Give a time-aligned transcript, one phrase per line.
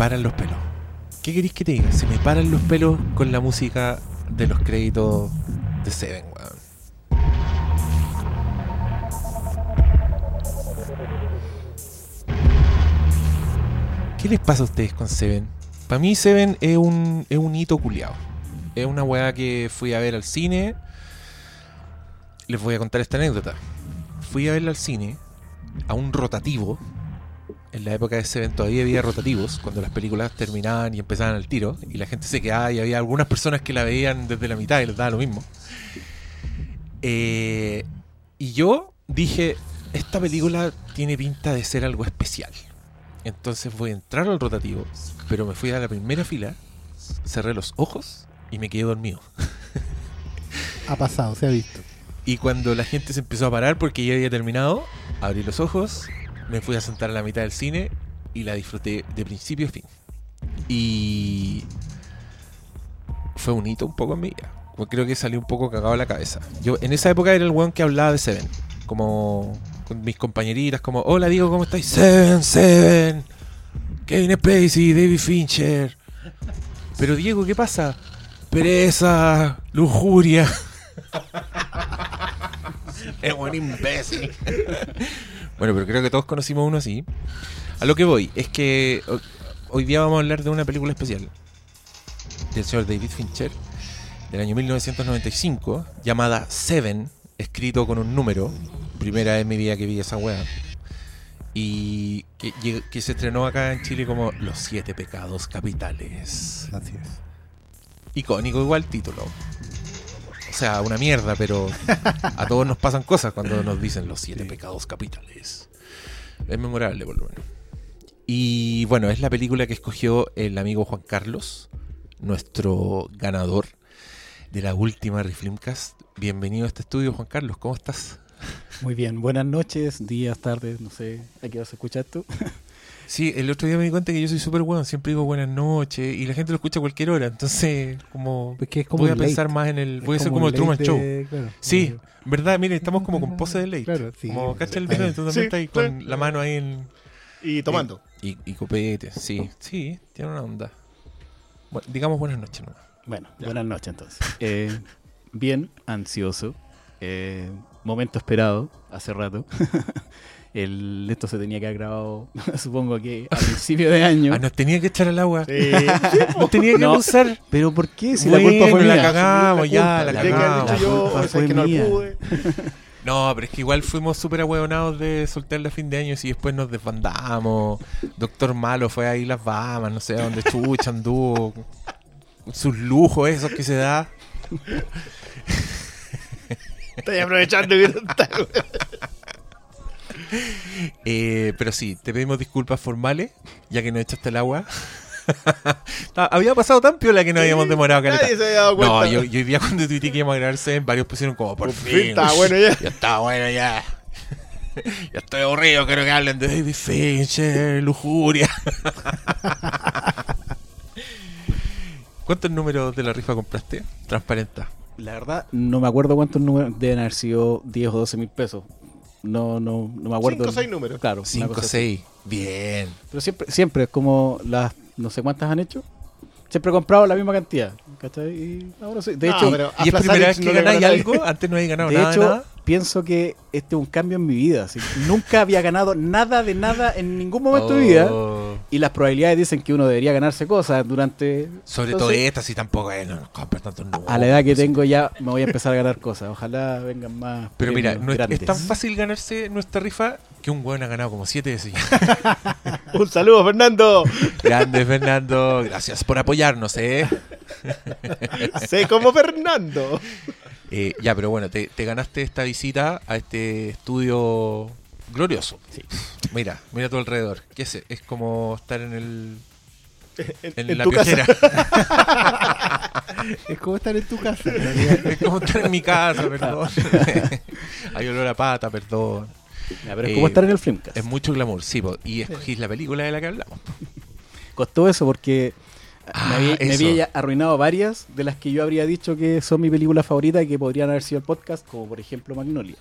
[0.00, 0.56] paran los pelos.
[1.22, 1.92] ¿Qué queréis que te diga?
[1.92, 3.98] Se me paran los pelos con la música
[4.30, 5.30] de los créditos
[5.84, 6.56] de Seven, weón.
[14.16, 15.46] ¿Qué les pasa a ustedes con Seven?
[15.86, 18.14] Para mí Seven es un, es un hito culiado.
[18.74, 20.76] Es una weá que fui a ver al cine.
[22.46, 23.52] Les voy a contar esta anécdota.
[24.32, 25.18] Fui a verla al cine,
[25.88, 26.78] a un rotativo.
[27.72, 31.46] En la época de Seven todavía había rotativos, cuando las películas terminaban y empezaban al
[31.46, 31.76] tiro.
[31.88, 34.80] Y la gente se quedaba y había algunas personas que la veían desde la mitad
[34.80, 35.44] y les daba lo mismo.
[37.02, 37.84] Eh,
[38.38, 39.56] y yo dije,
[39.92, 42.52] esta película tiene pinta de ser algo especial.
[43.24, 44.86] Entonces voy a entrar al rotativo,
[45.28, 46.54] pero me fui a la primera fila,
[47.24, 49.20] cerré los ojos y me quedé dormido.
[50.88, 51.80] Ha pasado, se ha visto.
[52.24, 54.84] Y cuando la gente se empezó a parar porque ya había terminado,
[55.20, 56.08] abrí los ojos,
[56.50, 57.90] me fui a sentar a la mitad del cine
[58.34, 59.84] y la disfruté de principio a fin.
[60.68, 61.64] Y
[63.36, 64.52] fue un hito un poco en mi vida.
[64.88, 66.40] Creo que salí un poco cagado de la cabeza.
[66.62, 68.48] Yo en esa época era el weón que hablaba de Seven.
[68.86, 71.86] Como con mis compañeritas, como, hola Diego, ¿cómo estáis?
[71.86, 73.24] Seven, Seven.
[74.06, 75.98] Kevin Spacey, David Fincher.
[76.96, 77.96] Pero Diego, ¿qué pasa?
[78.48, 80.50] Pereza, lujuria.
[83.22, 84.32] es un imbécil.
[85.60, 87.04] bueno, pero creo que todos conocimos uno así.
[87.78, 89.20] A lo que voy, es que ho-
[89.68, 91.28] hoy día vamos a hablar de una película especial
[92.54, 93.52] del señor David Fincher
[94.32, 98.52] del año 1995 llamada Seven, escrito con un número.
[98.98, 100.44] Primera vez en mi vida que vi esa weá.
[101.54, 102.52] Y que,
[102.90, 106.68] que se estrenó acá en Chile como Los Siete Pecados Capitales.
[106.72, 107.08] Así es.
[108.14, 109.24] Icónico igual título.
[110.50, 111.68] O sea, una mierda, pero
[112.36, 114.48] a todos nos pasan cosas cuando nos dicen los siete Sí.
[114.48, 115.68] pecados capitales.
[116.48, 117.44] Es memorable, por lo menos.
[118.26, 121.70] Y bueno, es la película que escogió el amigo Juan Carlos,
[122.20, 123.66] nuestro ganador
[124.50, 126.00] de la última Refilmcast.
[126.16, 128.18] Bienvenido a este estudio, Juan Carlos, ¿cómo estás?
[128.82, 132.24] Muy bien, buenas noches, días, tardes, no sé a qué vas a escuchar tú.
[133.10, 135.48] Sí, el otro día me di cuenta que yo soy súper bueno, siempre digo buenas
[135.48, 139.02] noches y la gente lo escucha a cualquier hora, entonces como Pues que es como
[139.02, 139.26] voy a late.
[139.26, 139.98] pensar más en el...
[139.98, 140.96] Es Voy a ser como el Truman Show.
[141.28, 143.82] claro, Sí, como- verdad, mire, estamos como con pose de late.
[143.84, 144.28] Claro, sí.
[144.28, 145.70] como cacha el video, tú también Sí, estás ahí sí.
[145.72, 146.86] con la mano ahí en.
[147.42, 148.00] Y tomando.
[148.22, 150.70] Y, y copete, sí, sí, tiene una onda.
[151.72, 152.80] Bu- digamos buenas noches nomás.
[153.06, 154.18] Bueno, buenas noches entonces.
[154.38, 154.78] Eh,
[155.32, 156.54] bien, ansioso.
[157.00, 157.50] eh,
[157.82, 159.44] momento esperado, hace rato.
[160.52, 162.26] El, esto se tenía que haber grabado,
[162.58, 164.34] supongo que a principio de año.
[164.34, 165.44] Ah, nos tenía que echar al agua.
[165.44, 165.70] Sí.
[166.38, 166.94] Nos tenía que No.
[166.94, 167.38] usar.
[167.50, 168.16] Pero ¿por qué?
[168.16, 169.02] Si Bueno, la culpa fue la mía.
[169.02, 170.70] cagamos, ya, la que cagamos.
[170.72, 172.16] dicho yo, La o sea, que no pude.
[173.02, 176.28] No, pero es que igual fuimos súper ahueonados de soltar la fin de año y
[176.28, 177.80] después nos desbandamos.
[178.18, 181.54] Doctor Malo fue ahí las Bahamas, no sé a dónde chucha anduvo.
[182.52, 184.06] Sus lujos esos que se da.
[186.96, 188.28] Estoy aprovechando que no está.
[191.04, 193.30] Eh, pero sí, te pedimos disculpas formales,
[193.68, 194.64] ya que nos echaste el agua.
[196.16, 198.22] Había pasado tan piola que no habíamos demorado caleta.
[198.22, 198.94] Nadie se había dado cuenta.
[198.94, 201.68] No, yo, yo hoy día cuando tuiteé que íbamos a grabarse, varios pusieron como por,
[201.68, 201.92] Por fin.
[201.92, 202.78] fin, estaba bueno ya.
[202.78, 203.84] Ya está bueno ya.
[205.12, 208.48] ya estoy aburrido, quiero que hablen de David Fincher, lujuria.
[212.24, 213.82] ¿Cuántos números de la rifa compraste?
[214.06, 214.68] Transparenta.
[214.98, 218.64] La verdad, no me acuerdo cuántos números deben haber sido 10 o 12 mil pesos.
[219.22, 220.38] No, no, no me acuerdo.
[220.44, 221.00] Cinco o seis números.
[221.00, 221.68] Claro, una 5 cosa así.
[221.68, 222.00] 6.
[222.24, 222.88] Bien.
[223.10, 225.82] Pero siempre, siempre es como las, no sé cuántas han hecho.
[226.48, 227.72] Siempre he comprado la misma cantidad.
[227.98, 228.30] ¿cachai?
[228.30, 229.14] Y ahora sí.
[229.14, 231.24] De No, hecho, pero a ¿Y es primera vez no que le ganáis algo?
[231.24, 232.44] Antes no habéis ganado de nada, hecho nada.
[232.64, 234.64] Pienso que este es un cambio en mi vida.
[234.64, 234.78] así.
[235.06, 238.08] Nunca había ganado nada de nada en ningún momento de mi vida.
[238.10, 238.56] Oh.
[238.70, 241.48] Y las probabilidades dicen que uno debería ganarse cosas durante...
[241.64, 244.08] Sobre Entonces, todo esta, si tampoco es, no nos compras tantos números.
[244.08, 246.28] A la edad que tengo ya me voy a empezar a ganar cosas.
[246.28, 247.50] Ojalá vengan más.
[247.56, 251.26] Pero mira, no es, tan fácil ganarse nuestra rifa que un weón ha ganado como
[251.26, 251.74] siete veces.
[252.94, 254.04] Un saludo, Fernando.
[254.42, 255.62] Grande, Fernando.
[255.64, 257.06] Gracias por apoyarnos, ¿eh?
[258.68, 260.00] Sé como Fernando.
[260.70, 264.70] Eh, ya, pero bueno, te, te ganaste esta visita a este estudio
[265.12, 265.58] glorioso.
[265.70, 265.82] Sí.
[266.32, 267.42] Mira, mira a tu alrededor.
[267.54, 267.82] ¿Qué es?
[267.88, 269.36] Es como estar en el
[270.42, 271.24] En, en, en la tu casa.
[271.24, 272.92] piochera.
[273.48, 274.50] Es como estar en tu casa.
[274.50, 276.68] es como estar en mi casa, perdón.
[277.94, 279.26] Hay olor a pata, perdón.
[279.86, 280.96] Ya, pero es Eh, como estar en el Filmcast.
[280.96, 283.58] Es mucho glamour, sí, po, y escogís la película de la que hablamos.
[284.54, 285.52] Costó eso porque
[286.14, 289.70] Ah, me, había, me arruinado varias de las que yo habría dicho que son mi
[289.70, 292.76] película favorita y que podrían haber sido el podcast, como por ejemplo Magnolia.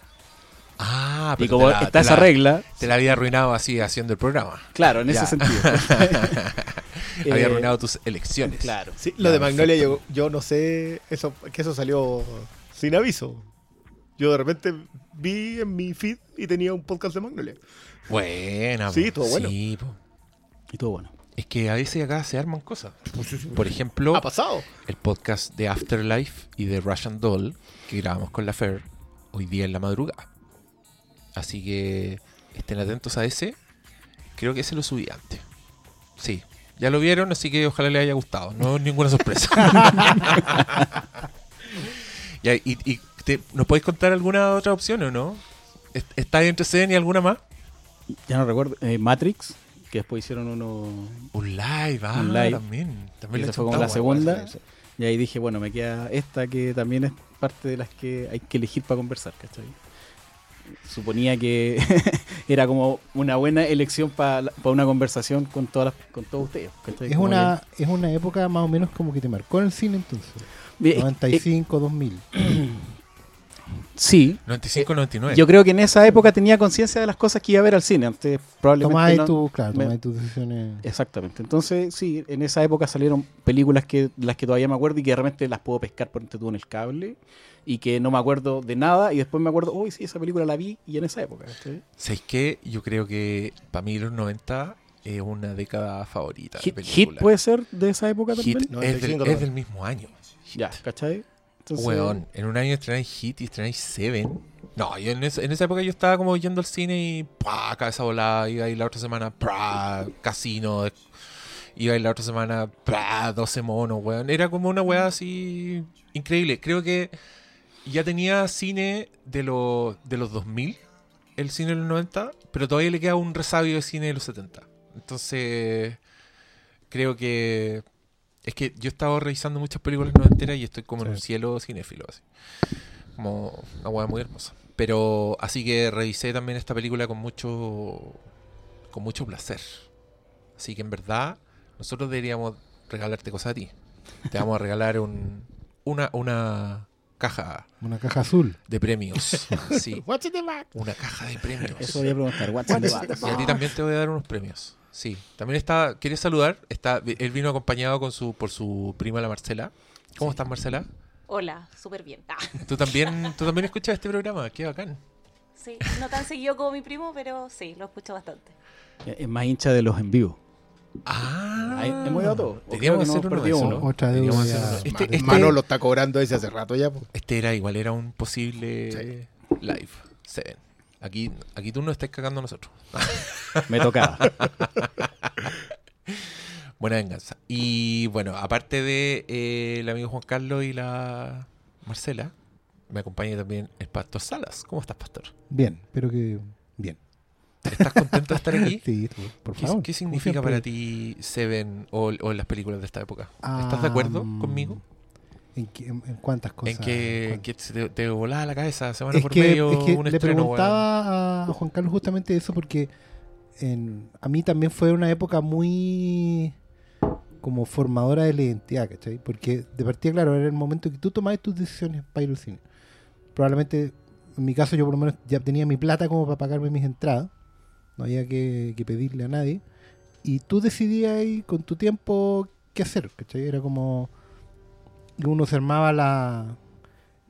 [0.82, 3.54] Ah, y pero como te la- está te esa la- regla, Te la había arruinado
[3.54, 4.62] así haciendo el programa.
[4.74, 5.14] claro, en Ya.
[5.24, 5.52] ese sentido.
[7.22, 8.60] Había Eh, arruinado tus elecciones.
[8.62, 8.94] Claro.
[8.96, 12.24] Sí, lo de Magnolia yo, yo no sé, eso que eso salió
[12.74, 13.36] sin aviso.
[14.18, 14.74] Yo de repente
[15.14, 17.56] vi en mi feed y tenía un podcast de Magnolia.
[18.08, 18.92] Buena.
[18.94, 19.08] Sí, po.
[19.24, 19.50] estuvo bueno.
[19.50, 19.96] Sí, po.
[20.72, 21.12] Y todo bueno.
[21.40, 22.92] Es que a veces acá se arman cosas.
[23.56, 24.62] Por ejemplo, Ha pasado.
[24.88, 27.56] el podcast de Afterlife y de Russian Doll
[27.90, 28.82] que grabamos con la Fer
[29.32, 30.28] hoy día en la madrugada.
[31.36, 32.20] Así que
[32.56, 33.56] estén atentos a ese.
[34.36, 35.40] Creo que ese lo subí antes.
[36.18, 36.44] Sí,
[36.78, 38.52] ya lo vieron, así que ojalá les haya gustado.
[38.54, 39.50] No es ninguna sorpresa.
[42.44, 45.36] Ya, y, y te- ¿Nos podéis contar alguna otra opción o no?
[45.94, 47.38] ¿Est- ¿Está entre Seven y alguna más?
[48.30, 48.76] Ya no recuerdo.
[48.82, 49.56] eh, Matrix,
[49.92, 50.88] que después hicieron uno.
[51.34, 52.52] Un live, ah, Un live.
[52.52, 53.10] también.
[53.20, 54.46] También Y esa fue como la segunda.
[54.98, 58.40] Y ahí dije, bueno, me queda esta que también es parte de las que hay
[58.40, 59.64] que elegir para conversar, ¿cachai?
[60.88, 61.82] Suponía que
[62.48, 66.70] era como una buena elección para una conversación con todas las- con todos ustedes.
[66.86, 67.08] ¿cachai?
[67.08, 69.72] Es Como una, es una época más o menos como que te marcó en el
[69.72, 70.32] cine entonces.
[70.82, 72.20] que- eh, 95, 2000.
[73.70, 75.36] Eh, sí, 95, 99.
[75.38, 77.76] yo creo que en esa época tenía conciencia de las cosas que iba a ver
[77.76, 78.06] al cine.
[78.08, 80.76] Antes probablemente Tomás no- tu, claro, me- tomás tus decisiones.
[80.84, 81.42] Exactamente.
[81.42, 85.12] Entonces, sí, en esa época salieron películas que las que todavía me acuerdo y que
[85.12, 87.16] de repente las puedo pescar por entre tú en el cable
[87.66, 90.46] y que no me acuerdo de nada y después me acuerdo, uy, sí, esa película
[90.46, 91.46] la vi y en esa época.
[91.46, 91.82] ¿cachai?
[91.96, 92.60] ¿Sabéis qué?
[92.64, 96.60] Yo creo que para mí los 90 es una década favorita.
[96.60, 96.80] Hit.
[96.80, 98.84] Hit puede ser de esa época Hit también.
[98.96, 100.08] es, del, 95 es del mismo año.
[100.56, 101.24] Ya, ¿cachai?
[101.70, 104.42] Entonces, Weón, en un año estrenáis Hit y estrenáis Seven.
[104.76, 107.76] No, yo en, esa, en esa época yo estaba como yendo al cine y ¡pah!
[107.76, 109.32] cabeza volada, iba ir la otra semana,
[110.22, 110.88] casino,
[111.76, 113.34] iba a ir la otra semana, ¡pah!
[113.34, 114.32] 12 monos, weón.
[114.32, 115.84] Era como una weá así
[116.14, 116.60] increíble.
[116.60, 117.12] Creo que
[117.86, 120.76] ya tenía cine de, los de los 2000,
[121.38, 124.24] el cine de los 90, pero todavía le queda un resabio de cine de los
[124.24, 124.62] 70.
[124.96, 125.98] Entonces,
[126.90, 127.84] creo que
[128.44, 131.60] es que yo he estado revisando muchas películas noventeras y estoy como en un cielo
[131.60, 132.22] cinéfilo, así.
[133.16, 134.54] Como una hueá muy hermosa.
[134.76, 138.14] Pero así que revisé también esta película con mucho
[138.92, 139.60] con mucho placer.
[140.58, 141.38] Así que en verdad,
[141.78, 142.56] nosotros deberíamos
[142.90, 143.70] regalarte cosas a ti.
[144.32, 145.44] Te vamos a regalar un,
[145.84, 146.88] una, una
[147.18, 148.58] caja Una caja azul.
[148.68, 149.48] de premios.
[149.80, 150.68] Sí, What's in the back?
[150.74, 151.76] una caja de premios.
[151.80, 152.50] Eso voy a preguntar.
[152.52, 153.22] What's in the box?
[153.22, 154.76] Y a ti también te voy a dar unos premios.
[154.92, 155.18] Sí.
[155.36, 155.98] También está.
[156.00, 156.60] ¿Quieres saludar?
[156.70, 159.72] Está, él vino acompañado con su, por su prima la Marcela.
[160.18, 160.86] ¿Cómo estás, Marcela?
[161.28, 162.22] Hola, súper bien.
[162.28, 162.38] Ah,
[162.68, 164.50] ¿Tú también, tú también escuchas este programa?
[164.50, 164.98] Qué bacán.
[165.56, 168.52] sí, no tan seguido como mi primo, pero sí, lo escucho bastante.
[169.06, 170.40] Es más hincha de los en vivo.
[171.06, 172.58] Ah, Ahí hemos ido a todos.
[172.68, 173.88] O Deberíamos creo que hacer no uno de.
[173.88, 174.44] Otra hacer uno.
[174.44, 176.90] Este, este- Manolo está cobrando ese hace rato ya.
[176.90, 177.02] po.
[177.14, 179.28] este era igual, era un posible
[179.62, 179.88] live.
[180.26, 180.58] Seven.
[181.02, 182.72] Aquí, aquí tú no estás cagando a nosotros.
[183.70, 184.18] Me tocaba.
[186.80, 187.36] Buena venganza.
[187.48, 191.48] Y bueno, aparte de eh, el amigo Juan Carlos y la
[191.86, 192.32] Marcela,
[192.90, 194.64] me acompaña también el Pastor Salas.
[194.64, 195.24] ¿Cómo estás, Pastor?
[195.50, 196.40] Bien, pero que.
[196.78, 196.98] Bien.
[197.64, 198.82] ¿Estás contento de estar aquí?
[198.86, 199.84] Sí, tú, por ¿Qué, favor.
[199.84, 203.30] qué significa para ti Seven o, o las películas de esta época?
[203.36, 204.82] ¿Estás de acuerdo Ah, conmigo?
[205.60, 206.80] ¿En, qué- en- en cuántas cosas?
[206.80, 209.72] En que, ¿En que se te, te volaba la cabeza semana es por que, medio
[209.72, 212.90] es que un le estreno, preguntaba a Juan Carlos justamente eso porque
[214.22, 216.54] a mí también fue una época muy
[217.42, 219.18] como formadora de la identidad, ¿cachai?
[219.18, 222.38] Porque de partida, claro, era el momento que tú tomabas tus decisiones para ir al
[222.38, 222.60] cine.
[223.34, 223.94] Probablemente,
[224.38, 226.84] en mi caso, yo por lo menos ya tenía mi plata como para pagarme mis
[226.84, 227.30] entradas.
[227.98, 229.62] No había que, que pedirle a nadie.
[230.24, 233.48] Y tú decidías ahí con tu tiempo qué hacer, ¿cachai?
[233.48, 234.10] Era como...
[235.20, 236.58] y Uno se armaba la...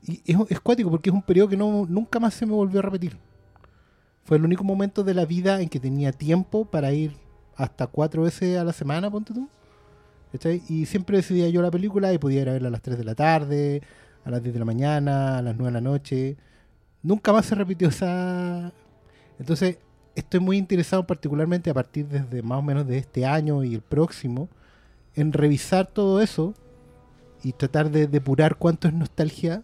[0.02, 2.78] Y es, es cuático porque es un periodo que no, nunca más se me volvió
[2.78, 3.18] a repetir.
[4.24, 7.16] Fue el único momento de la vida en que tenía tiempo para ir
[7.56, 9.48] hasta cuatro veces a la semana, ponte tú.
[10.68, 13.04] Y siempre decidía yo la película y podía ir a verla a las 3 de
[13.04, 13.82] la tarde,
[14.24, 16.36] a las 10 de la mañana, a las 9 de la noche.
[17.02, 18.72] Nunca más se repitió esa...
[19.38, 19.78] Entonces,
[20.14, 23.82] estoy muy interesado particularmente a partir desde más o menos de este año y el
[23.82, 24.48] próximo
[25.16, 26.54] en revisar todo eso
[27.42, 29.62] y tratar de depurar cuánto es nostalgia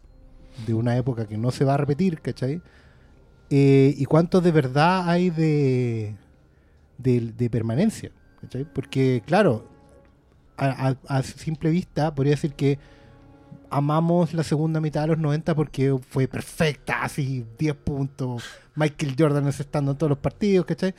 [0.67, 2.63] de una época que no se va a repetir, ¿cachai?
[3.51, 6.15] Eh, y cuánto de verdad hay de,
[6.99, 8.65] de, permanencia, ¿cachai?
[8.65, 9.69] Porque, claro,
[10.57, 12.79] a, simple vista podría decir que
[13.69, 19.47] amamos la segunda mitad de los 90 porque fue perfecta, así 10 puntos, Michael Jordan
[19.49, 20.95] estando en todos los partidos, ¿cachai?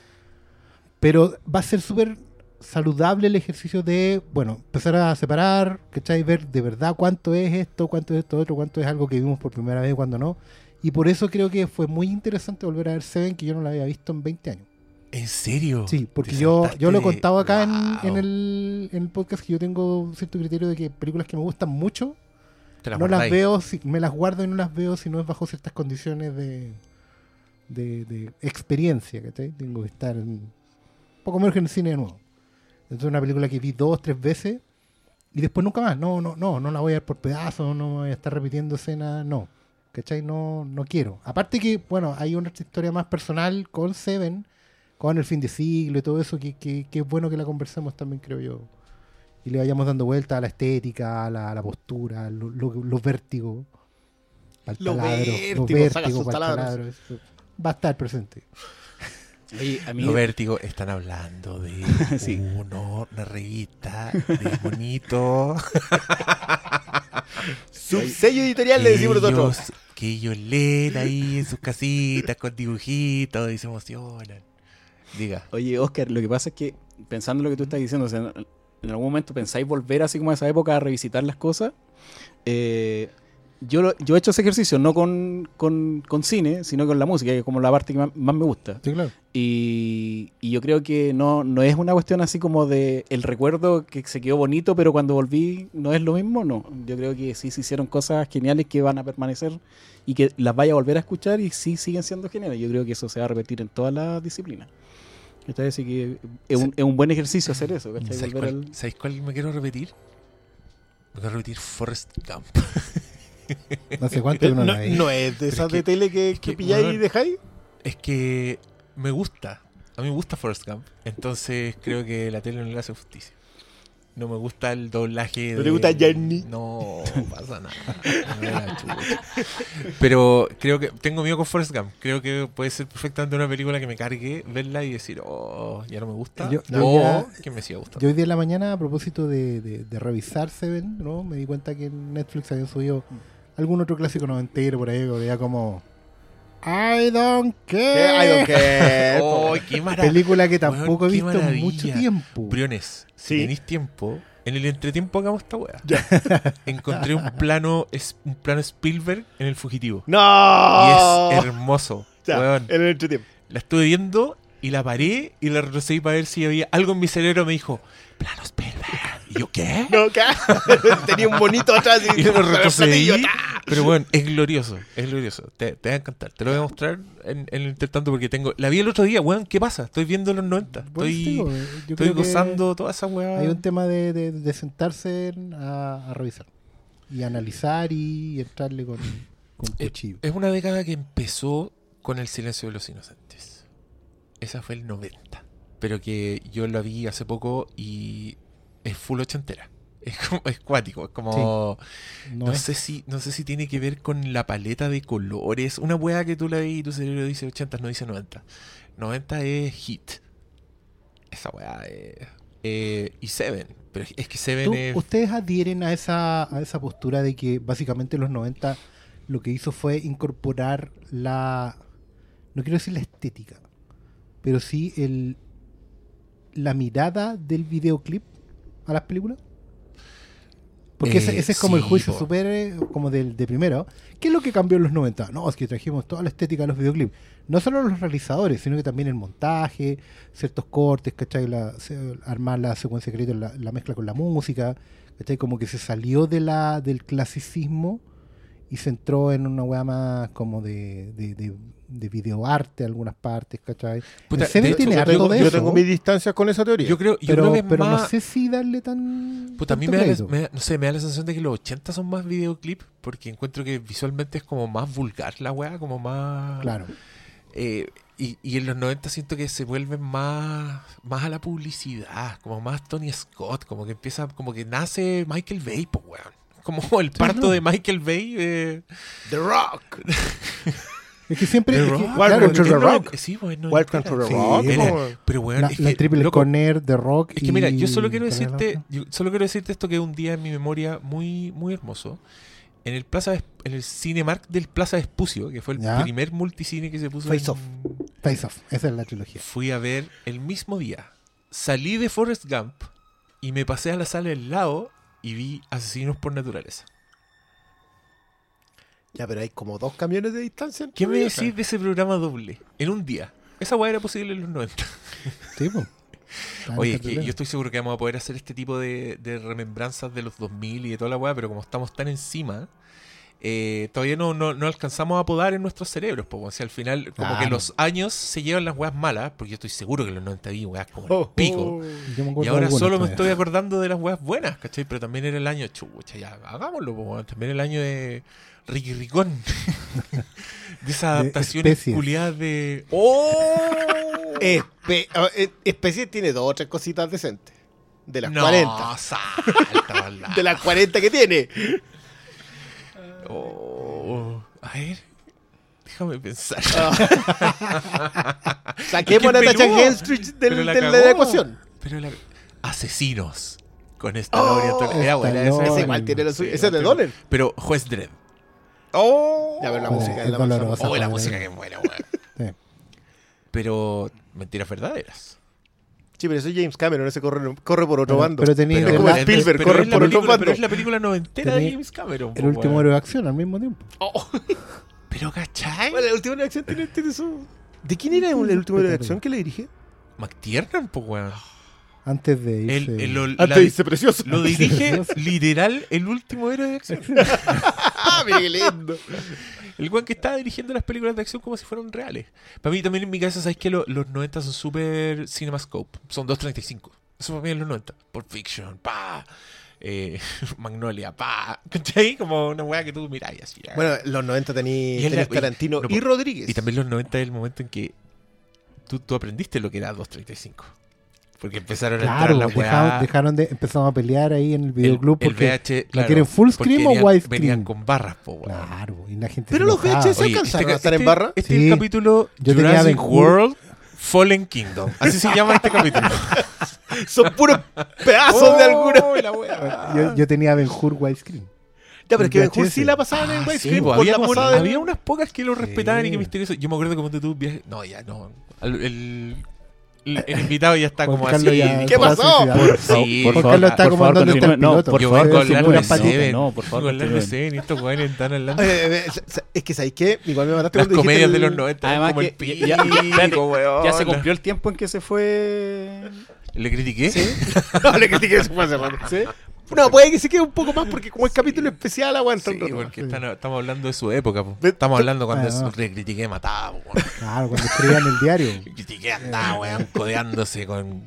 [0.99, 2.17] Pero va a ser súper
[2.59, 6.23] saludable el ejercicio de, bueno, empezar a separar, ¿cachai?
[6.23, 9.39] Ver de verdad cuánto es esto, cuánto es esto otro, cuánto es algo que vimos
[9.39, 10.37] por primera vez, cuándo no.
[10.81, 13.61] Y por eso creo que fue muy interesante volver a ver Seven, que yo no
[13.61, 14.63] la había visto en 20 años.
[15.11, 15.85] ¿En serio?
[15.87, 17.97] Sí, porque yo, yo lo he contado acá en, Wow.
[18.03, 21.43] en el, en el podcast que yo tengo cierto criterio de que películas que me
[21.43, 22.15] gustan mucho
[22.99, 25.45] no las veo, si- me las guardo y no las veo si no es bajo
[25.47, 26.73] ciertas condiciones de,
[27.69, 29.49] de, de experiencia, ¿cachai?
[29.49, 30.41] Tengo que estar en,
[31.23, 32.17] poco menos que en el cine de nuevo.
[32.89, 34.59] Es una película que vi dos, tres veces
[35.33, 35.97] y después nunca más.
[35.97, 38.75] No, no, no, no la voy a ver por pedazos, no voy a estar repitiendo
[38.75, 39.47] escenas, no.
[39.91, 40.21] ¿Cachai?
[40.21, 41.19] No, no quiero.
[41.23, 44.45] Aparte que, bueno, hay una historia más personal con Seven,
[44.97, 47.45] con el fin de siglo y todo eso, que, que, que es bueno que la
[47.45, 48.61] conversemos también, creo yo.
[49.43, 52.73] Y le vayamos dando vuelta a la estética, a la, a la postura, lo- lo-
[52.83, 53.65] los vértigos.
[54.85, 55.65] Los vértigos, los
[56.03, 56.25] vértigos
[56.55, 56.95] taladros.
[57.65, 58.43] Va a estar presente.
[59.59, 61.83] Oye, a mí, Los vértigos están hablando de
[62.19, 62.35] Sí.
[62.35, 65.55] uno, una revista de bonito.
[67.71, 69.57] Subsello editorial le decimos nosotros.
[69.95, 74.43] que ellos leen ahí en sus casitas con dibujitos y se emocionan.
[75.17, 75.45] Diga.
[75.51, 76.75] Oye, Oscar, lo que pasa es que,
[77.07, 78.47] pensando en lo que tú estás diciendo, o sea, en,
[78.83, 81.71] en algún momento pensáis volver así como a esa época a revisitar las cosas.
[82.45, 83.09] Eh,
[83.61, 87.05] yo, lo- yo he hecho ese ejercicio, no con, con, con cine, sino con la
[87.05, 88.79] música, que es como la parte que más, más me gusta.
[88.83, 89.11] Sí, claro.
[89.33, 93.85] Y, y yo creo que no, no es una cuestión así como de el recuerdo
[93.85, 96.65] que se quedó bonito, pero cuando volví no es lo mismo, no.
[96.85, 99.59] Yo creo que sí se hicieron cosas geniales que van a permanecer
[100.05, 102.59] y que las vaya a volver a escuchar y sí siguen siendo geniales.
[102.59, 104.67] Yo creo que eso se va a repetir en todas las disciplinas.
[105.45, 105.67] ¿Cachai?
[105.67, 106.17] Así que
[106.49, 107.93] es un, es un buen ejercicio hacer eso.
[107.93, 108.15] ¿cachai?
[108.17, 109.89] ¿Sabéis cuál, al- sabéis cuál me quiero repetir?
[111.13, 112.45] Me quiero repetir Forrest Gump.
[114.01, 115.83] No sé cuánto que no No, la no es de Pero esas es que- de
[115.83, 117.37] tele que, es que que, pilláis y dejáis.
[117.83, 118.59] Es que
[118.95, 119.61] me gusta.
[119.95, 120.85] A mí me gusta Forrest Gump.
[121.05, 123.33] Entonces creo que la tele no le hace justicia.
[124.15, 125.51] No me gusta el doblaje.
[125.51, 126.43] ¿No de- te gusta Jenny?
[126.49, 128.77] No, pasa nada.
[129.99, 131.91] Pero creo que tengo miedo con Forrest Gump.
[131.99, 135.99] Creo que puede ser perfectamente una película que me cargue, verla y decir, oh, ya
[135.99, 136.49] no me gusta.
[136.49, 137.99] Yo- yo o ya- que me siga gustando.
[138.01, 141.23] Yo hoy día en la mañana, a propósito de, de- de revisar Seven, ¿no?
[141.23, 143.03] me di cuenta que en Netflix habían subido
[143.57, 145.81] algún otro clásico noventero por ahí, que veía como
[146.65, 148.25] I don't care.
[148.25, 149.19] I don't care.
[149.21, 150.11] Oh, qué maravilla.
[150.11, 152.43] Película que tampoco he visto en mucho tiempo.
[152.43, 155.81] Briones, si tenéis tiempo, en el entretiempo hagamos esta weá.
[156.65, 160.03] Encontré un plano, es, un plano Spielberg en el fugitivo.
[160.07, 161.29] ¡No!
[161.31, 162.05] Y es hermoso.
[162.25, 162.65] Ya, weón.
[162.69, 163.27] en el entretiempo.
[163.49, 166.99] La estuve viendo y la paré y la retrocedí para ver si había algo en
[166.99, 167.45] mi cerebro.
[167.45, 167.79] Me dijo,
[168.17, 168.66] plano Spielberg.
[169.29, 169.87] Y yo, ¿qué?
[169.91, 170.21] No, ¿qué?
[171.05, 173.09] Tenía un bonito atrás y, Y lo retrocedí.
[173.65, 175.51] Pero bueno, es glorioso, es glorioso.
[175.57, 176.31] Te, te va a encantar.
[176.31, 178.53] Te lo voy a mostrar en, en el intertanto porque tengo.
[178.57, 179.45] La vi el otro día, weón.
[179.45, 179.83] ¿Qué pasa?
[179.83, 180.85] Estoy viendo los 90.
[180.93, 183.39] Bueno, Estoy, digo, yo estoy gozando toda esa weá.
[183.39, 186.45] Hay un tema de, de- de sentarse en- a, a revisar
[187.13, 188.97] y analizar y entrarle con,
[189.57, 190.17] con Eh, cuchillo.
[190.21, 193.65] Es una década que empezó con el silencio de los inocentes.
[194.39, 195.43] Esa fue el 90.
[195.79, 198.37] Pero que yo la vi hace poco y
[198.83, 199.69] es full ochentera.
[200.01, 201.77] Es como es cuático, es como
[202.33, 205.01] no no es- sé si no sé si tiene que ver con la paleta de
[205.01, 208.43] colores, una weá que tú la ves y tu cerebro dice 80, no dice 90.
[208.95, 210.11] 90 es hit.
[211.29, 212.27] Esa weá es
[212.63, 216.79] eh, y Seven, pero es que Seven ¿Tú- es ¿Ustedes adhieren a esa, a esa
[216.79, 218.77] postura de que básicamente los 90
[219.27, 221.77] lo que hizo fue incorporar la,
[222.55, 223.59] no quiero decir la estética,
[224.41, 225.35] pero sí el,
[226.53, 228.23] la mirada del videoclip
[228.87, 229.37] a las películas?
[230.97, 232.19] Porque ese, Eh, ese es como el juicio po.
[232.19, 233.85] súper eh, como del de primero.
[234.19, 235.29] ¿Qué es lo que cambió en los 90?
[235.31, 237.13] No, es que trajimos toda la estética de los videoclips.
[237.47, 239.99] No solo los realizadores, sino que también el montaje,
[240.33, 241.47] ciertos cortes, ¿cachai?
[241.47, 241.73] La,
[242.25, 244.75] armar la secuencia de crédito, la, la mezcla con la música,
[245.19, 245.37] ¿cachai?
[245.37, 248.01] Como que se salió de la, del clasicismo
[248.69, 251.55] y se entró en una weá más como de, de, de,
[251.87, 254.01] de videoarte algunas partes, ¿cachai?
[254.27, 256.33] Puta, El Seven de hecho, tiene yo harto Tengo- de yo eso, tengo mis distancias
[256.35, 256.87] con esa teoría.
[256.87, 259.55] yo creo yo pero, creo que es pero más no sé si darle tan...
[259.57, 260.27] Puta, a mí tanto me da, la, crédito.
[260.29, 262.81] me da- no sé, me da la sensación de que los 80 son más videoclip
[263.01, 266.59] porque encuentro que visualmente es como más vulgar la weá, como más...
[266.61, 266.85] Claro.
[267.53, 267.87] Eh,
[268.19, 272.59] y, y en los 90 siento que se vuelven más, más a la publicidad, como
[272.61, 276.33] más Tony Scott, como que empieza, como que nace Michael Bay, pues weón.
[276.67, 277.49] Como el parto no.
[277.51, 278.35] de Michael Bay.
[278.37, 278.81] eh,
[279.29, 279.99] The Rock.
[281.29, 281.75] Es que siempre...
[281.75, 282.15] The es que, Rock.
[282.15, 283.15] claro, es the no- Rock.
[283.17, 284.65] Sí, pues, no Welcome to the Sí, Rock.
[284.65, 285.19] era-.
[285.25, 287.33] Pero weón, la, es la que, triple loco, Conner de Rock.
[287.35, 289.89] Es que mira, yo solo quiero ¿cuál era la decirte, yo solo quiero decirte esto
[289.89, 292.17] que es un día en mi memoria muy, muy hermoso.
[292.85, 293.33] En el Plaza
[293.65, 296.01] en el Cinemark del Plaza Vespucio, que fue el Ya.
[296.01, 297.59] primer multicine que se puso Face en- Off.
[298.23, 299.41] Face Off, esa es la trilogía.
[299.41, 301.11] Fui a ver el mismo día.
[301.51, 302.71] Salí de Forrest Gump
[303.41, 304.91] y me pasé a la sala del lado
[305.27, 306.85] y vi Asesinos por Naturaleza.
[309.13, 310.89] Ya, pero hay como dos camiones de distancia.
[310.95, 312.61] ¿Qué me decís de ese programa doble?
[312.77, 313.33] En un día.
[313.59, 314.85] Esa weá era posible en los 90.
[315.57, 315.69] Sí,
[316.77, 319.39] Oye, es que yo estoy seguro que vamos a poder hacer este tipo de, de
[319.39, 322.69] remembranzas de los 2000 y de toda la weá, pero como estamos tan encima,
[323.41, 326.25] eh, todavía no, no, no alcanzamos a podar en nuestros cerebros.
[326.27, 329.53] Porque si al final, como que los años se llevan las weas malas, porque yo
[329.55, 331.61] estoy seguro que los 90 vi weas como el Oh, pico.
[331.61, 331.81] oh.
[332.31, 333.11] Acuerdo Y ahora solo me todavía.
[333.13, 334.85] estoy acordando de las weas buenas, ¿cachai?
[334.85, 338.23] Pero también era el año, chucha, ya, hagámoslo, po, también el año de
[338.67, 339.31] Ricky Ricón.
[340.81, 341.95] de esas De adaptaciones especies.
[341.95, 342.85] culiadas de.
[342.91, 343.33] ¡Oh!
[344.41, 347.55] Espe- eh, Especie tiene dos o tres cositas decentes.
[348.05, 348.97] De las no, 40.
[348.97, 350.31] salta.
[350.35, 351.49] De las 40 que tiene.
[353.29, 354.97] Oh, a ver,
[355.85, 356.61] déjame pensar.
[358.89, 361.59] Saquemos a Es Natasha Henstridge del- de la, ecuación.
[361.81, 362.09] Pero la...
[362.61, 363.57] asesinos
[363.97, 364.91] con esta Oh.
[364.93, 365.65] Era buena esa.
[365.65, 366.49] Ese igual tiene lo suyo.
[366.51, 367.11] Sí, Ese es de pero- Donner.
[367.29, 368.09] Pero juez Dredd.
[368.93, 370.89] Oh, Ya, pero la música es es la dolorosa.
[370.89, 371.91] oh, la música que buena, weón.
[372.37, 372.45] Sí.
[373.51, 375.39] Pero mentiras verdaderas.
[376.17, 378.41] Sí, pero eso es James Cameron, ese corre, corre por otro Pero- bando.
[378.43, 380.39] pero tenía- Es el- como el- Spielberg, pero corre es la por otro película, bando.
[380.39, 382.33] pero es la película noventera de James Cameron.
[382.35, 383.85] El po, último héroe de acción al mismo tiempo.
[385.09, 385.89] Pero ¿cachai?
[385.91, 387.45] Bueno, el último de acción tiene, tiene su...
[387.83, 389.67] ¿De quién era el último de acción que le dirige?
[390.17, 391.31] McTiernan, po, weón.
[392.05, 392.91] Antes de irse.
[392.95, 394.23] El, el- lo, Antes la- dice precioso.
[394.27, 396.99] lo dirige literal el último héroe de acción.
[398.09, 398.97] Ah, lindo.
[399.77, 402.25] El weón que estaba dirigiendo las películas de acción como si fueran reales.
[402.61, 405.99] Para mí también en mi cabeza, ¿sabes que los 90 son súper cinemascope?
[406.09, 406.89] Son 2.35.
[407.19, 407.93] Eso para mí en los 90.
[408.11, 409.25] Pulp Fiction, pa.
[409.79, 410.19] Eh,
[410.57, 411.61] Magnolia, pa.
[411.69, 412.15] ¿Cachai?
[412.17, 413.61] Como una weá que tú mirás y así.
[413.75, 416.49] Bueno, los 90 Y tenía es la- tenías Tarantino no, y Rodríguez.
[416.49, 417.93] Y también los 90 es el momento en que
[418.87, 420.53] tú, tú aprendiste lo que era 2.35.
[421.39, 422.99] Porque empezaron a entrar dejaron, weá.
[422.99, 423.47] dejaron de.
[423.51, 425.45] Empezamos a pelear ahí en el el, videoclub el porque.
[425.45, 427.41] VH, claro, quieren full screen o widescreen?
[427.41, 428.45] Venían con barras, po, weón.
[428.67, 429.49] Claro, y la gente.
[429.51, 429.81] Pero se los.
[429.83, 431.33] VHS alcanzaron este, a estar en este- barra?
[431.35, 431.67] Este es Sí.
[431.67, 433.03] el capítulo Yo tenía Jurassic.
[433.03, 433.55] World
[433.97, 434.89] Fallen Kingdom.
[434.99, 436.07] Así se llama este capítulo.
[437.07, 437.59] Son puros
[438.03, 439.31] pedazos de alguna.
[439.31, 439.95] Oh.
[439.95, 441.43] Yo, yo tenía Ben Hur widescreen.
[442.09, 442.73] Ya, pero es que Ben Hur VHS.
[442.73, 443.75] sí la pasaban en Ah, widescreen.
[443.75, 444.17] sí, pues, por había,
[444.51, 446.53] la había unas pocas que lo respetaban y que misterioso.
[446.53, 447.61] Yo me acuerdo que cuando tú viajes.
[447.67, 448.31] No, ya no.
[448.61, 449.35] El, el,
[450.27, 451.57] el- invitado ya está Juan como Carlos así.
[451.57, 452.21] ya ¿Qué pasó?
[452.21, 454.53] Por favor, Sí, por favor, Carlos está por como favor, dando continúe.
[454.53, 455.57] el No, por Yo favor, vengo a hablar continúe.
[455.57, 456.11] de puras patitas.
[456.11, 456.31] Seven.
[456.31, 457.29] No, por favor, Vengo a hablar de continúe.
[457.29, 458.63] Seven y estos weones están hablando.
[458.63, 459.21] Eh, eh, eh,
[459.53, 460.19] Es que, ¿sabes qué?
[460.25, 461.89] Igual me mataste Las cuando dijiste comedias de los 90.
[461.89, 463.83] Además como el pico, weón.
[463.83, 466.01] ya se cumplió el tiempo en que se fue.
[466.53, 467.11] ¿Le critiqué?
[467.83, 468.97] No, le critiqué eso fue hace rato.
[469.09, 469.17] ¿Sí?
[469.75, 472.57] No, puede que se quede un poco más porque como es capítulo especial aguanta Sí,
[472.73, 474.43] porque están- estamos hablando de su época.
[474.43, 474.57] po.
[474.61, 475.71] Estamos hablando cuando Ah, no.
[475.75, 476.71] le critiqué mataba.
[476.73, 477.05] po, weón.
[477.19, 478.49] Claro, cuando escribían el diario.
[478.75, 481.03] critiqué andaba, weón, codeándose con,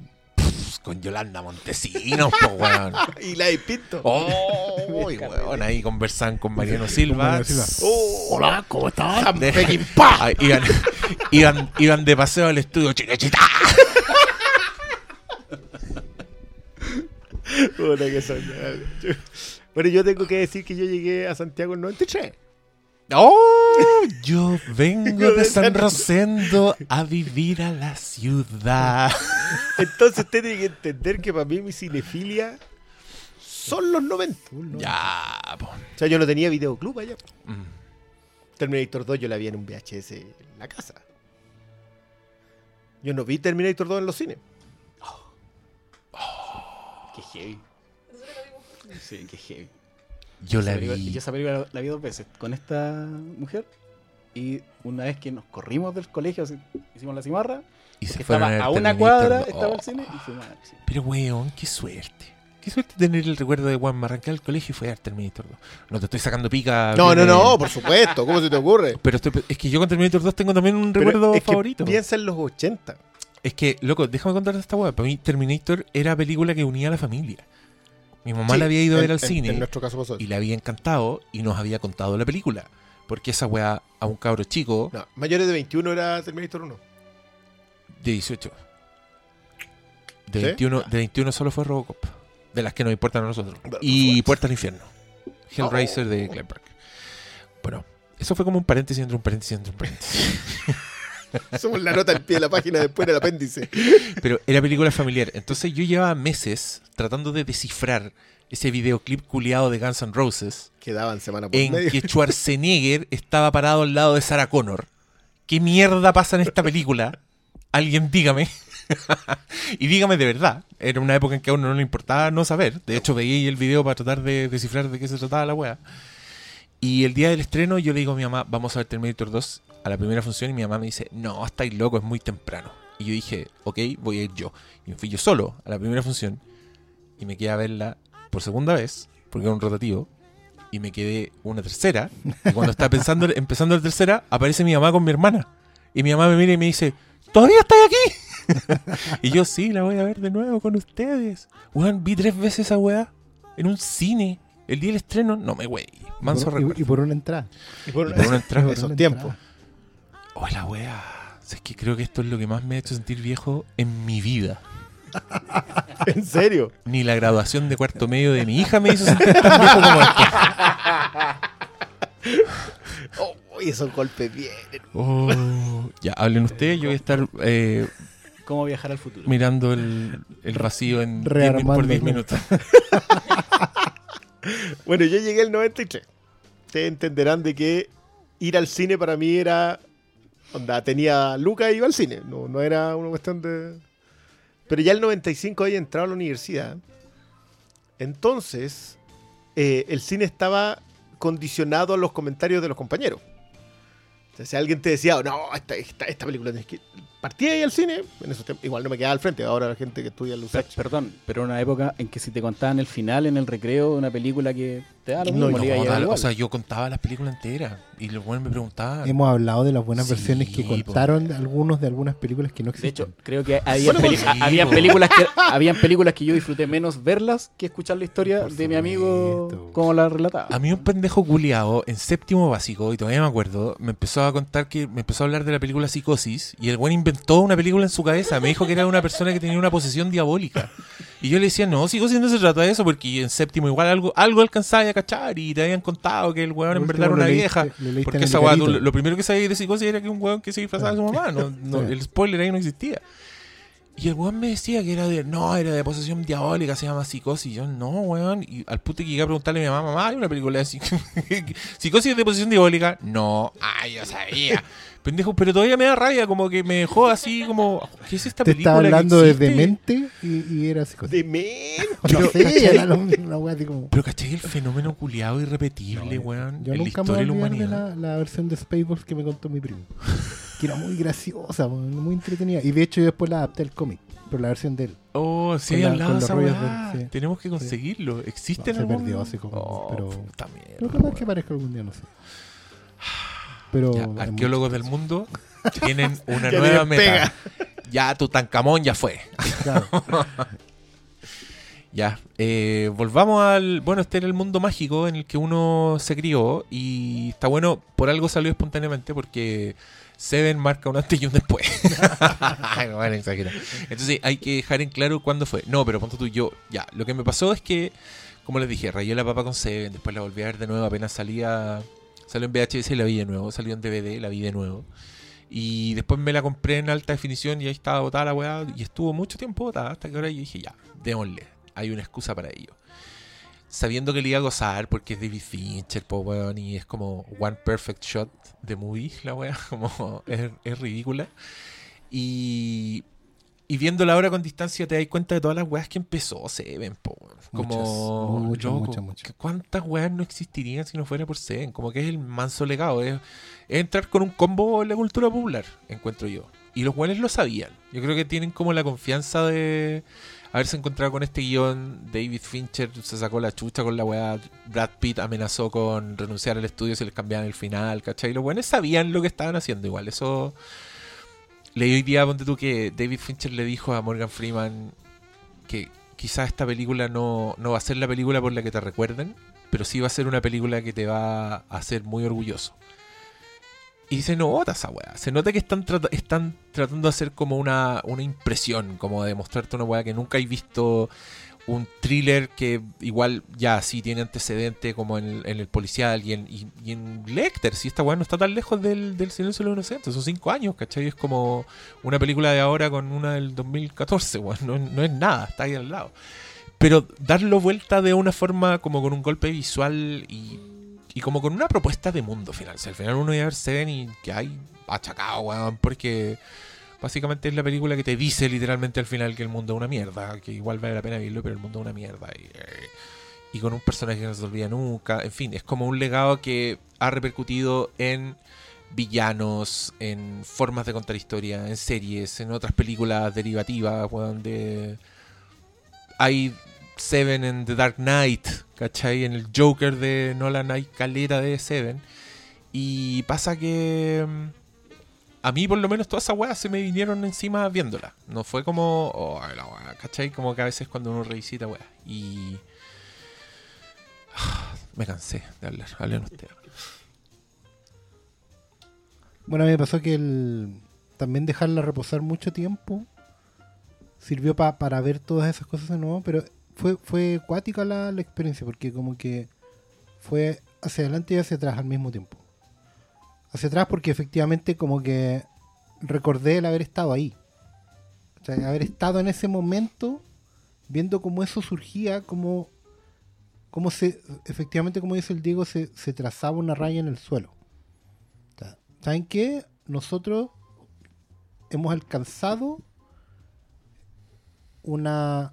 [0.83, 2.93] con Yolanda Montesinos, po, weón.
[3.23, 4.01] Y la de Pinto.
[4.05, 7.25] Oh, weón, ahí conversaban con Mariano Silva.
[7.25, 7.65] Mariano Silva.
[7.83, 9.25] Oh, Hola, ¿cómo estás?
[9.25, 10.17] San De- Pekín, pa.
[10.21, 10.63] Ah, iban,
[11.31, 13.39] iban, iban de paseo al estudio Chinechita.
[17.77, 18.43] Puta que son.
[19.75, 22.33] Bueno, yo tengo que decir que yo llegué a Santiago en 93.
[23.13, 29.11] Oh, yo vengo de San Rosendo a vivir a la ciudad.
[29.79, 32.57] Entonces usted tiene que entender que para mí mi cinefilia
[33.41, 34.39] son los 90.
[34.77, 35.67] Ya, po.
[35.67, 37.17] O sea, yo no tenía videoclub allá.
[37.47, 37.63] Mm.
[38.57, 40.95] Terminator 2 yo la vi en un VHS en la casa.
[43.03, 44.37] Yo no vi Terminator 2 en los cines.
[47.33, 47.59] Qué heavy.
[49.01, 49.69] Sí, qué heavy.
[50.47, 51.11] Yo la Esa película- vi.
[51.13, 53.07] Yo esa película la vi dos veces con esta
[53.39, 53.65] mujer.
[54.35, 56.57] Y una vez que nos corrimos del colegio, así,
[56.95, 57.63] hicimos la cimarra,
[57.99, 59.49] Y se que fueron estaba a una Terminator cuadra, 2.
[59.49, 59.75] estaba Oh.
[59.75, 60.81] el cine y fuimos al cine.
[60.87, 62.27] Pero weón, qué suerte.
[62.61, 65.59] Qué suerte tener el recuerdo de Juan arrancar al colegio y fue a Terminator 2.
[65.91, 66.95] No te estoy sacando pica.
[66.97, 68.25] No, no, no, por supuesto.
[68.27, 68.97] ¿Cómo se te ocurre?
[69.03, 71.47] Pero estoy- es que yo con Terminator 2 tengo también un Pero recuerdo es que
[71.47, 71.85] favorito.
[71.85, 72.97] Piensa en los 80.
[73.43, 74.93] Es que, loco, déjame contarte esta weá.
[74.93, 77.39] Para mí, Terminator era película que unía a la familia.
[78.25, 80.17] Mi mamá Sí, la había ido a en- ver al cine En nuestro caso pasó.
[80.19, 82.65] y le había encantado y nos había contado la película.
[83.09, 86.77] Porque esa weá a un cabro chico No, mayores de 21 era Terminator 1.
[88.05, 88.51] de 18.
[90.27, 90.47] De, ¿Sí?
[90.47, 91.97] 21, de 21 solo fue Robocop.
[92.55, 93.59] De las que nos importan a nosotros.
[93.81, 94.21] Y.
[94.23, 94.81] Puerta al Infierno.
[95.57, 96.47] Hellraiser de Clive.
[97.63, 97.85] Bueno,
[98.19, 100.41] eso fue como un paréntesis entre un paréntesis entre un paréntesis.
[101.59, 103.69] Somos la nota al pie de la página después del apéndice.
[104.23, 105.31] Pero era película familiar.
[105.35, 108.13] Entonces yo llevaba meses tratando de descifrar
[108.51, 111.91] ese videoclip culiado de Guns N' Roses Quedaban semana por en medio.
[111.91, 114.87] que Schwarzenegger estaba parado al lado de Sarah Connor.
[115.47, 117.19] ¿Qué mierda pasa en esta película?
[117.73, 118.49] Alguien dígame.
[119.79, 120.65] y dígame de verdad.
[120.79, 122.81] Era una época en que a uno no le importaba no saber.
[122.87, 125.79] De hecho, veía el video para tratar de descifrar de qué se trataba la wea.
[126.81, 129.31] Y el día del estreno yo le digo a mi mamá, vamos a ver Terminator
[129.31, 132.19] 2 a la primera función y mi mamá me dice, no, estáis loco, es muy
[132.19, 132.71] temprano.
[132.99, 134.53] Y yo dije, ok, voy a ir yo.
[134.87, 136.41] Y me fui yo solo a la primera función
[137.19, 137.97] y me quedé a verla
[138.31, 140.09] por segunda vez, porque era un rotativo,
[140.71, 142.11] y me quedé una tercera.
[142.45, 145.49] Y cuando estaba pensando, empezando la tercera, aparece mi mamá con mi hermana.
[145.95, 146.93] Y mi mamá me mira y me dice,
[147.33, 148.79] ¿todavía estás aquí?
[149.23, 151.49] y yo, sí, la voy a ver de nuevo con ustedes.
[151.75, 153.13] Weón, vi tres veces esa weá
[153.57, 154.39] en un cine.
[154.69, 155.87] El día del estreno, no me wey.
[156.21, 156.79] Manso Por- recuerdo.
[156.79, 157.49] y, y por una entrada.
[157.87, 158.67] Y por, Y por una entrada.
[158.69, 159.35] Por esos tiempos.
[160.35, 160.35] Entrada.
[160.35, 161.03] Oh, la wea.
[161.51, 164.07] Es que creo que esto es lo que más me ha hecho sentir viejo en
[164.07, 164.61] mi vida.
[166.07, 166.71] ¿En serio?
[166.85, 170.01] Ni la graduación de cuarto medio de mi hija me hizo sentir tan viejo como
[170.01, 170.23] esto.
[173.19, 174.83] Oh, esos golpes vienen.
[174.95, 175.89] Oh.
[176.03, 176.79] Ya, hablen ustedes.
[176.79, 177.87] Yo voy a estar eh,
[178.45, 179.27] ¿Cómo viajar al futuro?
[179.29, 182.05] mirando el, el vacío en 10 min- por 10 Rearmándolo.
[182.05, 182.39] minutos.
[184.87, 186.03] Bueno, yo llegué el 93.
[186.67, 187.91] Ustedes entenderán de que
[188.39, 189.79] ir al cine para mí era.
[190.53, 192.21] Onda, tenía Lucas y iba al cine.
[192.27, 193.79] No, no era una cuestión de.
[194.69, 196.77] Pero ya el 95 había entrado a la universidad.
[197.99, 198.99] Entonces,
[199.57, 200.81] eh, el cine estaba
[201.19, 203.21] condicionado a los comentarios de los compañeros.
[204.33, 206.81] O sea, si alguien te decía, no, esta, esta, esta película tienes que.
[207.21, 209.75] Partía ahí al cine, en esos tiempos, igual no me quedaba al frente, ahora la
[209.75, 210.75] gente que estudia en Per- Lusach.
[210.75, 213.99] perdón, pero una época en que si te contaban el final en el recreo de
[213.99, 216.05] una película que te da lo mismo, no, No, igual.
[216.09, 217.75] o sea, yo contaba las películas enteras.
[217.99, 219.07] Y los buenos me preguntaban.
[219.07, 220.71] Hemos hablado de las buenas Sí, versiones que po.
[220.71, 223.09] contaron algunos de algunas películas que no de existen.
[223.11, 224.25] hecho, creo que había, Bueno, peli- sí,
[224.65, 224.71] po.
[224.71, 228.69] películas que habían películas que yo disfruté menos verlas que escuchar la historia Por de
[228.69, 230.47] mi amigo como la relataba.
[230.51, 234.33] A mí un pendejo culiado en séptimo básico, y todavía me acuerdo, me empezó a
[234.33, 237.57] contar que me empezó a hablar de la película Psicosis, y el buen inventó una
[237.57, 238.41] película en su cabeza.
[238.41, 240.71] Me dijo que era una persona que tenía una posesión diabólica.
[241.23, 243.89] Y yo le decía, no, Psicosis no se trata de eso, porque en séptimo igual
[243.89, 247.15] algo, algo alcanzaba a cachar, y te habían contado que el weón en verdad era
[247.15, 247.67] una vieja.
[248.05, 250.63] Porque esa weá, lo primero que sabía de Psicosis era que un weón que se
[250.63, 251.31] disfrazaba de su mamá.
[251.31, 251.81] No, no.
[251.89, 253.01] El spoiler ahí no existía.
[253.97, 257.05] Y el weón me decía que era de, no, era de posesión diabólica, se llama
[257.05, 257.53] psicosis.
[257.53, 258.43] Y yo, no, weón.
[258.43, 260.65] Y al punto que llegué a preguntarle a mi mamá, mamá, hay una película de
[260.65, 262.97] psic- psicosis de posesión diabólica.
[263.03, 264.65] No, ay, yo sabía.
[265.03, 268.45] Pendejo, pero todavía me da rabia, como que me dejó así como, ¿qué es esta
[268.45, 268.71] Te película?
[268.73, 269.51] estaba que hablando de existe?
[269.51, 270.95] demente y, y era así.
[271.09, 271.89] Demente.
[272.13, 273.89] No sé, mismo, una wea así como.
[273.89, 276.65] Pero ¿cachai el fenómeno culiado irrepetible, weón?
[276.65, 279.15] Yo en la nunca me voy de la de la, la versión de Spaceballs que
[279.15, 279.81] me contó mi primo.
[280.61, 282.61] Que era muy graciosa, weón, muy entretenida.
[282.63, 283.99] Y de hecho yo después la adapté al cómic,
[284.31, 284.97] pero la versión de él.
[285.13, 286.55] Oh, sí, Con hay la- de esa del-
[287.01, 287.07] sí.
[287.11, 288.21] Tenemos que conseguirlo.
[288.21, 290.09] ¿Existe No, en se algún- perdió hace como- Oh, pero-
[290.55, 292.01] mierda, Pero capaz que aparezca algún día, no sé.
[293.73, 293.95] Pero.
[293.95, 295.27] Ya, arqueólogos del mundo
[295.85, 297.03] tienen una nueva meta.
[297.03, 297.33] pega.
[297.91, 299.21] Ya Tutankamón ya fue.
[299.63, 299.87] Claro.
[301.93, 303.81] Ya, eh, volvamos al...
[303.81, 307.83] Bueno, este era el mundo mágico en el que uno se crió y está bueno,
[307.97, 309.75] por algo salió espontáneamente porque
[310.17, 311.67] Seven marca un antes y un después.
[312.95, 313.51] Bueno, exagera.
[313.89, 315.65] Entonces hay que dejar en claro cuándo fue.
[315.67, 317.93] No, pero ponte tú, yo, ya, lo que me pasó es que,
[318.45, 320.85] como les dije, rayé la papa con Seven, después la volví a ver de nuevo,
[320.85, 321.83] apenas salía...
[322.31, 324.85] Salió en VHS y la vi de nuevo, salió en DVD, la vi de nuevo.
[325.51, 328.65] Y después me la compré en alta definición y ahí estaba botada la weá.
[328.77, 331.49] Y estuvo mucho tiempo botada hasta que ahora yo dije, ya, démosle.
[331.75, 332.77] Hay una excusa para ello.
[333.67, 337.27] Sabiendo que le iba a gozar porque es David Fincher, po, weón, y es como
[337.41, 338.31] One Perfect Shot
[338.63, 341.29] de movie, la weá, como es ridícula.
[342.13, 343.03] Y,
[343.71, 346.97] y viéndola ahora con distancia te das cuenta de todas las weas que empezó Seven,
[347.01, 347.17] po.
[347.53, 351.71] Como, Muchas, loco, muchas, ¿cuántas weas no existirían si no fuera por Seven?
[351.71, 353.21] Como que es el manso legado, es,
[353.69, 356.49] es entrar con un combo en la cultura popular, encuentro yo.
[356.75, 357.71] Y los weones lo sabían.
[357.93, 360.03] Yo creo que tienen como la confianza de
[360.53, 362.11] haberse encontrado con este guion.
[362.13, 364.41] David Fincher se sacó la chucha con la weá.
[364.67, 368.33] Brad Pitt amenazó con renunciar al estudio si les cambiaban el final, ¿cachai?
[368.33, 370.09] Los buenos sabían lo que estaban haciendo igual.
[370.09, 370.55] Eso.
[371.75, 374.93] Leí hoy día, ponte tú, que David Fincher le dijo a Morgan Freeman
[375.69, 378.81] que quizás esta película no, no va a ser la película por la que te
[378.81, 379.37] recuerden,
[379.71, 382.75] pero sí va a ser una película que te va a hacer muy orgulloso.
[384.11, 385.17] Y se nota esa weá.
[385.17, 389.77] Se nota que están, están tratando de hacer como una, una impresión, como de mostrarte
[389.77, 391.09] una weá que nunca hay visto.
[391.67, 396.33] Un thriller que igual ya sí tiene antecedente como en el, en el policial y
[396.33, 397.75] en, y, en Lecter.
[397.75, 400.15] Si esta weá no está tan lejos del, del Silencio de los Inocentes.
[400.15, 401.07] Son cinco años, ¿cachai?
[401.07, 401.67] Es como
[402.03, 404.59] una película de ahora con una del 2014, weón.
[404.63, 406.13] No, no es nada, está ahí al lado.
[406.79, 410.59] Pero darlo vuelta de una forma como con un golpe visual y
[411.15, 412.79] y como con una propuesta de mundo final.
[412.79, 416.39] Si al final uno iba a ver Seven y que hay achacado, weón, porque
[417.01, 419.89] básicamente es la película que te dice literalmente al final que el mundo es una
[419.89, 422.29] mierda, que igual vale la pena verlo, pero el mundo es una mierda.
[422.39, 425.23] Y, y con un personaje que no se olvida nunca.
[425.23, 428.37] En fin, es como un legado que ha repercutido en
[428.93, 434.99] villanos, en formas de contar historia, en series, en otras películas derivativas, weón, de...
[436.19, 436.55] Hay
[436.97, 439.25] Seven en The Dark Knight, ¿cachai?
[439.25, 442.01] En el Joker de Nolan hay calera de Seven.
[442.73, 444.27] Y pasa que...
[445.43, 448.15] A mí por lo menos todas esas weas se me vinieron encima viéndola.
[448.29, 449.11] No fue como...
[449.15, 450.31] Oh, la wea, ¿cachai?
[450.31, 451.85] Como que a veces cuando uno revisita weas.
[452.05, 452.59] Y...
[454.97, 455.89] Me cansé de hablar.
[455.99, 456.53] Hablen ustedes.
[459.47, 460.81] Bueno, a mí me pasó que el,
[461.17, 463.05] también dejarla reposar mucho tiempo
[464.19, 466.45] sirvió pa- para ver todas esas cosas de nuevo, pero
[466.77, 469.49] fue, fue cuática la, la experiencia, porque como que
[470.21, 472.37] fue hacia adelante y hacia atrás al mismo tiempo.
[473.53, 475.45] Hacia atrás porque efectivamente como que
[476.01, 477.35] recordé el haber estado ahí.
[478.47, 480.23] Haber estado en ese momento
[480.89, 482.69] viendo cómo eso surgía, cómo,
[483.71, 487.53] cómo se, efectivamente como dice el Diego, se, trazaba una raya en el suelo.
[488.61, 488.65] O
[489.05, 489.65] ¿Saben qué?
[489.87, 490.51] Nosotros
[491.71, 492.81] hemos alcanzado
[494.83, 495.53] una,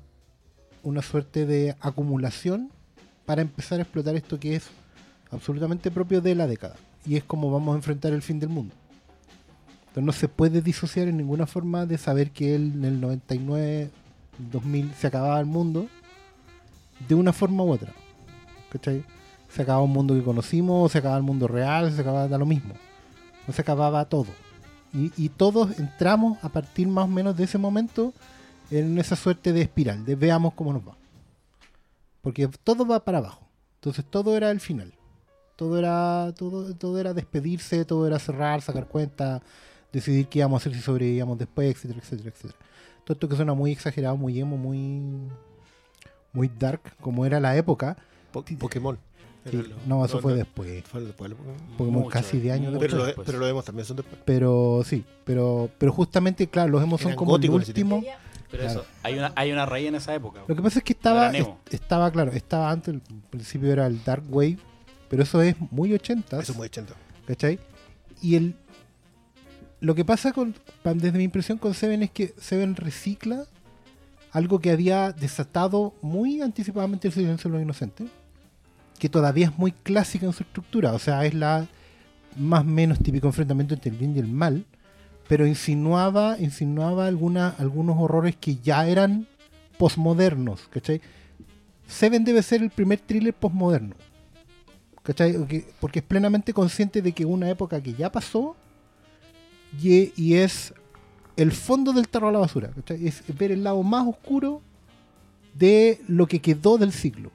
[0.83, 2.71] una suerte de acumulación
[3.25, 4.67] para empezar a explotar esto que es
[5.31, 6.75] absolutamente propio de la década.
[7.05, 8.73] Y es como vamos a enfrentar el fin del mundo.
[9.87, 13.89] Entonces no se puede disociar en ninguna forma de saber que él en el 99,
[14.51, 15.87] 2000 se acababa el mundo
[17.07, 17.93] de una forma u otra.
[18.71, 19.03] ¿Cachai?
[19.49, 22.45] Se acababa un mundo que conocimos, se acababa el mundo real, se acababa da lo
[22.45, 22.75] mismo.
[23.47, 24.27] No se acababa todo.
[24.93, 28.13] Y, y todos entramos a partir más o menos de ese momento
[28.69, 30.97] en esa suerte de espiral, de veamos cómo nos va.
[32.21, 33.47] Porque todo va para abajo.
[33.75, 34.93] Entonces todo era el final.
[35.57, 39.41] Todo era, todo, todo era despedirse, todo era cerrar, sacar cuenta,
[39.91, 42.59] decidir qué íbamos a hacer si sobrevivíamos después, etcétera, etcétera, etcétera.
[43.03, 45.01] Todo esto que suena muy exagerado, muy emo, muy,
[46.33, 47.97] muy dark, como era la época.
[48.31, 48.97] Po- Pokémon.
[49.49, 50.83] Sí, Era lo- no, eso fue no, después.
[50.83, 51.37] fue después del
[51.77, 52.03] Pokémon.
[52.03, 53.25] Mucho, casi de años mucho Pero, lo- después.
[53.25, 54.21] pero los demos también son después.
[54.25, 58.03] Pero sí, pero, pero justamente, claro, los hemos son Eran como el último.
[58.51, 58.79] Pero Claro.
[58.81, 60.41] eso, hay una, hay una raíz en esa época.
[60.47, 64.01] Lo que pasa es que estaba, est- estaba claro, estaba antes, al principio era el
[64.05, 64.57] Dark Wave,
[65.09, 66.93] pero eso es muy 80, Eso es muy 80.
[67.27, 67.59] ¿cachai?
[68.21, 68.55] Y el
[69.79, 73.45] lo que pasa con, desde mi impresión con Seven es que Seven recicla
[74.31, 78.09] algo que había desatado muy anticipadamente el silencio de los inocentes,
[78.97, 81.67] que todavía es muy clásica en su estructura, o sea, es la
[82.35, 84.65] más o menos típico enfrentamiento entre el bien y el mal,
[85.27, 89.27] pero insinuaba, insinuaba alguna, algunos horrores que ya eran
[89.77, 91.01] posmodernos, ¿cachai?
[91.87, 93.95] Seven debe ser el primer thriller posmoderno,
[95.07, 95.37] ¿cachai?
[95.79, 98.57] Porque, es plenamente consciente de que una época que ya pasó
[99.81, 100.73] y, y es
[101.37, 103.07] el fondo del tarro a la basura, ¿cachai?
[103.07, 104.61] Es ver el lado más oscuro
[105.53, 107.31] de lo que quedó del siglo.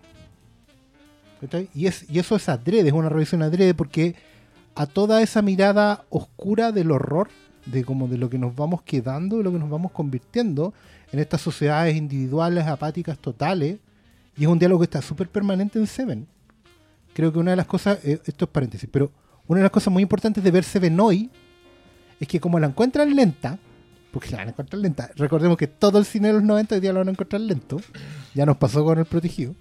[1.40, 1.70] ¿cachai?
[1.74, 4.16] Y, es, y eso es adrede, es una revisión adrede porque
[4.74, 7.30] a toda esa mirada oscura del horror,
[7.64, 10.74] de como de lo que nos vamos quedando, de lo que nos vamos convirtiendo
[11.10, 13.78] en estas sociedades individuales, apáticas, totales,
[14.36, 16.26] y es un diálogo que está súper permanente en Seven.
[17.14, 19.12] Creo que una de las cosas, eh, esto es paréntesis, pero
[19.46, 21.30] una de las cosas muy importantes de ver Seven hoy
[22.20, 23.58] es que como la encuentran lenta,
[24.12, 26.80] porque la van a encontrar lenta, recordemos que todo el cine de los 90 hoy
[26.80, 27.80] día lo van a encontrar lento,
[28.34, 29.54] ya nos pasó con el protegido,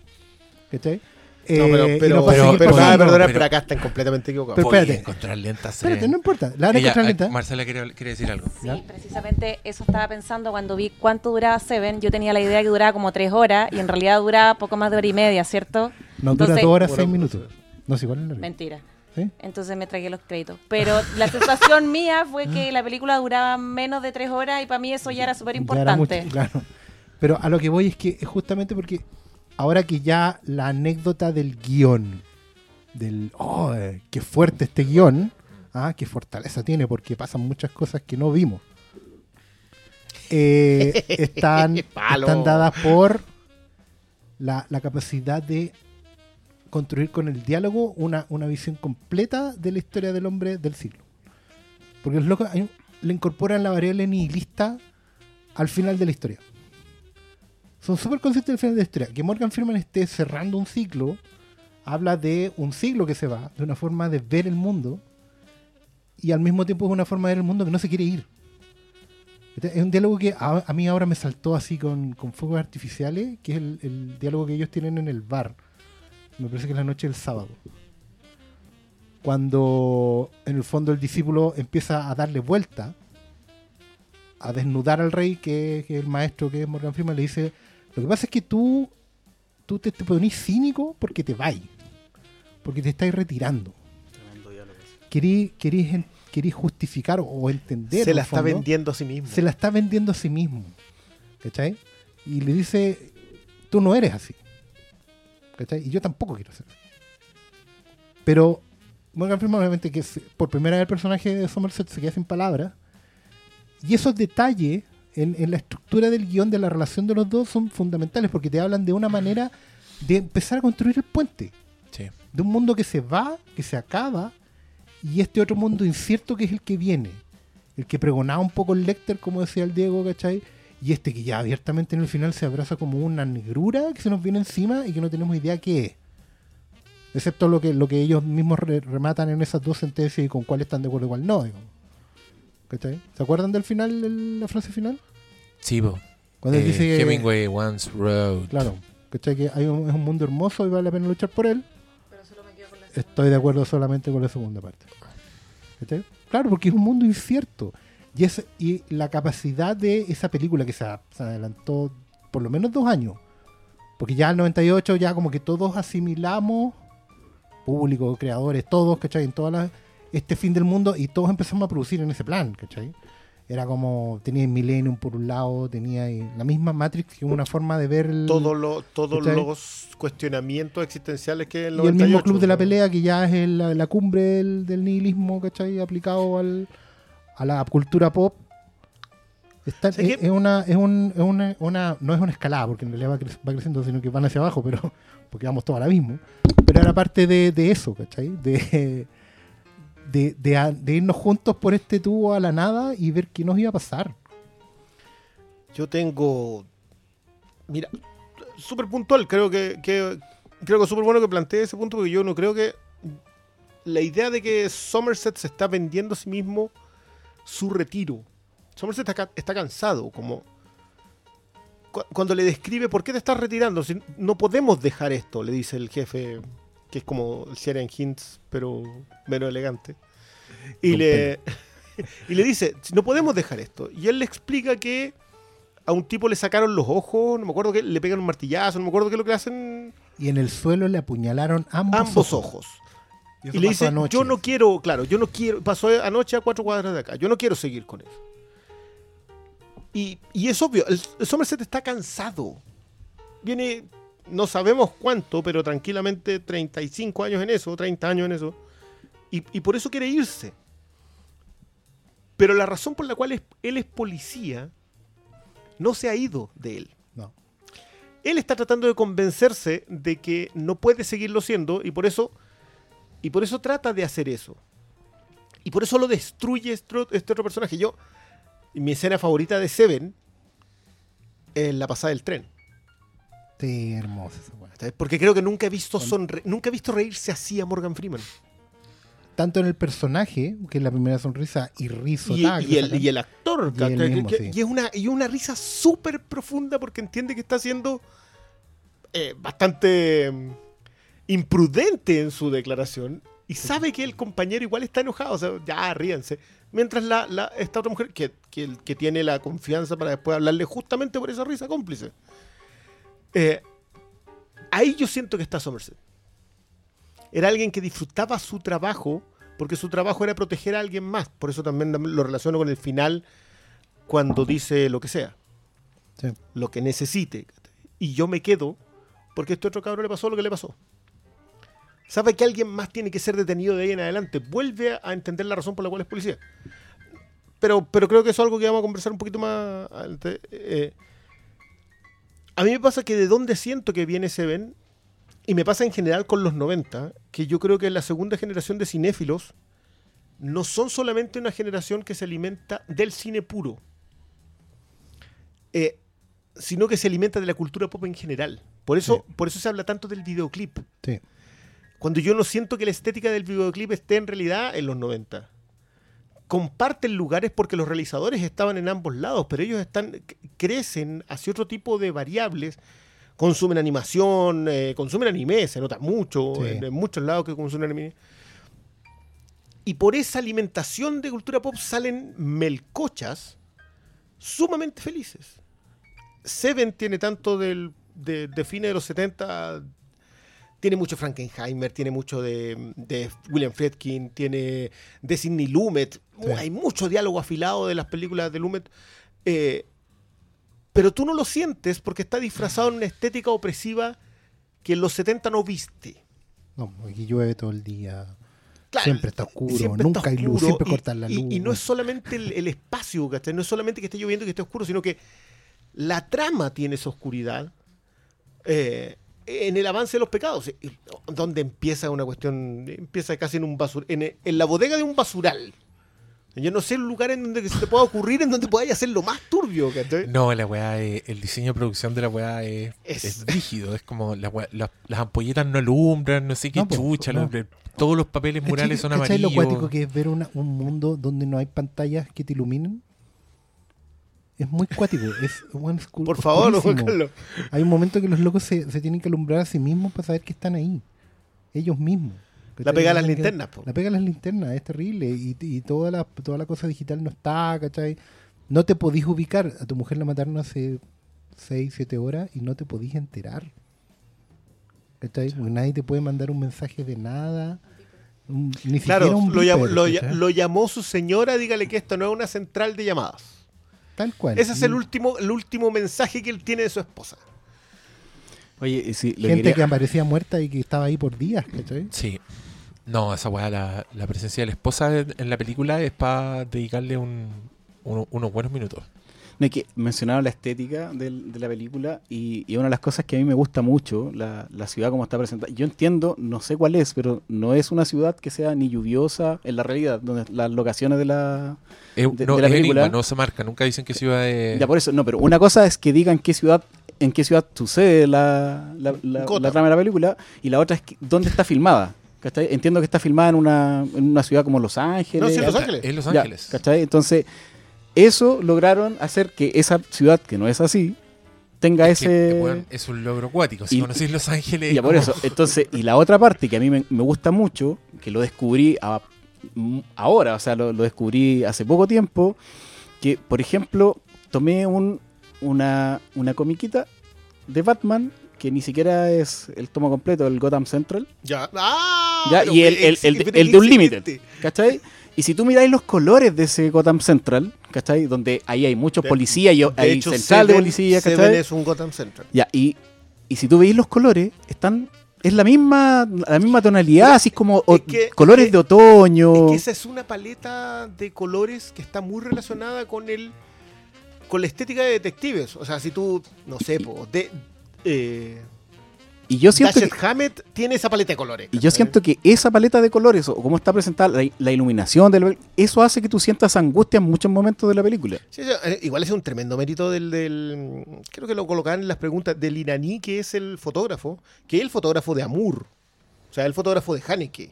[0.70, 1.02] ¿cachai?
[1.50, 4.56] No, pero, Eh, y pero, pero, pero acá están completamente equivocados.
[4.56, 5.00] Pero espérate.
[5.00, 5.76] encontrar lentas.
[5.76, 7.30] Espérate, no importa, la van a Ella- encontrar lenta.
[7.30, 8.48] Marcela quiere, quiere decir algo.
[8.64, 8.76] ¿Ya?
[8.76, 12.00] Sí, precisamente eso estaba pensando cuando vi cuánto duraba Seven.
[12.00, 14.92] Yo tenía la idea que duraba como tres horas y en realidad duraba poco más
[14.92, 15.92] de hora y media, ¿cierto?
[16.22, 17.42] Nos dura dos horas, seis minutos.
[17.88, 18.80] No es igual en la Mentira.
[19.16, 19.30] ¿Sí?
[19.40, 20.58] Entonces me tragué los créditos.
[20.70, 24.80] Pero la sensación mía fue que la película duraba menos de tres horas y para
[24.80, 26.26] mí eso ya era súper importante.
[26.30, 26.62] claro.
[27.20, 29.02] Pero a lo que voy es que es justamente porque
[29.58, 32.22] ahora que ya la anécdota del guion,
[32.94, 35.32] del, oh, eh, qué fuerte este guion,
[35.74, 38.62] ah, qué fortaleza tiene porque pasan muchas cosas que no vimos,
[40.30, 43.22] eh, están, dadas por
[44.40, 45.72] la, la capacidad de
[46.70, 51.04] construir con el diálogo una, una visión completa de la historia del hombre del siglo.
[52.02, 52.50] Porque los locos
[53.02, 54.78] le incorporan la variable nihilista
[55.54, 56.40] al final de la historia.
[57.82, 59.08] Son súper conscientes del final de la historia.
[59.12, 61.18] Que Morgan Freeman esté cerrando un ciclo,
[61.84, 65.00] habla de un siglo que se va, de una forma de ver el mundo,
[66.22, 68.04] y al mismo tiempo es una forma de ver el mundo que no se quiere
[68.04, 68.26] ir.
[69.56, 73.40] Este Es un diálogo que a, mí ahora me saltó así con, con fuegos artificiales,
[73.42, 75.56] que es el, diálogo que ellos tienen en el bar.
[76.38, 77.50] Me parece que es la noche del sábado.
[79.24, 82.94] Cuando en el fondo el discípulo empieza a darle vuelta,
[84.40, 87.54] a desnudar al rey, que, que es el maestro, que es Morgan Freeman, le dice,
[87.96, 88.90] lo que pasa es que tú,
[89.66, 91.62] tú te, te ponís cínico porque te vais.
[92.64, 93.74] Porque te estáis retirando.
[95.10, 98.06] Querís, querís, querís justificar o entender.
[98.06, 99.28] Se la el está fondo, vendiendo a sí mismo.
[99.28, 100.64] Se la está vendiendo a sí mismo.
[101.44, 101.76] ¿Cachai?
[102.26, 103.12] Y le dice,
[103.70, 104.34] tú no eres así.
[105.58, 105.86] ¿Cachai?
[105.86, 106.78] Y yo tampoco quiero ser así.
[108.24, 108.62] Pero
[109.14, 110.04] Morgan Freeman, obviamente, que
[110.38, 112.74] por primera vez el personaje de Somerset se queda sin palabras.
[113.86, 114.84] Y esos detalles
[115.16, 118.50] en, en la estructura del guion de la relación de los dos son fundamentales porque
[118.50, 119.52] te hablan de una manera
[120.08, 121.52] de empezar a construir el puente.
[121.92, 122.06] Sí.
[122.34, 124.32] De un mundo que se va, que se acaba,
[125.04, 127.10] y este otro mundo incierto que es el que viene.
[127.78, 130.42] El que pregonaba un poco el Lecter, como decía el Diego, ¿cachai?
[130.82, 134.10] Y este que ya abiertamente en el final se abraza como una negrura que se
[134.10, 135.92] nos viene encima y que no tenemos idea qué es.
[137.14, 140.44] Excepto lo que, lo que ellos mismos re- rematan en esas dos sentencias y con
[140.44, 141.44] cuál están de acuerdo y cuál no.
[141.44, 141.68] digamos.
[142.72, 143.02] ¿Cachai?
[143.18, 144.98] ¿Se acuerdan del final, el- la frase final?
[145.60, 146.00] Sí, po.
[146.40, 148.48] Cuando él Eh, dice que, Hemingway once wrote.
[148.48, 148.76] claro,
[149.10, 149.36] ¿cachai?
[149.36, 151.66] Que hay un, es un mundo hermoso y vale la pena luchar por él.
[152.96, 154.86] Estoy de acuerdo solamente con la segunda parte.
[155.82, 156.06] ¿Cachai?
[156.30, 157.74] Claro, porque es un mundo incierto.
[158.16, 160.86] Y, es, y la capacidad de esa película que se,
[161.20, 161.92] adelantó
[162.32, 163.16] por lo menos dos años.
[164.00, 166.74] Porque ya en el 98 ya como que todos asimilamos,
[167.66, 169.24] público, creadores, todos, ¿cachai?
[169.26, 169.72] En todas las,
[170.12, 172.92] este fin del mundo y todos empezamos a producir en ese plan, ¿cachai?
[173.50, 177.88] Era como, tenía Millennium por un lado, tenía la misma Matrix que una forma de
[177.88, 179.36] ver el, Todo lo- todos ¿Cachai?
[179.36, 183.26] los cuestionamientos existenciales que en y el mismo 98, club de la pelea que ya
[183.26, 185.80] es el- la, la cumbre del, del nihilismo, ¿cachai?
[185.82, 186.68] Aplicado al,
[187.36, 188.36] a la cultura pop.
[189.66, 192.92] Está- ¿Sabes es, una, es un- es una, una- no es una escalada, porque en
[192.92, 194.80] realidad va, cre- va creciendo, sino que van hacia abajo, pero
[195.30, 196.18] porque vamos todos al abismo.
[196.66, 198.30] Pero era parte de, de eso, ¿cachai?
[198.42, 199.06] De,
[200.12, 203.70] de, de irnos juntos por este tubo a la nada y ver qué nos iba
[203.70, 204.16] a pasar.
[205.74, 206.66] Yo tengo.
[207.68, 207.90] Mira,
[208.58, 209.28] súper puntual.
[209.28, 210.20] Creo que, creo
[210.66, 212.74] que es súper bueno que plantee ese punto porque yo no creo que.
[213.84, 216.70] La idea de que Somerset se está vendiendo a sí mismo
[217.46, 218.22] su retiro.
[218.76, 220.10] Somerset está, está cansado.
[220.12, 220.44] Como.
[221.92, 223.82] cu- Cuando le describe por qué te estás retirando,
[224.18, 226.42] no podemos dejar esto, le dice el jefe,
[226.92, 228.84] que es como el Sherian Hints, pero
[229.28, 229.96] menos elegante.
[230.82, 231.40] Y le,
[232.30, 233.90] y le dice, "Si no podemos dejar esto.
[233.92, 235.14] Y él le explica que
[235.86, 238.80] a un tipo le sacaron los ojos, no me acuerdo que le pegan un martillazo,
[238.80, 241.66] no me acuerdo qué es lo que le hacen Y en el suelo le apuñalaron
[241.72, 242.68] ambos, ambos ojos.
[243.44, 244.16] Y, le dice, anoche.
[244.16, 247.28] yo no quiero, claro, yo no quiero, pasó anoche a cuatro cuadras de acá, yo
[247.28, 248.22] no quiero seguir con eso.
[249.94, 252.62] Y, y es obvio, el, el Somerset está cansado.
[253.42, 253.84] Viene,
[254.30, 258.56] no sabemos cuánto, pero tranquilamente 35 años en eso, 30 años en eso.
[259.30, 260.54] Y, y por eso quiere irse.
[262.38, 264.70] Pero la razón por la cual es- él es policía
[265.80, 266.90] no se ha ido de él.
[267.16, 267.34] No.
[268.24, 272.32] Él está tratando de convencerse de que no puede seguirlo siendo y por eso
[273.24, 274.56] y por eso trata de hacer eso.
[275.64, 277.78] Y por eso lo destruye este otro, este otro personaje.
[277.78, 277.96] Yo,
[278.74, 280.16] mi escena favorita de Seven
[281.54, 282.48] es la pasada del tren.
[283.62, 284.72] Sí, hermoso esa weá.
[284.78, 284.94] ¿sabes?
[284.98, 288.20] Porque creo que nunca he visto sonre- nunca he visto reírse así a Morgan Freeman.
[289.36, 293.08] tanto en el personaje, que es la primera sonrisa y riso Y, y el, y
[293.08, 293.72] el actor.
[293.74, 293.94] Y ¿cachai?
[293.94, 294.52] él mismo, Que- sí.
[294.54, 298.02] y es una, y una risa súper profunda porque entiende que está siendo
[299.14, 300.52] eh, bastante mm,
[301.28, 305.34] imprudente en su declaración y sabe que el compañero igual está enojado.
[305.34, 306.40] O sea, ya ríanse.
[306.72, 310.64] Mientras la, la- esta otra mujer que, que, que tiene la confianza para después hablarle
[310.66, 312.12] justamente por esa risa cómplice.
[313.34, 313.62] Eh,
[314.72, 315.96] ahí yo siento que está Somerset.
[317.32, 319.24] Era alguien que disfrutaba su trabajo
[319.58, 321.30] porque su trabajo era proteger a alguien más.
[321.30, 323.24] Por eso también lo relaciono con el final
[324.08, 325.36] cuando dice lo que sea,
[326.20, 326.34] Sí.
[326.54, 327.48] lo que necesite.
[328.00, 328.76] Y yo me quedo
[329.36, 330.76] porque a este otro cabrón le pasó lo que le pasó.
[332.10, 334.40] Sabe que alguien más tiene que ser detenido de ahí en adelante.
[334.40, 336.38] Vuelve a entender la razón por la cual es policía.
[337.60, 339.88] Pero, pero creo que eso es algo que vamos a conversar un poquito más.
[340.52, 340.92] Eh,
[342.62, 344.76] a mí me pasa que de dónde siento que viene Seven,
[345.48, 348.78] y me pasa en general con los 90, que yo creo que la segunda generación
[348.78, 349.56] de cinéfilos
[350.38, 353.80] no son solamente una generación que se alimenta del cine puro,
[355.74, 355.98] eh,
[356.56, 358.62] sino que se alimenta de la cultura pop en general.
[358.86, 360.78] Por eso, por eso se habla tanto del videoclip.
[361.04, 361.20] Sí.
[361.98, 365.50] Cuando yo no siento que la estética del videoclip esté en realidad en los 90.
[366.52, 370.22] Comparten lugares porque los realizadores estaban en ambos lados, pero ellos están
[370.58, 372.78] crecen hacia otro tipo de variables.
[373.38, 376.64] Consumen animación, eh, consumen anime, se nota mucho, Sí.
[376.68, 378.14] en, en muchos lados que consumen anime.
[379.86, 383.58] Y por esa alimentación de cultura pop salen melcochas
[384.38, 385.56] sumamente felices.
[386.44, 389.84] Seven tiene tanto del de, de fines de los 70
[390.82, 396.20] tiene mucho Frankenheimer, tiene mucho de, de William Friedkin, tiene de Sidney Lumet.
[396.44, 396.52] Sí.
[396.58, 398.90] Hay mucho diálogo afilado de las películas de Lumet.
[399.46, 399.86] eh,
[400.94, 404.18] pero tú no lo sientes porque está disfrazado en una estética opresiva
[404.84, 406.22] que en los 70 no viste.
[406.76, 408.36] No, aquí llueve todo el día.
[408.90, 411.54] Claro, siempre está oscuro, siempre nunca está hay luz, siempre y- cortan la y- luz.
[411.54, 413.54] Y, no es solamente el, el espacio, ¿cachai?
[413.54, 415.18] No es solamente que esté lloviendo y que esté oscuro, sino que
[415.94, 417.72] la trama tiene esa oscuridad
[418.66, 419.16] eh,
[419.68, 420.76] en el avance de los pecados, eh,
[421.28, 425.16] donde empieza una cuestión, empieza casi en un basur, en, en la bodega de un
[425.16, 425.74] basural.
[426.54, 429.08] Yo no sé el lugar en donde se te pueda ocurrir, en donde podáis hacer
[429.08, 430.28] lo más turbio, ¿cachai?
[430.28, 433.96] No, la weá, es- el diseño de producción de la weá es, Es- es, rígido.
[433.96, 437.32] Es como la weá- las- las ampolletas no alumbran, no sé qué No, po, chucha.
[437.32, 437.50] no.
[437.50, 439.66] los- todos los papeles murales son ¿Cachai lo amarillos.
[439.66, 443.02] cuático que es ver una- un mundo donde no hay pantallas que te iluminen?
[444.62, 445.24] Es muy cuático.
[445.42, 446.72] Es, bueno, es Por favor.
[446.96, 447.32] Carlos.
[447.72, 450.26] Hay un momento que los locos se, se tienen que alumbrar a sí mismos para
[450.28, 451.02] saber que están ahí.
[451.74, 452.34] Ellos mismos.
[452.78, 453.84] La pega a las que- linternas, po.
[453.86, 455.30] La pega a las linternas, es terrible.
[455.30, 458.18] Y, y toda, la, toda la cosa digital no está, ¿cachai?
[458.70, 459.72] No te podís ubicar.
[459.80, 461.00] A tu mujer la mataron hace
[461.58, 463.64] 6, 7 horas y no te podís enterar.
[465.20, 465.50] ¿Cachai?
[465.54, 467.80] Porque nadie te puede mandar un mensaje de nada.
[468.48, 472.26] un- ni siquiera Claro, un lo, llamó, lo llamó su señora, dígale que esto no
[472.26, 473.61] es una central de llamadas.
[474.16, 474.58] Tal cual.
[474.60, 477.38] Ese es el último, el último mensaje que él tiene de su esposa.
[478.80, 482.08] Oye, y sí, Gente quería- que aparecía muerta y que estaba ahí por días, ¿cachai?
[482.12, 482.40] Sí.
[483.06, 486.66] No, esa weá, la, la presencia de la esposa en, en la película es para
[486.66, 487.50] dedicarle un,
[488.04, 489.04] uno- unos buenos minutos.
[489.62, 493.00] No, es que mencionaba la estética del- de la película y, y una de las
[493.00, 495.72] cosas que a mí me gusta mucho, la, la ciudad como está presentada.
[495.72, 499.60] Yo entiendo, no sé cuál es, pero no es una ciudad que sea ni lluviosa
[499.64, 501.78] en la realidad, donde las locaciones de la...
[502.16, 503.02] Es, De- no, de la es película.
[503.02, 503.64] enigma, no se marca.
[503.64, 504.80] Nunca dicen qué ciudad es.
[504.80, 506.84] Ya por eso, no, pero una cosa es que digan qué ciudad,
[507.20, 511.04] en qué ciudad sucede la, la, la- trama de la película y la otra es
[511.04, 512.16] que- dónde está filmada.
[512.40, 512.70] ¿cachai?
[512.72, 515.42] Entiendo que está filmada en una, en una ciudad como Los Ángeles.
[515.44, 516.02] No, sí, en Los Ya, Ángeles.
[516.04, 516.68] En Los Ya, Ángeles.
[516.72, 517.02] ¿cachai?
[517.04, 517.46] Entonces,
[518.16, 521.16] eso lograron hacer que esa ciudad, que no es así,
[521.80, 522.86] tenga Es que, ese...
[522.90, 523.88] es un logro acuático.
[523.88, 524.94] Si Y- conocéis Los Ángeles.
[524.94, 527.98] Ya por eso, entonces, y la otra parte que a mí me, me gusta mucho,
[528.22, 529.22] que lo descubrí a-
[530.16, 532.56] ahora, o sea, lo, lo descubrí hace poco tiempo,
[533.22, 534.18] que por ejemplo,
[534.50, 535.20] tomé un,
[535.62, 537.08] una, una comiquita
[537.68, 541.70] de Batman, que ni siquiera es el tomo completo, el Gotham Central, Ya.
[541.76, 542.46] ¡Ah!
[542.52, 543.18] Ya, y el- el-
[543.56, 544.18] el- de Unlimited.
[544.20, 544.42] excelente.
[544.62, 545.02] ¿cachai?
[545.36, 548.26] Y si tú miráis los colores de ese Gotham Central, ¿cachai?
[548.26, 551.38] Donde ahí hay muchos De- policías y De hay hecho, central de Seven- policía, Seven
[551.38, 551.56] ¿cachai?
[551.58, 552.48] es un Gotham Central.
[552.52, 552.96] Ya, y,
[553.50, 555.10] y si tú veis los colores, están.
[555.44, 559.66] Es la misma, la misma tonalidad, así como Es que- colores es- de otoño.
[559.66, 563.52] Es que esa es una paleta de colores que está muy relacionada con el
[564.48, 565.76] con la estética de detectives.
[565.78, 567.50] O sea, si tú, no sé, po, de,
[568.04, 568.62] eh,
[569.54, 571.68] y yo siento que, Dashiell Hammett tiene esa paleta de colores.
[571.72, 575.32] y yo siento que esa paleta de colores, o cómo está presentada, la, la iluminación,
[575.32, 578.38] de la- eso hace que tú sientas angustia en muchos momentos de la película.
[578.50, 582.08] Sí, sí, eh, igual es un tremendo mérito del, del- Creo que lo colocaban en
[582.08, 585.86] las preguntas del iraní, que es el fotógrafo, que es el fotógrafo de Amur.
[586.50, 587.72] O sea, el fotógrafo de Haneke.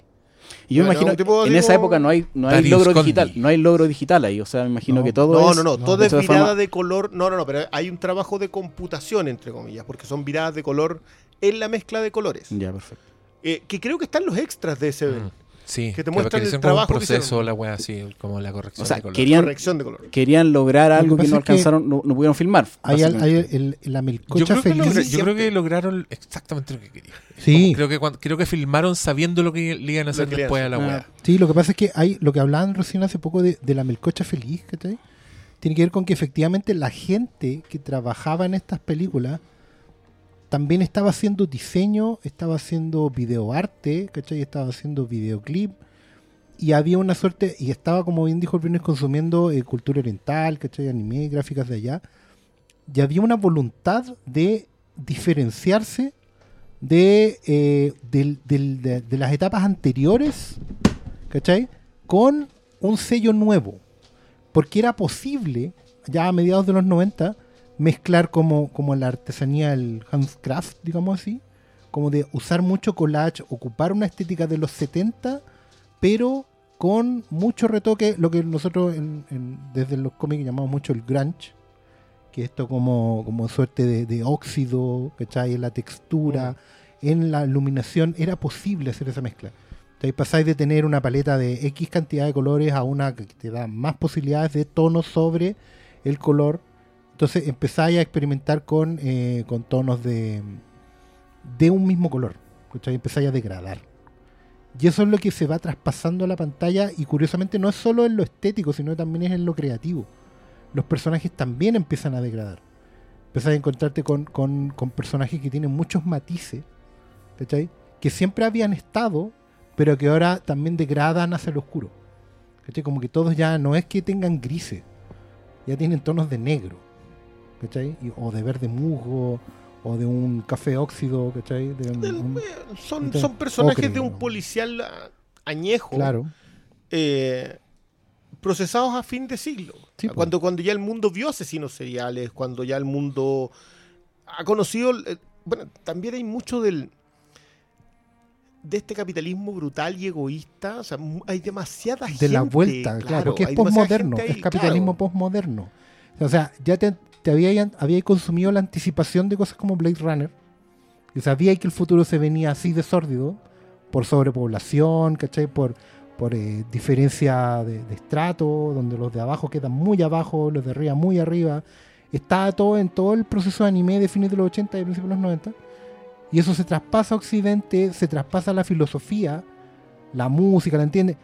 [0.68, 3.48] Y yo Bueno, imagino tipo en esa época no hay, no hay logro digital, no
[3.50, 5.04] hay logro digital ahí, o sea, me imagino No.
[5.06, 7.12] que todo No, es no, no, no, todo es virada de color.
[7.14, 10.64] No, no, no, pero hay un trabajo de computación, entre comillas, porque son viradas de
[10.64, 11.02] color
[11.42, 12.48] en la mezcla de colores.
[12.50, 13.04] Ya, perfecto.
[13.44, 15.30] Eh, que creo que están los extras de ese Mm,
[15.66, 18.52] Sí, que te muestran el como un trabajo que proceso, la weá, así, como la
[18.52, 19.16] corrección O sea, de color.
[19.16, 20.10] querían, corrección de color.
[20.10, 22.68] querían lograr Lo que algo que no que alcanzaron, no, no pudieron filmar.
[22.82, 23.56] Hay, al- hay básicamente.
[23.56, 24.86] el- la Yo melcocha creo, que feliz.
[24.88, 27.16] logra- yo creo que lograron exactamente lo que querían.
[27.38, 27.54] Sí.
[27.66, 30.38] Como Creo que, cuando- creo que filmaron sabiendo lo que le iban a hacer que
[30.38, 31.08] después a la weá.
[31.22, 33.76] Sí, lo que pasa es que hay lo que hablaban recién hace poco de, de
[33.76, 34.98] la melcocha feliz, ¿cachai?
[35.60, 39.40] Tiene que ver con que efectivamente la gente que trabajaba en estas películas
[40.50, 44.41] también estaba haciendo diseño, estaba haciendo videoarte, ¿cachai?
[44.41, 45.72] Estaba haciendo videoclip
[46.58, 50.60] y había una suerte, y estaba, como bien dijo el Briones, consumiendo eh, cultura oriental,
[50.60, 50.89] ¿cachai?
[50.89, 52.02] Anime, gráficas de allá.
[52.93, 56.14] Y había una voluntad de diferenciarse
[56.82, 60.56] de, eh, de, de las etapas anteriores,
[61.30, 61.70] ¿cachai?
[62.08, 62.50] Con
[62.82, 63.80] un sello nuevo.
[64.52, 65.74] Porque era posible,
[66.08, 67.38] ya a mediados de los 90,
[67.80, 71.42] mezclar como, como la artesanía, el handcraft, digamos así,
[71.90, 75.42] como de usar mucho collage, ocupar una estética de los 70,
[76.00, 76.46] pero
[76.78, 81.54] con mucho retoque, lo que nosotros en- en- desde los cómics llamamos mucho el grunge,
[82.32, 85.56] que esto como, como suerte de, de óxido, ¿cachai?
[85.56, 86.56] En la textura,
[87.02, 89.52] en la iluminación, era posible hacer esa mezcla.
[89.94, 93.50] Entonces pasáis de tener una paleta de X cantidad de colores a una que te
[93.52, 95.56] da más posibilidades de tonos sobre
[96.06, 96.62] el color
[97.20, 100.41] Entonces empezáis a experimentar con, eh, con tonos de,
[101.57, 102.36] de un mismo color.
[102.72, 102.95] ¿cachai?
[102.95, 103.80] Empezáis a degradar.
[104.80, 107.76] Y eso es lo que se va traspasando a la pantalla y curiosamente no es
[107.76, 110.05] solo en lo estético, sino también es en lo creativo.
[110.74, 112.59] Los personajes también empiezan a degradar.
[113.28, 116.63] Empiezas a encontrarte con, con- con personajes que tienen muchos matices,
[117.38, 117.70] ¿cachai?
[117.99, 119.34] Que siempre habían estado,
[119.76, 121.91] pero que ahora también degradan hacia lo oscuro.
[122.65, 122.82] ¿cachai?
[122.82, 124.84] Como que todos ya no es que tengan grises,
[125.67, 126.88] ya tienen tonos de negro,
[127.62, 127.95] ¿cachai?
[128.01, 129.39] Y- o de verde musgo,
[129.84, 131.70] o de un café óxido, ¿cachai?
[131.74, 134.84] De un- Del- un- eh, son, son personajes ocre, de un policial
[135.45, 136.26] añejo, claro.
[136.91, 137.57] eh,
[138.41, 139.74] procesados a fin de siglo.
[139.97, 143.51] Sí, cuando, cuando ya el mundo vio asesinos seriales, cuando ya el mundo
[144.26, 144.91] ha conocido...
[145.05, 146.89] eh, bueno, también hay mucho del
[148.62, 150.97] de este capitalismo brutal y egoísta, o sea,
[151.28, 152.28] hay demasiada gente.
[152.28, 154.97] de la vuelta, claro, que es gente es capitalismo claro.
[154.97, 155.70] postmoderno.
[156.20, 160.30] O sea, ya te, te había, consumido la anticipación de cosas como Blade Runner,
[161.15, 163.36] y sabía que el futuro se venía así de sórdido,
[163.91, 165.47] por sobrepoblación, ¿cachai?
[165.47, 165.74] Por,
[166.17, 170.93] por eh, diferencia de, estrato, donde los de abajo quedan muy abajo, los de arriba
[170.93, 171.63] muy arriba.
[172.11, 175.09] Está todo en todo el proceso de anime de fines de los 80 y principios
[175.09, 175.51] de los 90.
[176.32, 179.43] Y eso se traspasa a Occidente, se traspasa a la filosofía,
[180.13, 181.17] la música, ¿la entiende?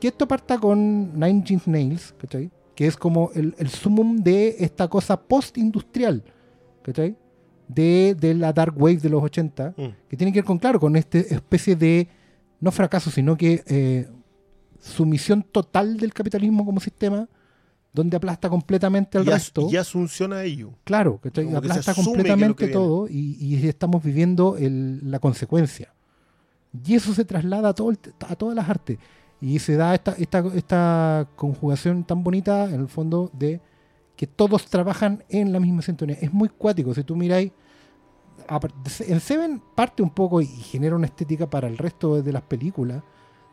[0.00, 2.50] Que esto parta con Nine Inch Nails, ¿cachai?
[2.78, 6.22] Que es como el, el sumum de esta cosa post-industrial,
[6.82, 7.16] ¿cachai?
[7.66, 9.82] De, de la dark wave de los 80, Mm.
[10.08, 12.06] que tiene que ver con, claro, con esta especie de,
[12.60, 14.06] no fracaso, sino que eh,
[14.80, 17.28] sumisión total del capitalismo como sistema,
[17.92, 19.66] donde aplasta completamente al y, resto.
[19.70, 20.70] y asunción a ello.
[20.84, 21.46] Claro, ¿cachai?
[21.46, 25.92] Como aplasta que completamente que todo y, y estamos viviendo el- la consecuencia.
[26.86, 28.98] Y eso se traslada a, todo el- a todas las artes.
[29.40, 33.60] Y se da esta, esta, esta conjugación tan bonita, en el fondo, de
[34.16, 36.16] que todos trabajan en la misma sintonía.
[36.20, 36.92] Es muy cuático.
[36.92, 37.52] Si tú miráis,
[39.00, 43.02] en Seven parte un poco y genera una estética para el resto de las películas,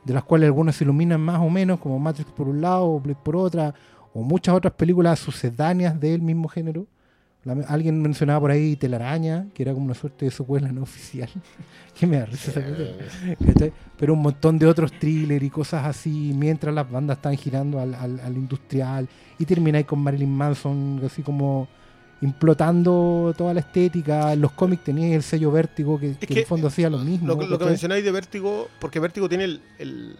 [0.04, 3.00] de las cuales algunas se iluminan más o menos, como Matrix por un lado, o
[3.00, 3.74] Blade por otra,
[4.14, 6.88] o muchas otras películas sucedáneas del mismo género.
[7.46, 11.30] La- alguien mencionaba por ahí Telaraña, que era como una suerte de secuela no oficial.
[11.98, 13.70] que me da risa esa.
[13.98, 17.94] Pero un montón de otros thrillers y cosas así, mientras las bandas están girando al,
[17.96, 19.08] al- al industrial.
[19.40, 21.68] Y termináis con Marilyn Manson, así como
[22.22, 24.34] implotando toda la estética.
[24.34, 27.28] En los cómics teníais el sello Vértigo, que, que en el fondo hacía lo mismo.
[27.28, 27.70] Lo, que- lo que ¿cachai?
[27.70, 30.18] mencionáis de Vértigo, porque Vértigo tiene el, el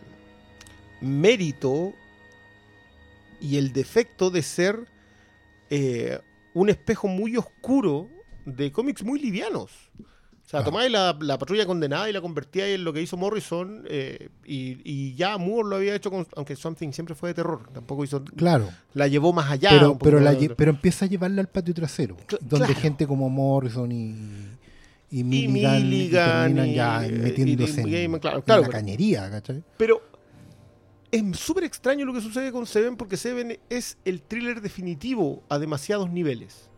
[1.02, 1.94] mérito
[3.42, 4.80] y el defecto de ser
[5.70, 6.20] eh,
[6.56, 8.10] un espejo muy oscuro
[8.46, 9.70] de cómics muy livianos.
[10.00, 10.66] O sea, Claro.
[10.66, 14.78] tomáis la, la patrulla condenada y la convertíais en lo que hizo Morrison eh, y,
[14.84, 18.24] y ya Moore lo había hecho con, aunque Something siempre fue de terror, tampoco hizo,
[18.24, 18.70] Claro.
[18.94, 19.70] la llevó más allá.
[19.72, 20.34] pero, pero, la
[20.70, 22.80] empieza a llevarla al patio trasero, Cl- donde claro.
[22.82, 24.16] gente como Morrison y,
[25.10, 29.30] y y Milligan, y Milligan terminan y- ya metiéndose en, claro, en claro, la cañería,
[29.32, 29.64] ¿cachai?
[29.78, 30.02] Pero
[31.16, 35.58] es súper extraño lo que sucede con Seven porque Seven es el thriller definitivo a
[35.58, 36.70] demasiados niveles.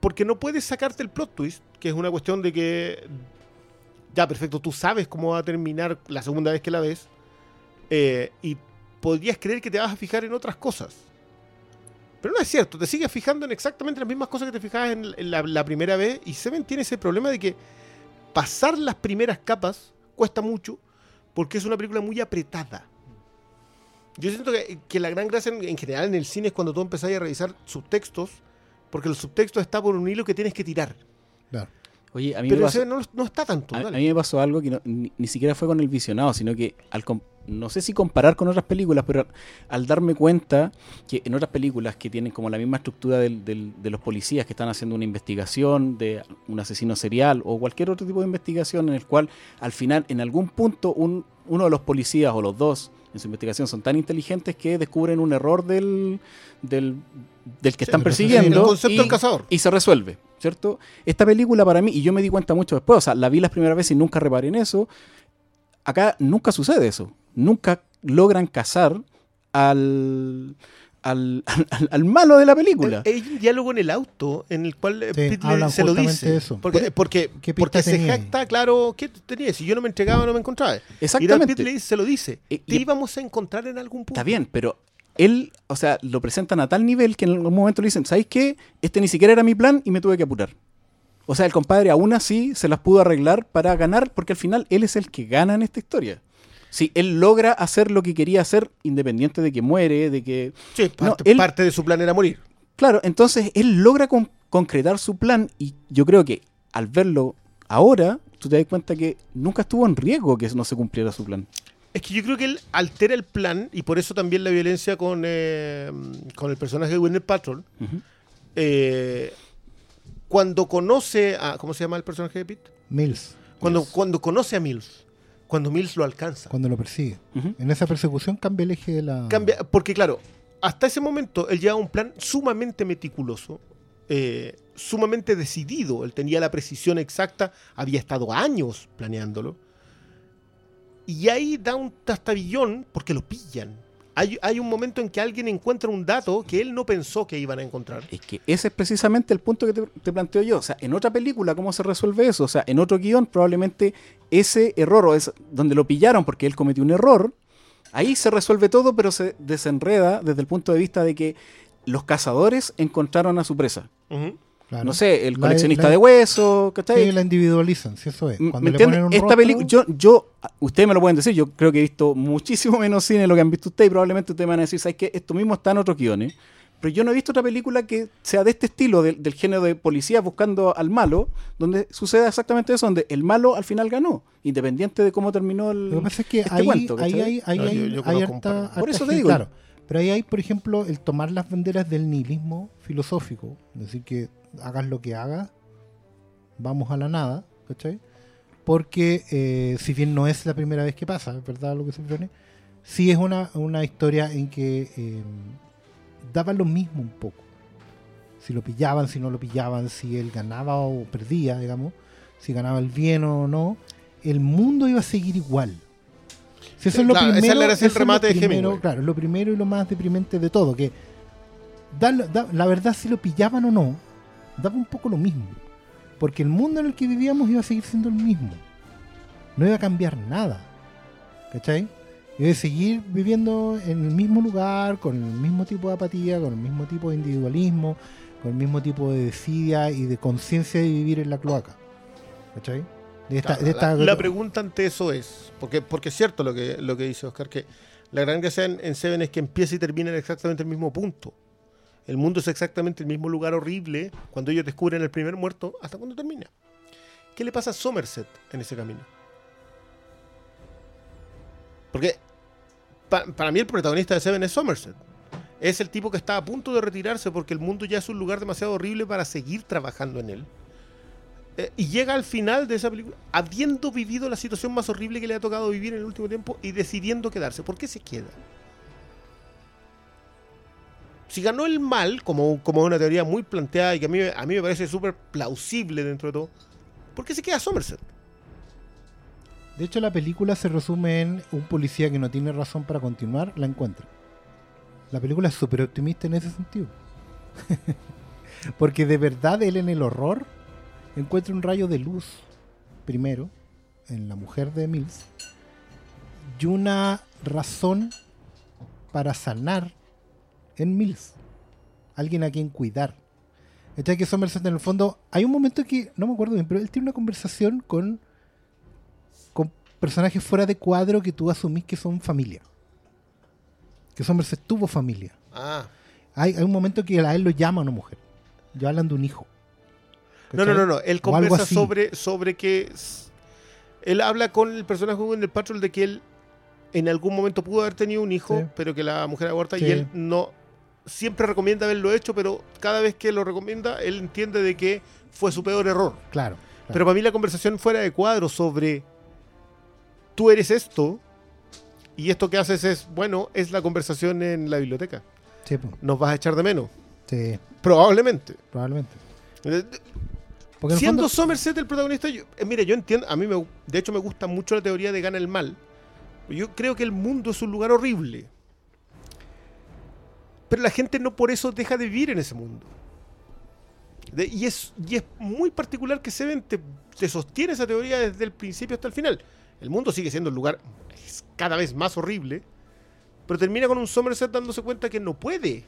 [0.00, 3.08] Porque no puedes sacarte el plot twist, que es una cuestión de que,
[4.14, 7.08] ya perfecto, tú sabes cómo va a terminar la segunda vez que la ves,
[7.90, 8.56] eh, y
[9.00, 10.94] podrías creer que te vas a fijar en otras cosas.
[12.20, 14.92] Pero no es cierto, te sigues fijando en exactamente las mismas cosas que te fijabas
[14.92, 17.56] en, la, la primera vez, y Seven tiene ese problema de que
[18.32, 20.78] pasar las primeras capas cuesta mucho,
[21.34, 22.86] porque es una película muy apretada.
[24.18, 26.72] Yo siento que, que la gran gracia en, en general en el cine es cuando
[26.74, 28.30] tú empezás a revisar subtextos,
[28.90, 30.94] porque el subtexto está por un hilo que tienes que tirar.
[32.14, 33.74] Oye, a mí me Pero pasó- ese no, no está tanto.
[33.74, 36.34] A, a mí me pasó algo que no- ni, ni siquiera fue con el visionado,
[36.34, 37.04] sino que al
[37.46, 39.26] no sé si comparar con otras películas, pero
[39.68, 40.70] al, darme cuenta
[41.08, 44.46] que en otras películas que tienen como la misma estructura del- del- de los policías
[44.46, 48.88] que están haciendo una investigación de un asesino serial o cualquier otro tipo de investigación
[48.88, 49.28] en el cual
[49.60, 53.26] al final, en algún punto, un- uno de los policías o los dos en su
[53.26, 56.20] investigación son tan inteligentes que descubren un error del,
[56.62, 56.94] del,
[57.60, 58.60] del que Sí, están persiguiendo.
[58.60, 59.44] el concepto y- del cazador.
[59.50, 60.78] y se resuelve, ¿cierto?
[61.04, 63.40] Esta película para mí, y yo me di cuenta mucho después, o sea, la vi
[63.40, 64.88] las primeras veces y nunca reparé en eso,
[65.84, 69.00] acá nunca sucede eso, nunca logran cazar
[69.52, 70.56] al,
[71.02, 73.02] al, al- al malo de la película.
[73.06, 75.38] Hay un diálogo en el auto en el cual eh, Sí,
[75.70, 76.36] se lo dice.
[76.36, 76.58] eso.
[76.60, 79.52] Porque, porque, ¿Qué pista porque se jacta, claro, ¿qué tenía?
[79.52, 80.76] Si yo no me entregaba, no me encontraba.
[80.76, 81.54] Y Exactamente.
[81.64, 82.38] Dice- se lo dice.
[82.48, 84.14] Y- Te y- íbamos a encontrar en algún punto.
[84.14, 84.78] Está bien, pero
[85.16, 88.26] él, o sea, lo presentan a tal nivel que en algún momento le dicen, ¿sabéis
[88.28, 88.56] qué?
[88.80, 90.50] Este ni siquiera era mi plan y me tuve que apurar.
[91.26, 94.66] O sea, el compadre aún así se las pudo arreglar para ganar, porque al final
[94.70, 96.20] él es el que gana en esta historia.
[96.72, 100.52] Si él logra hacer lo que quería hacer, independiente de que muere, de que...
[100.72, 102.38] Sí, No, parte, él- parte de su plan era morir.
[102.76, 106.40] Claro, entonces él logra con- concretar su plan y yo creo que
[106.72, 107.34] al verlo
[107.68, 111.24] ahora, tú te das cuenta que nunca estuvo en riesgo que no se cumpliera su
[111.26, 111.46] plan.
[111.92, 114.96] Es que yo creo que él altera el plan y por eso también la violencia
[114.96, 115.92] con, eh,
[116.34, 117.62] con el personaje de Winner Patrol.
[118.56, 119.32] Eh,
[120.28, 121.58] cuando conoce a.
[121.58, 122.70] ¿Cómo se llama el personaje de Pete?
[122.88, 123.92] Mills, Cuando, Mills.
[123.92, 125.04] cuando conoce a Mills.
[125.52, 126.48] Cuando Mills lo alcanza.
[126.48, 127.18] cuando lo persigue.
[127.58, 129.26] En esa persecución cambia el eje de la.
[129.28, 130.18] Cambia, porque claro,
[130.62, 133.60] hasta ese momento él llevaba un plan sumamente meticuloso,
[134.08, 136.04] eh, sumamente decidido.
[136.04, 139.58] Él tenía la precisión exacta, había estado años planeándolo.
[141.04, 143.76] Y ahí da un tastabillón porque lo pillan.
[144.14, 147.38] Hay, hay un momento en que alguien encuentra un dato que él no pensó que
[147.38, 148.02] iban a encontrar.
[148.10, 150.58] Es que ese es precisamente el punto que te, te planteo yo.
[150.58, 152.44] O sea, en otra película, ¿cómo se resuelve eso?
[152.44, 153.94] O sea, en otro guion, probablemente
[154.30, 157.32] ese error, o es donde lo pillaron porque él cometió un error,
[157.92, 161.36] ahí se resuelve todo, pero se desenreda desde el punto de vista de que
[161.84, 163.88] los cazadores encontraron a su presa.
[164.72, 164.86] Claro.
[164.86, 167.04] No sé, el La- coleccionista la- de huesos, ¿cachai?
[167.04, 168.40] Sí, la individualizan, si eso es.
[168.40, 169.00] ¿Me Cuando le entiendes?
[169.00, 171.82] ponen un Esta película, yo, yo, ustedes me lo pueden decir, yo creo que he
[171.82, 174.60] visto muchísimo menos cine de lo que han visto ustedes y probablemente ustedes me van
[174.60, 175.10] a decir, ¿sabes qué?
[175.12, 176.34] Esto mismo está en otros guiones,
[176.80, 179.60] pero yo no he visto otra película que sea de este estilo, del, del género
[179.62, 184.24] de policía buscando al malo, donde suceda exactamente eso, donde el malo al final ganó,
[184.42, 187.58] independiente de cómo terminó el Lo que pasa es que este ahí, cuento, ahí, ahí
[187.58, 188.80] No, hay, yo- yo hay conozco un harta- par.
[188.80, 189.28] Por eso te digo.
[189.28, 189.48] Claro,
[189.92, 193.58] pero ahí hay, por ejemplo, el tomar las banderas del nihilismo filosófico.
[193.74, 194.30] Decir, que
[194.62, 195.50] hagas lo que hagas,
[196.56, 198.00] vamos a la nada, ¿cachai?
[198.64, 201.92] Porque eh, si bien no es la primera vez que pasa, es verdad lo que
[201.92, 202.30] se propone,
[202.82, 205.22] sí es una, una historia en que eh,
[206.32, 207.42] daba lo mismo un poco.
[208.40, 211.92] Si lo pillaban, si no lo pillaban, si él ganaba o perdía, digamos,
[212.38, 213.76] si ganaba el bien o no,
[214.22, 215.76] el mundo iba a seguir igual.
[216.78, 217.52] Si eso es lo claro, primero,
[217.86, 218.02] es lo
[218.74, 218.80] de.
[218.80, 220.90] Claro, lo primero y lo más deprimente de todo, que
[221.98, 223.96] da- da- la verdad si lo pillaban o no,
[224.56, 225.46] daba un poco lo mismo.
[226.18, 228.50] Porque el mundo en el que vivíamos iba a seguir siendo el mismo.
[229.56, 230.60] No iba a cambiar nada.
[231.52, 231.88] ¿Cachai?
[232.38, 236.52] Iba a seguir viviendo en el mismo lugar, con el mismo tipo de apatía, con
[236.54, 237.96] el mismo tipo de individualismo,
[238.40, 241.76] con el mismo tipo de desidia y de conciencia de vivir en la cloaca.
[242.54, 242.82] ¿Cachai?
[243.32, 246.42] De esta- Claro, de esta- la, la pregunta ante eso es, porque, porque es cierto
[246.44, 247.64] lo que, lo que dice Oscar, que
[248.10, 250.92] la gran gracia en, en Seven es que empieza y termina en exactamente el mismo
[250.92, 251.32] punto.
[252.06, 255.98] El mundo es exactamente el mismo lugar horrible cuando ellos descubren el primer muerto hasta
[255.98, 256.50] cuando termina.
[257.36, 259.00] ¿Qué le pasa a Somerset en ese camino?
[261.92, 262.16] Porque
[263.08, 264.94] pa- para mí el protagonista de Seven es Somerset.
[265.60, 268.18] Es el tipo que está a punto de retirarse porque el mundo ya es un
[268.18, 270.44] lugar demasiado horrible para seguir trabajando en él.
[271.56, 275.26] Eh, y llega al final de esa película habiendo vivido la situación más horrible que
[275.26, 277.62] le ha tocado vivir en el último tiempo y decidiendo quedarse.
[277.62, 278.28] ¿Por qué se queda?
[281.28, 284.46] Si ganó el mal, como, como una teoría muy planteada y que a mí, a
[284.46, 286.50] mí me parece súper plausible dentro de todo,
[287.14, 288.00] ¿por qué se queda Somerset?
[289.78, 293.52] De hecho, la película se resume en un policía que no tiene razón para continuar,
[293.56, 294.06] la encuentra.
[295.10, 296.86] La película es súper optimista en ese sentido.
[298.78, 300.46] Porque de verdad él en el horror
[301.16, 302.26] encuentra un rayo de luz,
[303.04, 303.50] primero,
[304.08, 305.26] en la mujer de Mills,
[306.58, 308.10] y una razón
[309.12, 309.92] para sanar
[310.76, 311.34] en Mills.
[312.14, 313.14] Alguien a quien cuidar.
[313.96, 316.80] Está que Somerset en el fondo, hay un momento que, no me acuerdo bien, pero
[316.80, 318.20] él tiene una conversación con
[319.52, 322.60] con personajes fuera de cuadro que tú asumís que son familia.
[324.14, 325.32] Que Somerset tuvo familia.
[325.52, 325.86] Ah.
[326.34, 328.18] Hay, hay un momento que a él lo llama una mujer.
[328.74, 329.46] Ya hablan de un hijo.
[330.52, 331.00] No, no, no, no.
[331.00, 332.92] Él conversa sobre, sobre que.
[334.02, 336.22] Él habla con el personaje en el Patrol de que él
[336.92, 338.66] en algún momento pudo haber tenido un hijo, Sí.
[338.76, 339.84] pero que la mujer aborta Sí.
[339.86, 340.50] y él no.
[341.06, 345.50] Siempre recomienda haberlo hecho, pero cada vez que lo recomienda, él entiende de que fue
[345.50, 346.12] su peor error.
[346.30, 346.56] Claro.
[346.56, 346.56] claro.
[346.92, 349.02] Pero para mí la conversación fuera de cuadro sobre
[350.34, 351.18] tú eres esto
[352.16, 355.22] y esto que haces es, bueno, es la conversación en la biblioteca.
[355.64, 355.78] Sí.
[356.02, 356.88] Nos vas a echar de menos.
[357.26, 358.54] Sí, Probablemente.
[358.70, 359.10] probablemente.
[360.82, 363.98] Porque Siendo fondo- Somerset el protagonista, yo, eh, mire, yo entiendo, a mí me, de
[364.00, 365.76] hecho me gusta mucho la teoría de gana el mal.
[366.48, 368.48] Yo creo que el mundo es un lugar horrible.
[370.68, 372.84] Pero la gente no por eso deja de vivir en ese mundo.
[374.32, 376.80] De- y, es, y es muy particular que Seven te,
[377.16, 379.40] te sostiene esa teoría desde el principio hasta el final.
[379.80, 380.80] El mundo sigue siendo un lugar
[381.54, 382.64] cada vez más horrible,
[383.46, 385.84] pero termina con un Somerset dándose cuenta que no puede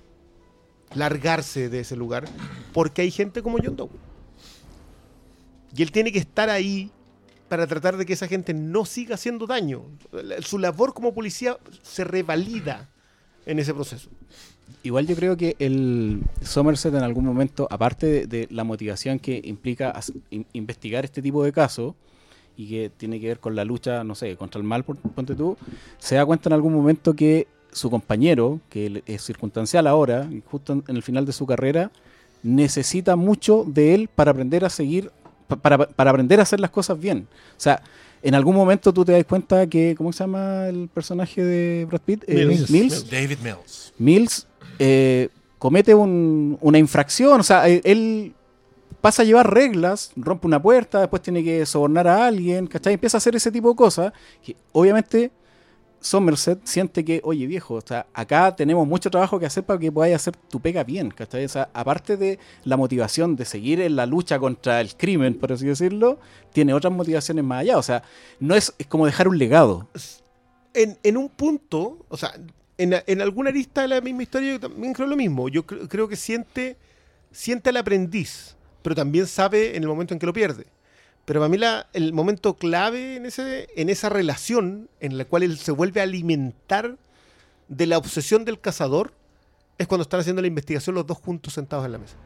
[0.95, 2.27] largarse de ese lugar
[2.73, 3.89] porque hay gente como John Doe.
[5.77, 6.91] Y él tiene que estar ahí
[7.49, 9.83] para tratar de que esa gente no siga haciendo daño.
[10.41, 12.89] Su labor como policía se revalida
[13.47, 14.09] en ese proceso.
[14.83, 19.99] Igual yo creo que el Somerset en algún momento, aparte de, la motivación que implica
[20.53, 21.95] investigar este tipo de casos
[22.57, 25.35] y que tiene que ver con la lucha, no sé, contra el mal, por- ponte
[25.35, 25.57] tú,
[25.99, 30.97] se da cuenta en algún momento que su compañero, que es circunstancial ahora, justo en,
[30.97, 31.91] el final de su carrera,
[32.43, 35.11] necesita mucho de él para aprender a seguir,
[35.47, 37.27] para, para aprender a hacer las cosas bien.
[37.57, 37.83] O sea,
[38.23, 42.01] en algún momento tú te das cuenta que, ¿cómo se llama el personaje de Brad
[42.01, 42.25] Pitt?
[42.27, 42.71] Eh, Mills.
[42.71, 43.11] Mills.
[43.11, 43.93] David Mills.
[43.99, 44.47] Mills
[44.79, 45.29] eh,
[45.59, 48.33] comete un- una infracción, o sea, eh, él
[49.01, 52.95] pasa a llevar reglas, rompe una puerta, después tiene que sobornar a alguien, ¿cachai?
[52.95, 55.31] Empieza a hacer ese tipo de cosas, que obviamente
[56.05, 57.79] Somerset siente que, oye viejo,
[58.13, 61.47] acá tenemos mucho trabajo que hacer para que podáis hacer tu pega bien, ¿cachai?
[61.47, 65.51] O sea, aparte de la motivación de seguir en la lucha contra el crimen, por
[65.53, 66.19] así decirlo,
[66.53, 68.03] tiene otras motivaciones más allá, o sea,
[68.39, 69.89] no es, es como dejar un legado.
[70.75, 72.35] en, en un punto, o sea,
[72.77, 75.49] en, en alguna arista de la misma historia, yo también creo lo mismo.
[75.49, 76.77] Yo cre- creo que siente,
[77.33, 80.67] siente al aprendiz, pero también sabe en el momento en que lo pierde.
[81.25, 85.43] Pero para mí la- el momento clave en, ese, en esa relación en la cual
[85.43, 86.97] él se vuelve a alimentar
[87.68, 89.12] de la obsesión del cazador
[89.79, 92.16] es cuando están haciendo la investigación los dos juntos sentados en la mesa.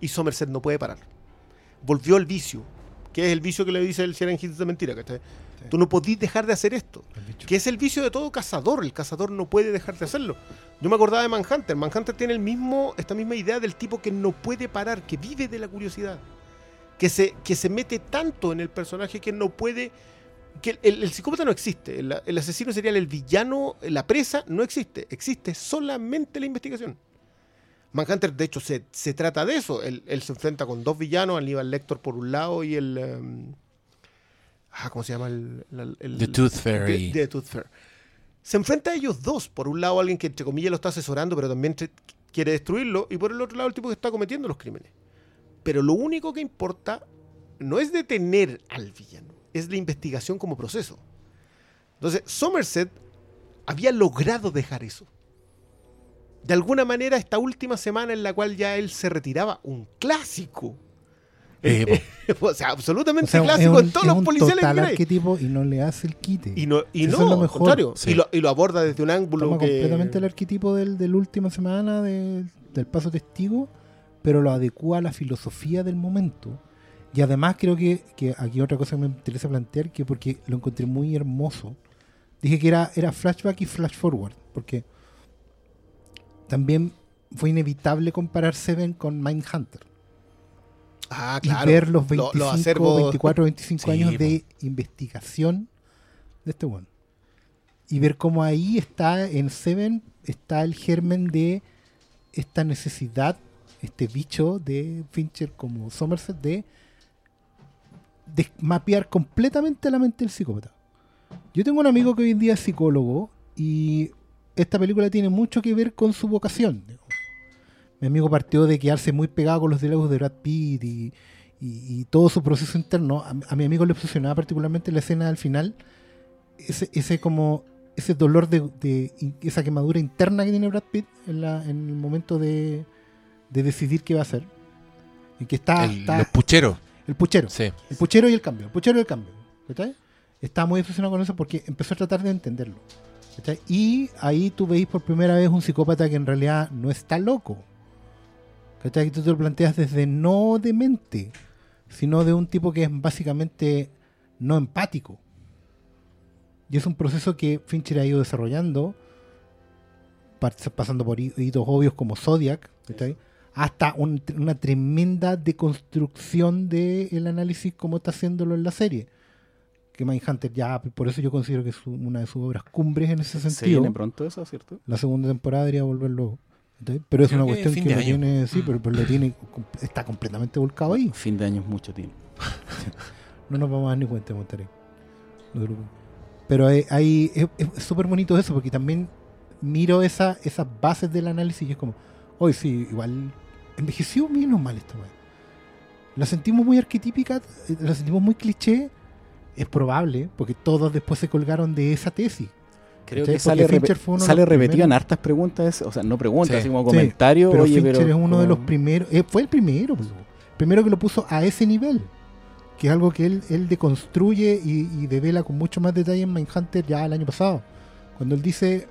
[0.00, 0.98] Y Somerset no puede parar.
[1.82, 2.62] Volvió al vicio,
[3.12, 4.94] que es el vicio que le dice el Hits de mentira.
[4.96, 5.20] ¿cachai?
[5.70, 7.04] Tú no podís dejar de hacer esto
[7.46, 8.84] que es el vicio de todo cazador.
[8.84, 10.36] El cazador no puede dejar de hacerlo.
[10.80, 11.76] Yo me acordaba de Manhunter.
[11.76, 15.48] Manhunter tiene el mismo, esta misma idea del tipo que no puede parar, que vive
[15.48, 16.18] de la curiosidad,
[16.98, 19.92] que se, que se mete tanto en el personaje que no puede.
[20.60, 22.00] que el, el psicópata no existe.
[22.00, 25.06] El, el asesino serial, el villano, la presa, no existe.
[25.10, 26.96] Existe solamente la investigación.
[27.92, 29.82] Manhunter, de hecho, se, se trata de eso.
[29.82, 32.98] Él, él se enfrenta con dos villanos, Aníbal Lector por un lado y el.
[32.98, 33.54] em,
[34.72, 35.28] ah, ¿Cómo se llama?
[35.28, 35.64] El,
[36.18, 37.12] The Tooth Fairy.
[37.12, 37.68] de, de Tooth Fairy.
[38.42, 39.48] Se enfrenta a ellos dos.
[39.48, 41.76] Por un lado, alguien que entre comillas lo está asesorando, pero también
[42.32, 43.06] quiere destruirlo.
[43.10, 44.90] Y por el otro lado, el tipo que está cometiendo los crímenes.
[45.62, 47.06] Pero lo único que importa
[47.58, 50.98] no es detener al villano, es la investigación como proceso.
[51.94, 52.90] Entonces, Somerset
[53.66, 55.06] había logrado dejar eso.
[56.44, 60.76] De alguna manera, esta última semana en la cual ya él se retiraba, un clásico.
[61.62, 62.00] Eh,
[62.40, 65.44] o sea, absolutamente O sea, clásico un, en todos es los policiales que arquetipo y
[65.44, 66.52] no le hace el quite.
[66.54, 67.58] Y no, y Eso no es lo mejor.
[67.58, 67.94] contrario.
[67.96, 68.12] Sí.
[68.12, 69.66] Y, lo, y lo aborda desde un ángulo Toma que...
[69.66, 73.68] completamente el arquetipo del, de la última semana de- del paso testigo,
[74.28, 76.60] pero lo adecua a la filosofía del momento.
[77.14, 80.56] Y además creo que, que aquí otra cosa que me interesa plantear, que porque lo
[80.56, 81.74] encontré muy hermoso,
[82.42, 84.84] dije que era, era flashback y flash forward, porque
[86.46, 86.92] también
[87.34, 89.80] fue inevitable comparar Seven con Mindhunter.
[91.08, 91.66] Ah, y claro.
[91.72, 95.68] ver los Lo- 25, los acervos- 24, 25 Sí, años de investigación
[96.44, 96.86] de este one.
[97.88, 101.62] Y ver cómo ahí está, en Seven, está el germen de
[102.34, 103.38] esta necesidad,
[103.80, 106.64] este bicho de Fincher como Somerset de,
[108.34, 110.72] de mapear completamente la mente del psicópata.
[111.54, 114.10] Yo tengo un amigo que hoy en día es psicólogo y
[114.56, 116.82] esta película tiene mucho que ver con su vocación.
[118.00, 121.12] Mi amigo partió de quedarse muy pegado con los diálogos de Brad Pitt y,
[122.10, 123.22] todo su proceso interno.
[123.24, 125.74] A, mi amigo le obsesionaba particularmente la escena al final,
[126.58, 127.64] ese, como
[127.96, 132.38] ese dolor de, esa quemadura interna que tiene Brad Pitt en, la, en el momento
[132.38, 132.86] de,
[133.50, 134.42] de decidir qué va a hacer.
[135.40, 136.76] Y que está, el- está- los pucheros.
[137.06, 137.48] el puchero.
[137.48, 137.72] Sí.
[137.90, 138.66] El puchero y el cambio.
[138.66, 139.32] El puchero y el cambio.
[139.68, 139.94] ¿cachai?
[140.40, 142.76] Estaba muy obsesionado con eso porque empezó a tratar de entenderlo.
[143.68, 147.56] Y ahí tú veis por primera vez un psicópata que en realidad no está loco.
[148.82, 149.10] ¿Cachai?
[149.10, 151.30] Tú te lo planteas desde no de mente,
[151.88, 153.90] sino de un tipo que es básicamente
[154.40, 155.18] no empático.
[156.70, 158.94] Y es un proceso que Fincher ha ido desarrollando,
[160.40, 163.16] pas- pasando por hi- hitos obvios como Zodiac, ¿cachai?
[163.60, 169.08] Hasta un- una tremenda deconstrucción del análisis como está haciéndolo en la serie.
[169.92, 173.18] Que Mindhunter ya, por eso yo considero que es una de sus obras cumbres en
[173.18, 173.80] ese Se sentido.
[173.80, 174.78] viene pronto eso, ¿cierto?
[174.86, 176.38] La segunda temporada debería volverlo.
[176.78, 177.02] ¿cachai?
[177.08, 179.34] Pero es Creo una que cuestión que de lo tiene, sí, pero, pero lo tiene,
[179.82, 181.10] está completamente volcado ahí.
[181.12, 182.14] Fin de año es mucho tiempo.
[183.50, 184.66] No nos vamos a dar ni cuenta, Monterrey.
[185.54, 185.90] No te preocupes.
[186.48, 189.08] Pero hay- hay- es es súper bonito eso, porque también
[189.62, 191.94] miro esa, esas bases del análisis y es como,
[192.38, 193.32] hoy sí, igual
[193.78, 195.08] envejeció menos mal esta weá.
[196.16, 197.36] La sentimos muy arquetípica,
[197.68, 198.90] eh, la sentimos muy cliché.
[199.56, 202.48] Es probable, porque todos después se colgaron de esa tesis.
[203.06, 203.34] Creo ¿Cachai?
[203.34, 206.56] que sale, Fincher fue uno de sale repetido en hartas preguntas, o sea, no preguntas,
[206.56, 206.60] Sí.
[206.60, 207.50] así como Sí, comentarios.
[207.50, 210.08] Pero oye, Fincher pero es uno de los primeros, eh, fue el primero, pues,
[210.56, 212.02] primero que lo puso a ese nivel,
[212.78, 216.32] que es algo que él, él deconstruye y, y devela con mucho más detalle en
[216.32, 217.62] Mindhunter ya el año pasado,
[218.16, 218.86] cuando él dice,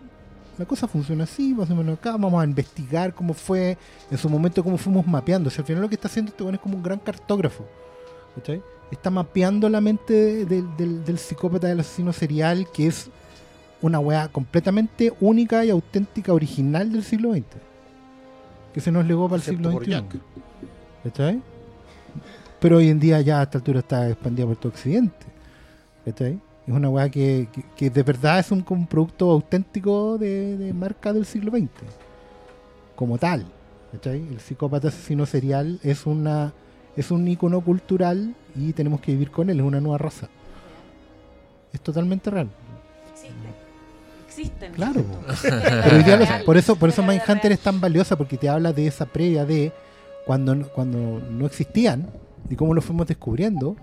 [0.57, 3.77] la cosa funciona así, más o menos acá, vamos a investigar cómo fue,
[4.09, 5.47] en su momento cómo fuimos mapeando.
[5.49, 7.65] O sea, al final lo que está haciendo este weón es como un gran cartógrafo.
[8.35, 8.61] ¿cachai?
[8.91, 13.09] Está mapeando la mente del, del- del psicópata del asesino serial, que es
[13.81, 17.43] una weá completamente única y auténtica, original del siglo XX.
[18.73, 20.19] Que se nos legó para el Excepto siglo XXI.
[21.03, 21.41] ¿Cachai?
[22.59, 25.25] Pero hoy en día ya a esta altura está expandida por todo Occidente.
[26.05, 26.39] ¿Cachai?
[26.67, 31.13] Es una weá que, que, que de verdad es un, producto auténtico de, de marca
[31.13, 31.69] del siglo XX.
[32.95, 33.45] Como tal.
[33.93, 34.19] ¿Cachai?
[34.19, 36.53] El psicópata asesino serial es una
[36.97, 40.27] es un icono cultural y tenemos que vivir con él, es una nueva raza.
[41.71, 42.49] Es totalmente real.
[43.13, 43.53] Existen.
[44.27, 44.73] Existen.
[44.73, 45.05] Claro.
[45.41, 49.45] Pero por eso, por eso Mindhunter es tan valiosa, porque te habla de esa previa
[49.45, 49.71] de
[50.25, 52.09] cuando, cuando no existían
[52.49, 53.75] y cómo lo fuimos descubriendo.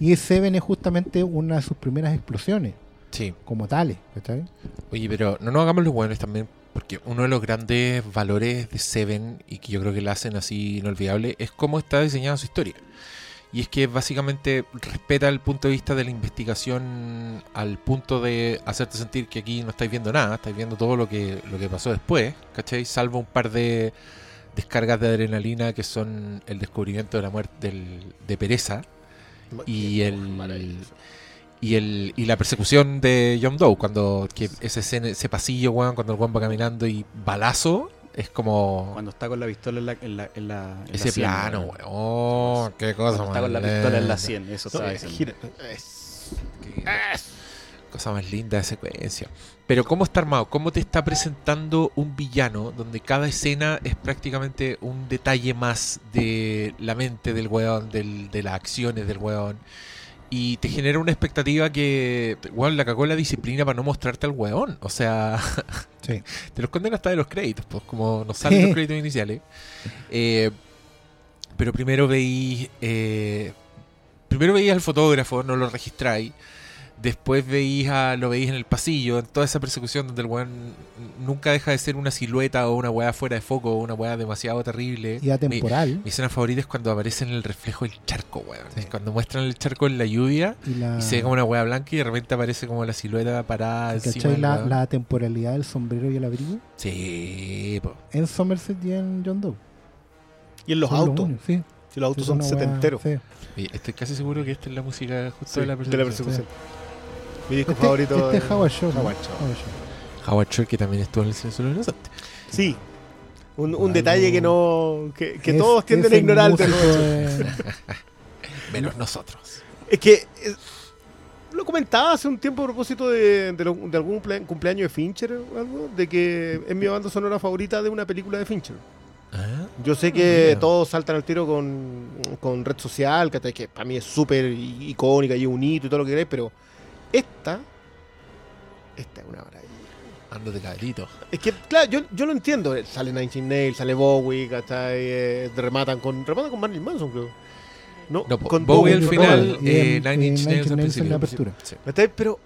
[0.00, 2.74] Y Seven es justamente una de sus primeras explosiones,
[3.10, 3.34] Sí.
[3.44, 3.98] como tales.
[4.14, 4.44] ¿cachai?
[4.90, 8.78] Oye, pero no nos hagamos los buenos también, porque uno de los grandes valores de
[8.78, 12.46] Seven, y que yo creo que la hacen así inolvidable, es cómo está diseñada su
[12.46, 12.74] historia.
[13.52, 18.60] Y es que básicamente respeta el punto de vista de la investigación al punto de
[18.64, 21.68] hacerte sentir que aquí no estáis viendo nada, estáis viendo todo lo que, lo que
[21.68, 22.84] pasó después, ¿cachai?
[22.84, 23.92] Salvo un par de
[24.54, 28.82] descargas de adrenalina que son el descubrimiento de la muerte del- de Pereza
[29.66, 30.16] y el
[31.60, 35.94] y el y la persecución de John Doe cuando que ese escena- ese pasillo weón
[35.94, 39.86] cuando el weón va caminando y balazo es como Cuando está con la pistola en
[39.86, 41.70] la, en la, en la- en la ese 100, plano weón.
[41.70, 44.16] weón oh, qué cosa Cuando está con la pistola en la linda.
[44.16, 45.34] 100, eso No, eh, gira-
[45.70, 46.30] es-
[46.62, 46.82] Qué
[47.90, 49.28] cosa más linda de secuencia
[49.66, 54.78] pero cómo está armado cómo te está presentando un villano donde cada escena es prácticamente
[54.80, 59.58] un detalle más de la mente del weón del- de las acciones del weón
[60.32, 64.32] y te genera una expectativa que, weón, la cagó la disciplina para no mostrarte al
[64.32, 64.78] weón.
[64.80, 65.40] O sea,
[66.02, 66.22] Sí.
[66.54, 69.40] te lo esconden hasta de los créditos, pues como nos salen los créditos iniciales.
[70.08, 70.52] Eh,
[71.56, 73.52] pero primero veis, eh,
[74.28, 76.32] primero veis al fotógrafo, no lo registráis.
[77.02, 80.48] Después veis a, lo veis en el pasillo, en toda esa persecución donde el weón
[81.24, 84.62] nunca deja de ser una silueta o una weá fuera de foco, una weá demasiado
[84.62, 85.18] terrible.
[85.22, 86.00] Y atemporal.
[86.04, 88.64] Mi escena favorita es cuando aparece en el reflejo el charco, weón.
[88.74, 88.80] Sí.
[88.80, 91.44] Es Cuando muestran el charco en la lluvia Y la, y se ve como una
[91.44, 94.36] weá blanca y de repente aparece como la silueta parada ¿cachai?
[94.36, 97.94] La, la temporalidad del sombrero y el abrigo Sí, po.
[98.12, 99.54] en Somerset y en John Doe.
[100.66, 101.28] Y en los Son autos.
[101.46, 101.62] sí.
[101.94, 103.00] Si los autos Sí, son weá- setenteros.
[103.02, 103.16] sí.
[103.72, 106.44] Estoy casi seguro que esta es la música justo Sí, de la de la persecución.
[107.50, 108.30] Mi disco Este, favorito.
[108.32, 108.96] este es Howard Shore.
[108.98, 109.34] Howard Shore.
[109.40, 110.26] Howard Shore.
[110.28, 112.12] Howard Shore, que también estuvo en el Silencio de los Inocentes.
[112.50, 112.76] Sí.
[113.56, 115.12] Un, un Algo- detalle que no.
[115.16, 116.56] que, que Es- todos tienden a ignorar.
[116.56, 116.66] de
[118.72, 119.62] Menos nosotros.
[119.88, 120.54] Es que eh,
[121.52, 124.88] lo comentaba hace un tiempo a propósito de, de lo- de algún cumplea- cumpleaños de
[124.88, 128.76] Fincher o algo, de que es mi banda sonora favorita de una película de Fincher.
[129.32, 130.60] Ah, Yo sé que mira.
[130.60, 132.06] todos saltan al tiro con,
[132.40, 135.98] con Red Social, que, que para mí es súper icónica y un hito y todo
[135.98, 136.50] lo que queráis, pero
[137.12, 137.60] esta,
[138.96, 139.68] esta es una maravilla.
[140.30, 141.08] Ando de cabrito.
[141.32, 142.74] Es que, claro, yo, yo lo entiendo.
[142.76, 144.94] eh, Sale Nine Inch Nails, sale Bowie, ¿cachai?
[144.96, 147.28] Eh, rematan con rematan con Marilyn Manson, creo.
[148.10, 151.08] No, No, con Bowie al final, eh, Nine Inch Nine Nails Inch al Nails en
[151.08, 151.52] la apertura.
[152.16, 152.38] Pero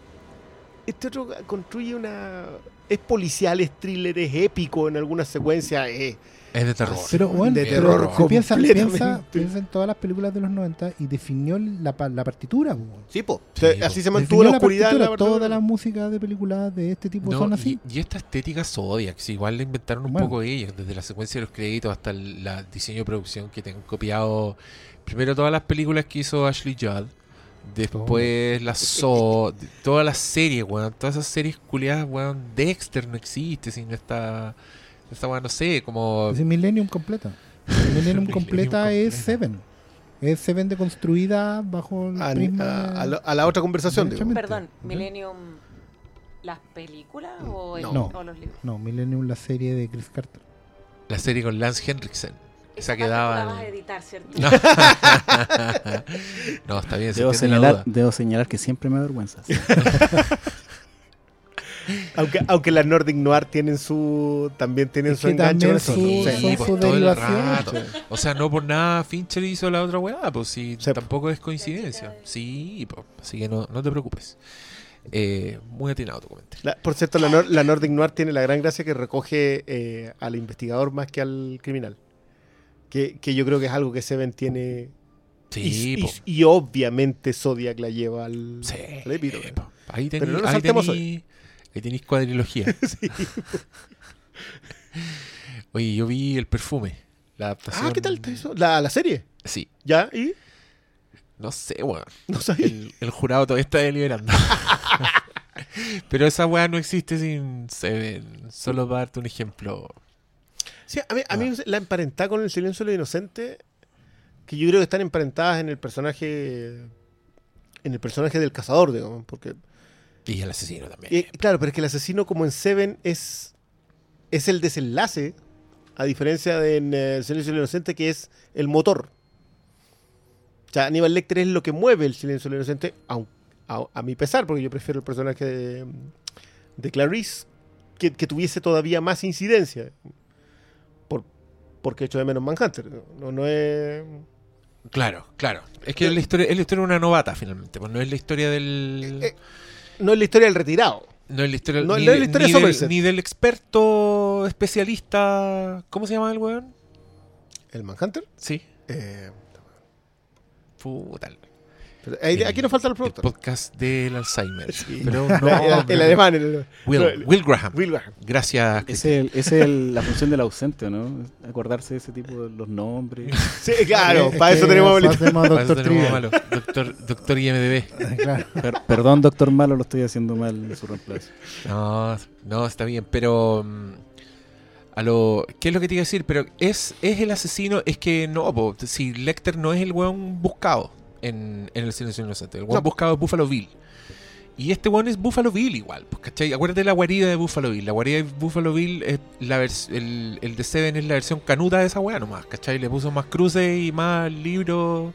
[0.86, 2.46] este otro construye una...
[2.88, 5.88] Es policial, es thriller, es épico en algunas secuencias.
[5.88, 6.16] Es,
[6.54, 6.96] Es de terror.
[7.10, 10.50] Pero bueno, De pero terror si piensa, piensa, piensa en todas las películas de los
[10.50, 12.76] 90 y definió la, la partitura.
[13.08, 13.42] sí, po.
[13.54, 13.86] Sí, O sea, po.
[13.86, 17.10] así se mantuvo Definió la oscuridad la partitura, Todas las músicas de películas de este
[17.10, 17.78] tipo No, son así.
[17.90, 20.28] Y, y esta estética Zodiac, igual la inventaron un Bueno.
[20.28, 23.60] poco ellos, desde la secuencia de los créditos hasta el la diseño de producción que
[23.60, 24.56] tengo copiado
[25.04, 27.06] primero todas las películas que hizo Ashley Judd,
[27.74, 33.16] después las So, de- todas las series, weón, todas esas series culiadas, weón, Dexter no
[33.16, 34.54] existe, sin esta,
[35.10, 36.30] esta weón, no sé, como...
[36.32, 37.30] Es Millennium completa.
[37.66, 39.24] Millennium Millennium completa es completa.
[39.24, 39.60] Seven.
[40.20, 42.64] Es Seven deconstruida bajo el A, prisma.
[42.64, 44.08] a- a la- a la otra conversación.
[44.32, 44.68] Perdón.
[44.82, 45.36] Millennium,
[46.42, 48.10] ¿las películas o, el- No.
[48.14, 48.58] o los libros?
[48.62, 50.40] No, Millennium, la serie de Chris Carter.
[51.08, 52.32] La serie con Lance Henriksen.
[52.76, 53.36] Esa Esa que parte tú daba...
[53.36, 54.28] la vas a editar, ¿cierto?
[54.40, 54.50] No.
[56.74, 57.82] no, está bien, se Debo la señalar, duda.
[57.86, 59.42] debo señalar que siempre me avergüenza.
[62.16, 64.50] Aunque, aunque las Nordic Noir tienen su.
[64.56, 65.66] También tienen Es su enganche.
[65.66, 65.94] también con eso.
[65.94, 66.54] su- Sí.
[66.56, 67.32] pues, su todo el derivación.
[67.56, 67.72] rato.
[68.08, 72.16] O sea, no por nada Fincher hizo la otra weá, pues sí, tampoco es coincidencia.
[72.24, 74.36] Sí, pues, así que no, no te preocupes.
[75.12, 76.60] Eh, muy atinado tu comentario.
[76.62, 80.14] La- por cierto, la, Nor- la Nordic Noir tiene la gran gracia que recoge eh,
[80.20, 81.96] al investigador más que al criminal.
[82.88, 84.88] Que, que yo creo que es algo que Seven tiene.
[85.50, 85.60] Sí,
[85.98, 88.74] y, y- y obviamente Zodiac la lleva al, Sí,
[89.04, 89.52] al epítome.
[89.52, 89.70] po.
[89.88, 91.22] Ahí Pero tení, no nos ahí saltemos tení
[91.74, 92.66] Ahí tenéis cuadrilogía.
[95.72, 96.98] Oye, yo vi el perfume.
[97.36, 97.86] La adaptación.
[97.86, 98.54] Ah, ¿qué tal está eso?
[98.54, 99.24] La, la serie.
[99.44, 99.68] Sí.
[99.84, 100.08] ¿Ya?
[100.12, 100.34] ¿Y?
[101.38, 102.04] No sé, weón.
[102.28, 102.66] No sabía.
[102.66, 104.32] El, el jurado todavía está deliberando.
[106.08, 108.50] Pero esa weá no existe sin Seven.
[108.50, 109.88] Solo para darte un ejemplo.
[110.86, 113.58] Sí, a mí, a mí la emparentada con el silencio de los inocentes,
[114.46, 116.88] que yo creo que están emparentadas en el personaje.
[117.82, 119.24] En el personaje del cazador, digamos.
[119.24, 119.54] Porque.
[120.26, 121.14] Y el asesino también.
[121.14, 123.54] eh, claro, pero es que el asesino, como en Seven, es.
[124.30, 125.34] Es el desenlace.
[125.96, 129.10] A diferencia de en eh, el silencio de los inocentes, que es el motor.
[130.68, 133.28] O sea, Aníbal Lecter es lo que mueve el silencio de los inocentes, aun-
[133.68, 135.86] a, a mi pesar, porque yo prefiero el personaje de,
[136.76, 137.46] de Clarice,
[137.98, 139.92] que, que tuviese todavía más incidencia.
[141.06, 141.22] Por,
[141.80, 142.86] porque echo de menos Manhunter.
[143.20, 144.02] No, no es.
[144.90, 145.62] Claro, claro.
[145.86, 147.78] Es que es la historia, es la historia de una novata, finalmente.
[147.78, 149.20] Pues no es la historia del.
[149.22, 149.36] Eh,
[150.04, 151.06] No es la historia del retirado.
[151.28, 152.88] no es la historia, no- ni, no es la de- historia ni de del, Somerset.
[152.90, 155.82] ni del experto especialista.
[155.90, 156.74] ¿Cómo se llama el weón?
[157.72, 158.24] ¿El Manhunter?
[158.36, 158.62] Sí.
[158.88, 159.30] Eh,
[160.78, 161.30] Puta.
[162.04, 163.22] Pero ahí- El- aquí nos falta el El productor.
[163.22, 164.72] podcast del Alzheimer.
[164.72, 165.02] Sí.
[165.04, 165.48] Pero no.
[165.48, 166.34] el, el alemán.
[166.34, 167.72] el- Will, no, Will Graham.
[167.74, 168.12] Will Graham.
[168.24, 168.84] Gracias.
[168.86, 171.24] Esa es, el- esa es el- la función del ausente, ¿no?
[171.48, 173.30] Acordarse de ese tipo de los nombres.
[173.62, 175.00] Sí, claro, Es para eso tenemos a
[175.48, 176.30] Doctor tenemos malo.
[176.50, 177.84] Doctor, doctor IMDB.
[178.18, 178.44] Claro.
[178.60, 181.30] Per- perdón, doctor Malo, lo estoy haciendo mal en su reemplazo.
[181.68, 183.90] No, no, está bien, pero mm,
[184.96, 186.24] a lo ¿qué es lo que te iba a decir?
[186.24, 190.42] Pero es es el asesino, es que no, po, si Lecter no es el weón
[190.42, 190.90] buscado
[191.28, 192.82] en, en el silencio inocente, el weón No.
[192.82, 193.68] buscado es Buffalo Bill.
[194.56, 196.52] Y este weón es Buffalo Bill igual, pues, ¿cachai?
[196.52, 197.84] Acuérdate de la guarida de Buffalo Bill.
[197.84, 201.78] La guarida de Buffalo Bill, es la el, el de Seven es la versión canuta
[201.78, 202.78] de esa weá nomás, ¿cachai?
[202.78, 205.12] Le puso más cruces y más libros.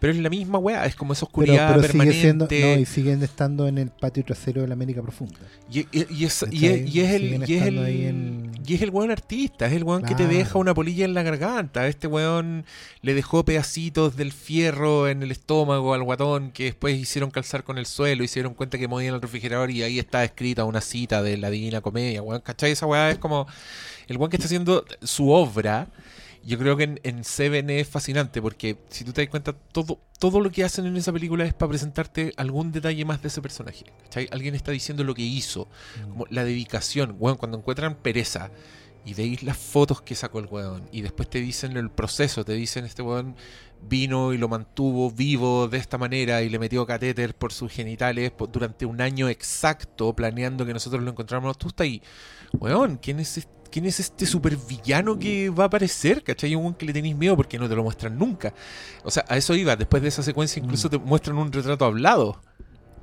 [0.00, 2.20] Pero es la misma weá, es como esa oscuridad pero permanente.
[2.20, 5.38] siendo, no, y siguen estando en el patio trasero de la América Profunda.
[5.70, 6.66] Y, y- y es, y ¿Cachai?
[6.84, 9.84] es- y es el, y es el, en- y es el weón artista, es el
[9.84, 11.86] weón que te deja una polilla en la garganta.
[11.86, 12.64] Este weón
[13.02, 17.76] le dejó pedacitos del fierro en el estómago al guatón que después hicieron calzar con
[17.76, 21.36] el suelo, hicieron cuenta que movían el refrigerador y ahí está escrita una cita de
[21.36, 22.40] la Divina Comedia, weón.
[22.40, 22.70] ¿Cachai?
[22.72, 23.46] Esa weá es como
[24.08, 25.88] el weón que está haciendo su obra.
[26.42, 30.00] Yo creo que en, en Seven es fascinante porque si tú te das cuenta, todo,
[30.18, 33.42] todo lo que hacen en esa película es para presentarte algún detalle más de ese
[33.42, 33.84] personaje.
[34.04, 34.28] ¿cachai?
[34.32, 35.68] Alguien está diciendo lo que hizo,
[36.08, 38.50] como la dedicación, weón, cuando encuentran pereza
[39.04, 42.52] y veis las fotos que sacó el weón y después te dicen el proceso, te
[42.54, 43.34] dicen este weón
[43.88, 48.30] vino y lo mantuvo vivo de esta manera y le metió catéter por sus genitales
[48.30, 51.56] por- durante un año exacto planeando que nosotros lo encontráramos.
[51.58, 52.02] Tú estás ahí,
[52.52, 53.59] weón, ¿quién es este?
[53.70, 56.22] ¿Quién es este supervillano que va a aparecer?
[56.24, 56.54] ¿Cachai?
[56.56, 58.52] Un que le tenéis miedo porque no te lo muestran nunca.
[59.04, 59.76] O sea, a eso iba.
[59.76, 62.40] Después de esa secuencia incluso te muestran un retrato hablado.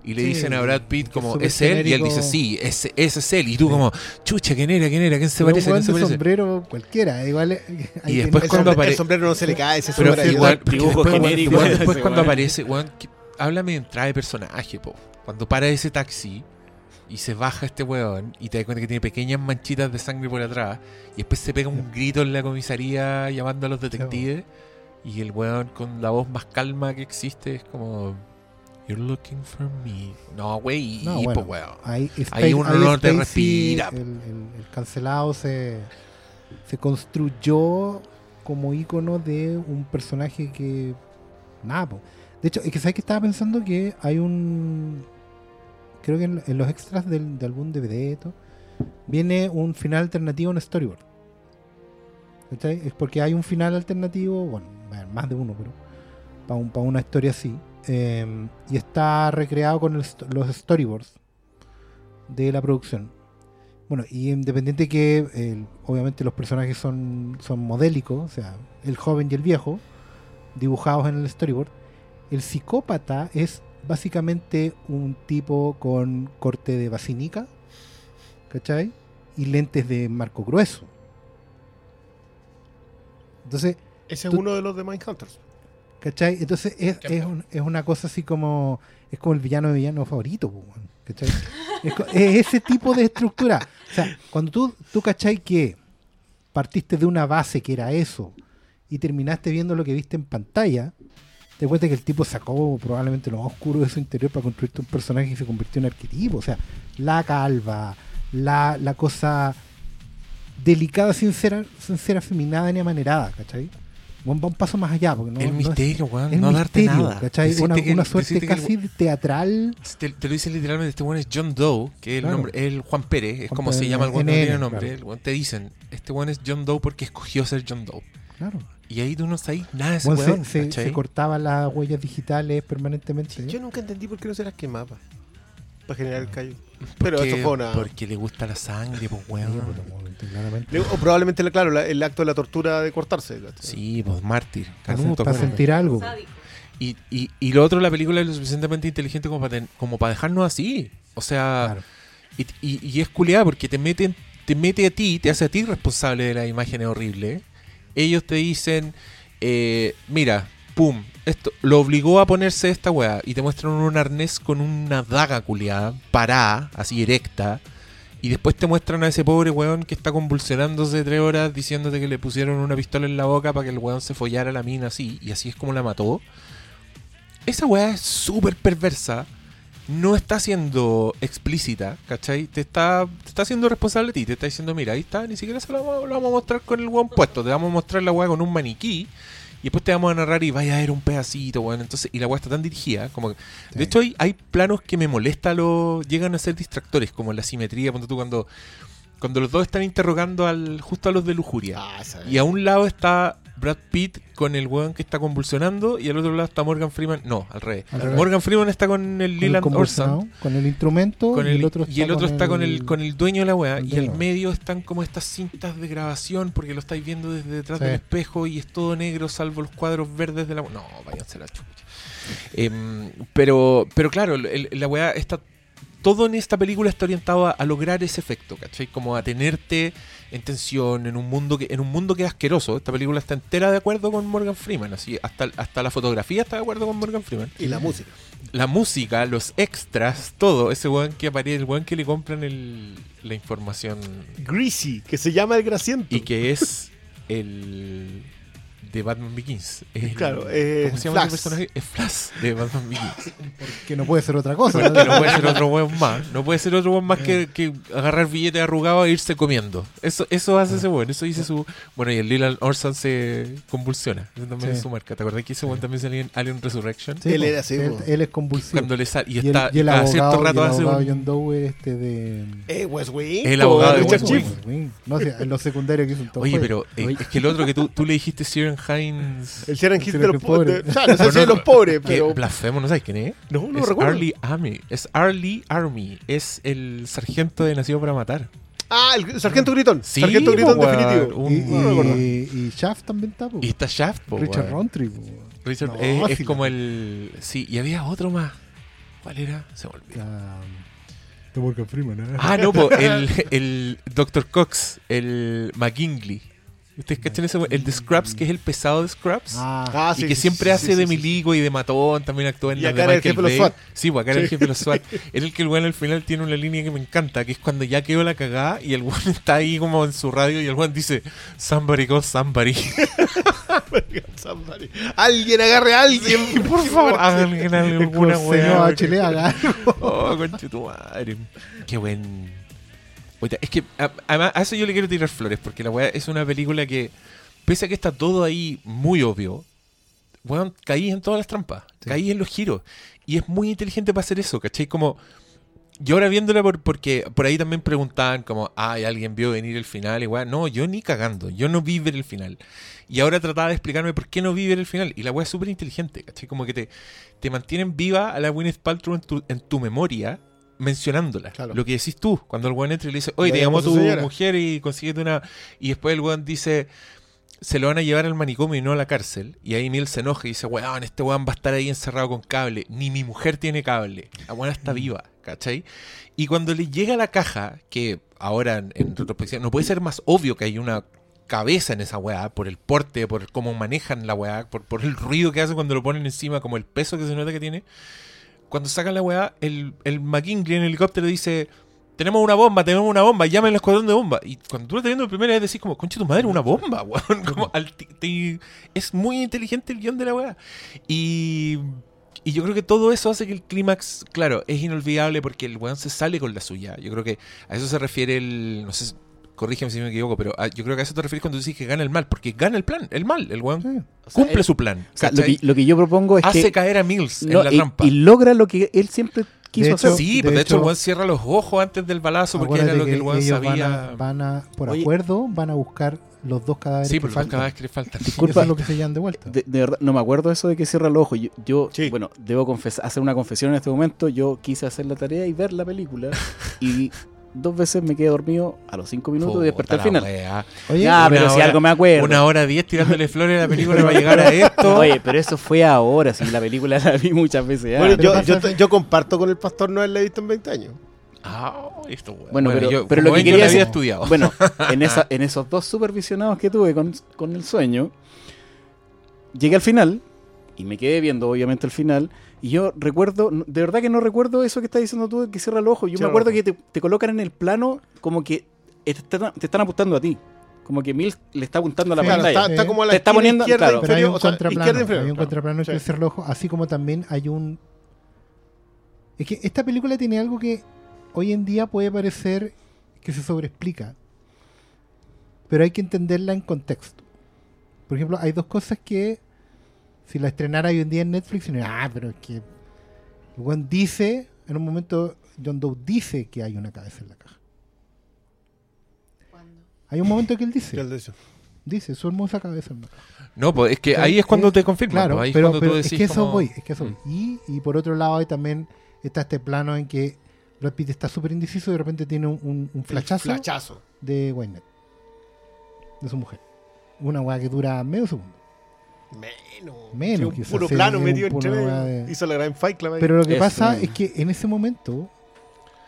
[0.03, 1.85] Y le Sí, dicen a Brad Pitt como, ¿es él?
[1.85, 3.49] Y él dice, sí, ese, ese es él.
[3.49, 3.71] Y tú Sí.
[3.71, 3.91] como,
[4.23, 4.87] chucha, ¿quién era?
[4.87, 5.17] ¿Quién era?
[5.17, 5.69] ¿Quién se parece?
[5.69, 6.09] un ¿Quién se parece?
[6.11, 7.27] sombrero cualquiera.
[7.27, 7.61] Igual, eh,
[8.05, 10.31] Y después El, cuando sombre- apare- el sombrero no se le cae, ese Pero sombrero
[10.31, 14.79] igual, dibujo después, genérico igual después cuando aparece, weón, que- háblame de entrada de personaje,
[14.79, 14.95] po.
[15.25, 16.41] Cuando para ese taxi
[17.09, 20.29] y se baja este weón y te das cuenta que tiene pequeñas manchitas de sangre
[20.29, 20.79] por atrás
[21.13, 24.43] y después se pega un grito en la comisaría llamando a los detectives
[25.05, 28.15] y el weón con la voz más calma que existe es como
[28.89, 30.13] You're looking for me.
[30.37, 31.41] No, güey, No, y, bueno.
[31.41, 31.69] weón.
[32.31, 33.17] Ahí uno no te Spacey,
[33.77, 33.89] respira.
[33.89, 35.77] El, el- el cancelado se,
[36.67, 38.01] se construyó
[38.45, 40.93] como ícono de un personaje que.
[41.63, 41.99] Nada, po.
[42.41, 45.05] De hecho, es que sabes que estaba pensando que hay un.
[46.07, 48.33] Creo que en, los extras del- de algún DVD todo,
[49.05, 50.99] viene un final alternativo en storyboard.
[52.49, 52.81] ¿Cachai?
[52.85, 54.65] Es porque hay un final alternativo, bueno,
[55.13, 55.71] más de uno, pero
[56.47, 57.53] para un, pa' una historia así.
[57.89, 60.15] eh, y está recreado con los
[60.55, 61.13] storyboards
[62.29, 63.11] de la producción.
[63.89, 69.35] Bueno, y independiente que obviamente los personajes son, son modélicos, o sea, el joven y
[69.35, 69.79] el viejo,
[70.55, 71.69] dibujados en el storyboard,
[72.31, 77.47] el psicópata es básicamente un tipo con corte de basinica,
[78.49, 78.91] ¿cachai?
[79.37, 80.85] Y lentes de marco grueso.
[83.45, 83.77] Entonces,
[84.09, 85.39] Ese es tú- uno de los de Mindhunters.
[85.99, 86.37] ¿Cachai?
[86.39, 88.79] Entonces es, es, un- es una cosa así como.
[89.11, 91.29] Es como el villano de villano favorito, weón, ¿cachai?
[92.13, 93.59] Es ese tipo de estructura.
[93.91, 95.77] O sea, cuando tú, tú cachai que
[96.53, 98.33] partiste de una base que era eso
[98.89, 100.93] y terminaste viendo lo que viste en pantalla,
[101.57, 104.81] te cuenta que el tipo sacó probablemente lo más oscuro de su interior para construirte
[104.81, 106.37] un personaje que se convirtió en arquetipo.
[106.37, 106.57] O sea,
[106.97, 107.95] la calva,
[108.31, 109.55] la, la cosa
[110.63, 113.69] delicada sin ser, sin ser afeminada ni amanerada, ¿cachai?
[114.25, 115.15] weón, va un paso más allá.
[115.15, 116.33] Porque no, el no es- misterio, weón.
[116.33, 117.19] es no darte misterio, nada.
[117.21, 117.47] ¿cachai?
[117.49, 119.75] Decirte Una, que- una suerte el- casi teatral.
[119.97, 122.81] Te, te lo dice literalmente, este weón es John Doe, que es el nombre, el
[122.81, 124.95] Juan Pérez, es Juan como Pérez, se llama el weón, no tiene nombre.
[124.97, 125.13] claro.
[125.13, 128.01] el te dicen, este weón es John Doe porque escogió ser John Doe.
[128.37, 128.59] Claro.
[128.89, 130.83] Y ahí tú no sabes nada de ese Weón, se- weón, se, ¿cachai?
[130.85, 133.45] se cortaban las huellas digitales permanentemente.
[133.47, 134.97] Yo nunca entendí por qué no se las quemaba.
[135.85, 136.53] Para generar el callo.
[136.99, 137.71] Pero eso fue una.
[137.73, 139.53] Porque le gusta la sangre, pues weón.
[139.53, 140.63] pues.
[140.71, 143.39] Le- O probablemente, la- claro, la- el acto de la tortura de cortarse.
[143.41, 143.55] ¿cachai?
[143.71, 144.67] Sí, pues mártir.
[144.85, 146.01] Para, Canuto, para sentir algo.
[146.79, 149.97] Y, y, y lo otro, la película es lo suficientemente inteligente como para, ten- como
[149.97, 150.91] para dejarnos así.
[151.15, 151.81] O sea, Claro.
[152.37, 154.15] y, y- y es culiada porque te meten,
[154.45, 157.41] te mete a ti, te hace a ti responsable de las imágenes horribles.
[157.97, 158.93] Ellos te dicen,
[159.41, 163.21] eh, mira, pum, esto lo obligó a ponerse esta weá.
[163.25, 167.59] Y te muestran un arnés con una daga culiada, parada, así erecta.
[168.21, 172.07] Y después te muestran a ese pobre weón que está convulsionándose tres horas diciéndote que
[172.07, 174.87] le pusieron una pistola en la boca para que el weón se follara la mina
[174.87, 175.17] así.
[175.23, 176.21] Y así es como la mató.
[177.47, 179.25] Esa weá es súper perversa.
[179.87, 182.47] No está siendo explícita, ¿cachai?
[182.47, 184.25] Te está, te está haciendo responsable de ti.
[184.25, 186.61] Te está diciendo, mira, ahí está, ni siquiera se lo vamos, lo vamos a mostrar
[186.61, 187.43] con el weón puesto.
[187.43, 189.07] Te vamos a mostrar la weá con un maniquí.
[189.59, 191.81] Y después te vamos a narrar y vaya a ver un pedacito, weón.
[191.81, 193.35] Entonces, y la weá está tan dirigida, como que
[193.71, 193.77] Sí.
[193.79, 197.41] de hecho, hay, hay planos que me molesta, lo, llegan a ser distractores, como la
[197.41, 198.45] simetría, ponte tú cuando,
[199.19, 201.77] cuando los dos están interrogando al justo a los de lujuria.
[201.79, 206.09] Ah, Y a un lado está Brad Pitt con el weón que está convulsionando y
[206.09, 207.21] al otro lado está Morgan Freeman.
[207.25, 207.85] No, al revés.
[207.91, 208.17] Al revés.
[208.17, 210.31] Morgan Freeman está con el Leland Orson.
[210.41, 211.31] Con el instrumento.
[211.33, 213.55] Con y el, otro y el otro está con el, con el dueño de la
[213.55, 213.81] weá.
[213.81, 217.79] Y al medio están como estas cintas de grabación porque lo estáis viendo desde detrás
[217.79, 217.85] Sí.
[217.85, 221.41] del espejo y es todo negro salvo los cuadros verdes de la No, váyanse a
[221.41, 221.63] la chucha.
[222.53, 225.39] Em, pero, pero claro, el- la weá está.
[226.07, 228.87] Todo en esta película está orientado a, a lograr ese efecto, ¿cachai?
[228.87, 229.91] Como a tenerte
[230.31, 232.77] en tensión, en un mundo que, en un mundo que es asqueroso.
[232.77, 236.55] Esta película está entera de acuerdo con Morgan Freeman, así, hasta, hasta la fotografía está
[236.55, 237.51] de acuerdo con Morgan Freeman.
[237.59, 238.09] Y la música.
[238.53, 242.95] La música, los extras, todo, ese weón que aparece, el weón que le compran el,
[243.23, 243.99] la información
[244.37, 246.15] Greasy, que se llama el grasiento.
[246.15, 246.89] y que es
[247.27, 248.23] el
[248.91, 249.83] de Batman Begins.
[249.93, 251.31] El- Claro, eh, ¿Cómo se llama Flash.
[251.31, 251.69] personaje?
[251.73, 253.33] Es Flash de Batman Begins.
[253.87, 254.79] Que no puede ser otra cosa.
[254.79, 256.21] Porque no puede ser otro weón más.
[256.33, 259.85] No puede ser otro weón más que, que agarrar billetes arrugados e irse comiendo.
[260.01, 261.09] Eso, eso hace ese weón.
[261.09, 261.65] Eso dice su.
[261.95, 264.29] Bueno, y el Leland Orson se convulsiona.
[264.35, 264.77] Eso también Sí.
[264.77, 265.15] es su marca.
[265.15, 267.21] ¿Te acordás que ese weón también salía en Alien Resurrection?
[267.21, 268.71] Sí, Él era así, Él, él es convulsivo.
[268.79, 269.29] Cuando le sale.
[269.29, 269.69] Y, y, el, está.
[269.73, 271.07] y el abogado, cierto y rato el hace abogado un.
[271.07, 272.45] John Doe este de...
[272.67, 273.45] Eh, West Wing.
[273.45, 274.45] El abogado de Richard West Schiff.
[274.65, 274.75] Wing.
[274.75, 274.89] Wing.
[275.05, 277.65] No sé, en los secundarios que hizo un Oye, pero eh, es que el otro
[277.65, 279.67] que tú, tú le dijiste Siren Hines.
[279.69, 280.83] El Sharon Hit Sí, de los pobres.
[280.87, 282.33] O sea, no sé si de los pobres, que pero.
[282.33, 283.33] blasfemo, no sabes quién es.
[283.49, 284.11] No, no es recuerdo.
[284.13, 284.79] Arlie Army.
[284.89, 286.19] Es Arlie Army.
[286.27, 288.49] Es el sargento de Nacido para Matar.
[288.89, 290.01] Ah, el Sargento Gritón.
[290.03, 291.35] Sí, Sargento Gritón definitivo.
[291.37, 292.17] Un- Y, no recuerdo.
[292.17, 293.59] y, y Shaft también está, po.
[293.61, 294.69] Y está Shaft, po, Richard.
[294.69, 295.21] Roundtree, po.
[295.65, 297.31] Richard- No, es, como el.
[297.41, 298.53] Sí, y había otro más.
[299.23, 299.65] ¿Cuál era?
[299.73, 300.23] Se me olvidó.
[301.53, 302.37] De Morgan Freeman, ¿eh?
[302.39, 304.45] Ah, no, po, el, el Dr.
[304.45, 306.41] Cox, el McKinley.
[306.97, 307.57] ¿Ustedes cachan ese?
[307.57, 307.67] weón?
[307.71, 309.53] El de Scraps, que es el pesado de Scraps.
[309.57, 311.17] Ah, Ah, y sí, que sí, siempre sí, hace sí, de sí, sí.
[311.17, 313.41] milico y de matón, también actúa en Y las acá de el Michael jefe de
[313.43, 313.57] los Bay.
[313.57, 313.73] SWAT.
[313.93, 315.01] Sí, pues acá era el jefe de los SWAT.
[315.33, 317.57] Era el que el weón al final tiene una línea que me encanta, que es
[317.59, 320.65] cuando ya quedó la cagada y el weón está ahí como en su radio y
[320.67, 321.21] el weón dice,
[321.57, 322.73] somebody call somebody.
[324.35, 324.89] Somebody.
[325.15, 326.63] Alguien agarre a alguien.
[326.63, 328.77] Por favor, háganle alguna el señor weá.
[328.79, 329.55] Bachelet haga
[329.99, 331.37] Oh, conche tu madre.
[331.85, 332.53] Qué buen.
[333.61, 336.27] Es que a- además a eso yo le quiero tirar flores, porque la weá es
[336.27, 337.11] una película que,
[337.65, 339.63] pese a que está todo ahí muy obvio,
[340.43, 342.81] weón, caí en todas las trampas, caí en los giros.
[343.25, 344.87] Y es muy inteligente para hacer eso, ¿cachai?
[344.87, 345.17] Como.
[345.99, 349.83] Yo ahora viéndola por, porque por ahí también preguntaban como, ay, alguien vio venir el
[349.83, 350.45] final, y weá.
[350.45, 352.57] No, yo ni cagando, yo no vi ver el final.
[353.09, 355.11] Y ahora trataba de explicarme por qué no vi ver el final.
[355.15, 356.47] Y la weá es súper inteligente, ¿cachai?
[356.47, 356.89] Como que te,
[357.39, 360.39] te mantienen viva a la Gwyneth Paltrow en tu, en tu memoria,
[360.77, 361.51] mencionándola.
[361.51, 361.73] Claro.
[361.73, 363.95] Lo que decís tú, cuando el weón entra y le dice, oye, te llamó tu
[363.95, 364.21] señora.
[364.21, 365.41] mujer y consíguete una...
[365.79, 366.87] Y después el weón dice,
[367.61, 369.57] se lo van a llevar al manicomio y no a la cárcel.
[369.63, 372.29] Y ahí Miel se enoja y dice, weón, este weón va a estar ahí encerrado
[372.29, 372.85] con cable.
[372.89, 374.29] Ni mi mujer tiene cable.
[374.47, 375.83] La weón está viva, ¿cachai?
[376.35, 380.55] Y cuando le llega la caja, que ahora en, retrospección no puede ser más obvio
[380.55, 381.05] que hay una
[381.47, 385.15] cabeza en esa weá, por el porte, por cómo manejan la weá, por, por el
[385.15, 387.83] ruido que hace cuando lo ponen encima, como el peso que se nota que tiene.
[388.69, 391.69] Cuando sacan la weá, el, el McKinley en el helicóptero dice,
[392.15, 394.39] tenemos una bomba, tenemos una bomba, llamen al escuadrón de bomba.
[394.43, 396.61] Y cuando tú lo estás viendo por primera vez decís como, concha tu madre, una
[396.61, 397.43] bomba, weón.
[397.45, 398.59] Como al ti- te-
[398.93, 400.57] es muy inteligente el guion de la weá.
[401.07, 401.77] Y,
[402.43, 405.77] y yo creo que todo eso hace que el clímax, claro, es inolvidable porque el
[405.77, 406.97] weón se sale con la suya.
[406.97, 407.37] Yo creo que
[407.69, 409.15] a eso se refiere el, no sé,
[409.57, 411.75] corrígeme si me equivoco, pero ah, yo creo que a eso te refieres cuando dices
[411.75, 413.87] que gana el mal, porque gana el plan, el mal, el weón Sí.
[413.89, 415.05] O sea, cumple él- su plan.
[415.13, 416.71] O sea, lo que, lo que yo propongo es Hace que.
[416.71, 418.05] caer a Mills no, en la y, trampa.
[418.05, 420.11] y logra lo que él siempre quiso De hacer.
[420.13, 422.81] sí, de pero de hecho, el hecho- weón cierra los ojos antes del balazo porque
[422.81, 424.09] era lo que el weón ellos van sabía.
[424.11, 425.01] a, van a- por Oye.
[425.01, 427.49] acuerdo, van a buscar los dos cadáveres sí, que por los faltan.
[427.51, 428.21] cada vez que le faltan.
[428.23, 428.63] Disculpa.
[428.63, 429.49] lo que se llevan de vuelta.
[429.49, 431.39] De, de verdad, no me acuerdo eso de que cierra los ojos.
[431.41, 432.09] Yo, yo, Sí.
[432.09, 434.29] bueno, debo confesar, hacer una confesión en este momento.
[434.29, 436.29] Yo quise hacer la tarea y ver la película
[436.79, 437.11] y
[437.61, 440.23] dos veces me quedé dormido a los cinco minutos y desperté al la final.
[440.89, 442.25] Oye, Ya, pero si hora- algo me acuerdo.
[442.25, 444.97] Una hora diez tirándole flores a la película para llegar a esto.
[444.97, 447.97] Oye, pero eso fue ahora, si la película la vi muchas veces.
[447.99, 450.93] Bueno, yo, pasa- yo, yo comparto con el pastor no haberla visto en 20 años.
[451.43, 452.49] Ah, esto, weón.
[452.51, 454.25] Bueno, pero- yo, pero lo que quería la había decir- estudiado.
[454.27, 454.51] Bueno,
[454.91, 458.11] en, esa, en esos dos supervisionados que tuve con, con el sueño,
[459.57, 460.21] llegué al final
[460.75, 462.29] y me quedé viendo, obviamente, el final.
[462.61, 465.59] Y yo recuerdo, de verdad que no recuerdo eso que estás diciendo tú, de que
[465.59, 466.09] cierra los ojos.
[466.11, 468.65] Yo Cierra me acuerdo que te, te colocan en el plano como que
[469.03, 470.37] te están, te están apuntando a ti.
[470.83, 472.61] Como que Mills le está apuntando a la Sí, Claro, pantalla.
[472.61, 474.01] está, está como a la Te está poniendo- izquierda claro.
[474.01, 475.47] Pero hay inferior, un o sea, contraplano, izquierda inferior, hay un claro.
[475.49, 476.23] contraplano que Sí.
[476.23, 477.77] ojos, así como también hay un...
[479.37, 480.81] Es que esta película tiene algo que
[481.33, 482.73] hoy en día puede parecer
[483.21, 484.15] que se sobreexplica,
[485.69, 487.23] pero hay que entenderla en contexto.
[488.07, 489.39] Por ejemplo, hay dos cosas que
[490.27, 492.63] si la estrenara hoy en día en Netflix, diría, ah, pero es que el
[493.57, 497.55] weón dice, en un momento John Doe dice que hay una cabeza en la caja.
[500.09, 501.33] Hay un momento que él ¿Qué dice, es de eso?
[501.83, 503.51] dice, su hermosa cabeza en la caja.
[503.55, 505.13] No, pues es que Pero ahí es cuando es- te confirman.
[505.15, 506.83] Claro, pues, ahí es pero, cuando pero tú es decís que eso como- voy, es
[506.83, 507.15] que eso Mm.
[507.25, 507.33] voy.
[507.33, 508.87] Y, y por otro lado, hay también
[509.23, 510.37] está este plano en que
[510.79, 514.01] Brad Pitt está súper indeciso y de repente tiene un, un, un flachazo Flachazo.
[514.21, 514.81] de Wayne
[516.21, 516.59] de su mujer.
[517.19, 518.53] Una weá que dura medio segundo.
[519.31, 519.95] Menos.
[520.13, 523.17] Menos, Sí, un quizás, puro plano metido entre de- Hizo la gran Fight Club.
[523.19, 525.29] Pero lo que Eso pasa es que en ese momento,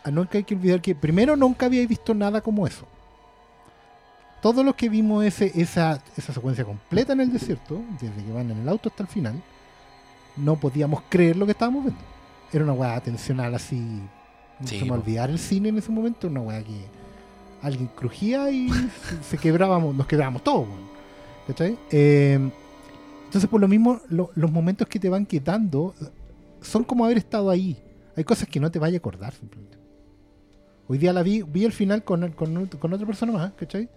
[0.04, 2.86] a nunca hay que olvidar que primero nunca había visto nada como eso.
[4.42, 8.50] Todos los que vimos ese, esa, esa secuencia completa en el desierto, desde que van
[8.52, 9.42] en el auto hasta el final,
[10.38, 12.02] no podíamos creer lo que estábamos viendo.
[12.54, 13.76] Era una weá tensional así.
[14.60, 16.86] No Sí, se me olvidar el cine en ese momento, una weá que
[17.62, 18.70] alguien crujía y
[19.10, 20.68] se, se quebrábamos, nos quebrábamos todos.
[20.68, 20.90] weón.
[21.48, 21.78] ¿Cachai?
[21.92, 22.50] Eh,
[23.30, 25.94] entonces, por lo mismo, lo- los momentos que te van quedando
[26.62, 27.78] son como haber estado ahí.
[28.16, 29.78] Hay cosas que no te vaya a acordar simplemente.
[30.88, 33.88] Hoy día la vi, vi el final con, con, con otra persona más, ¿cachai?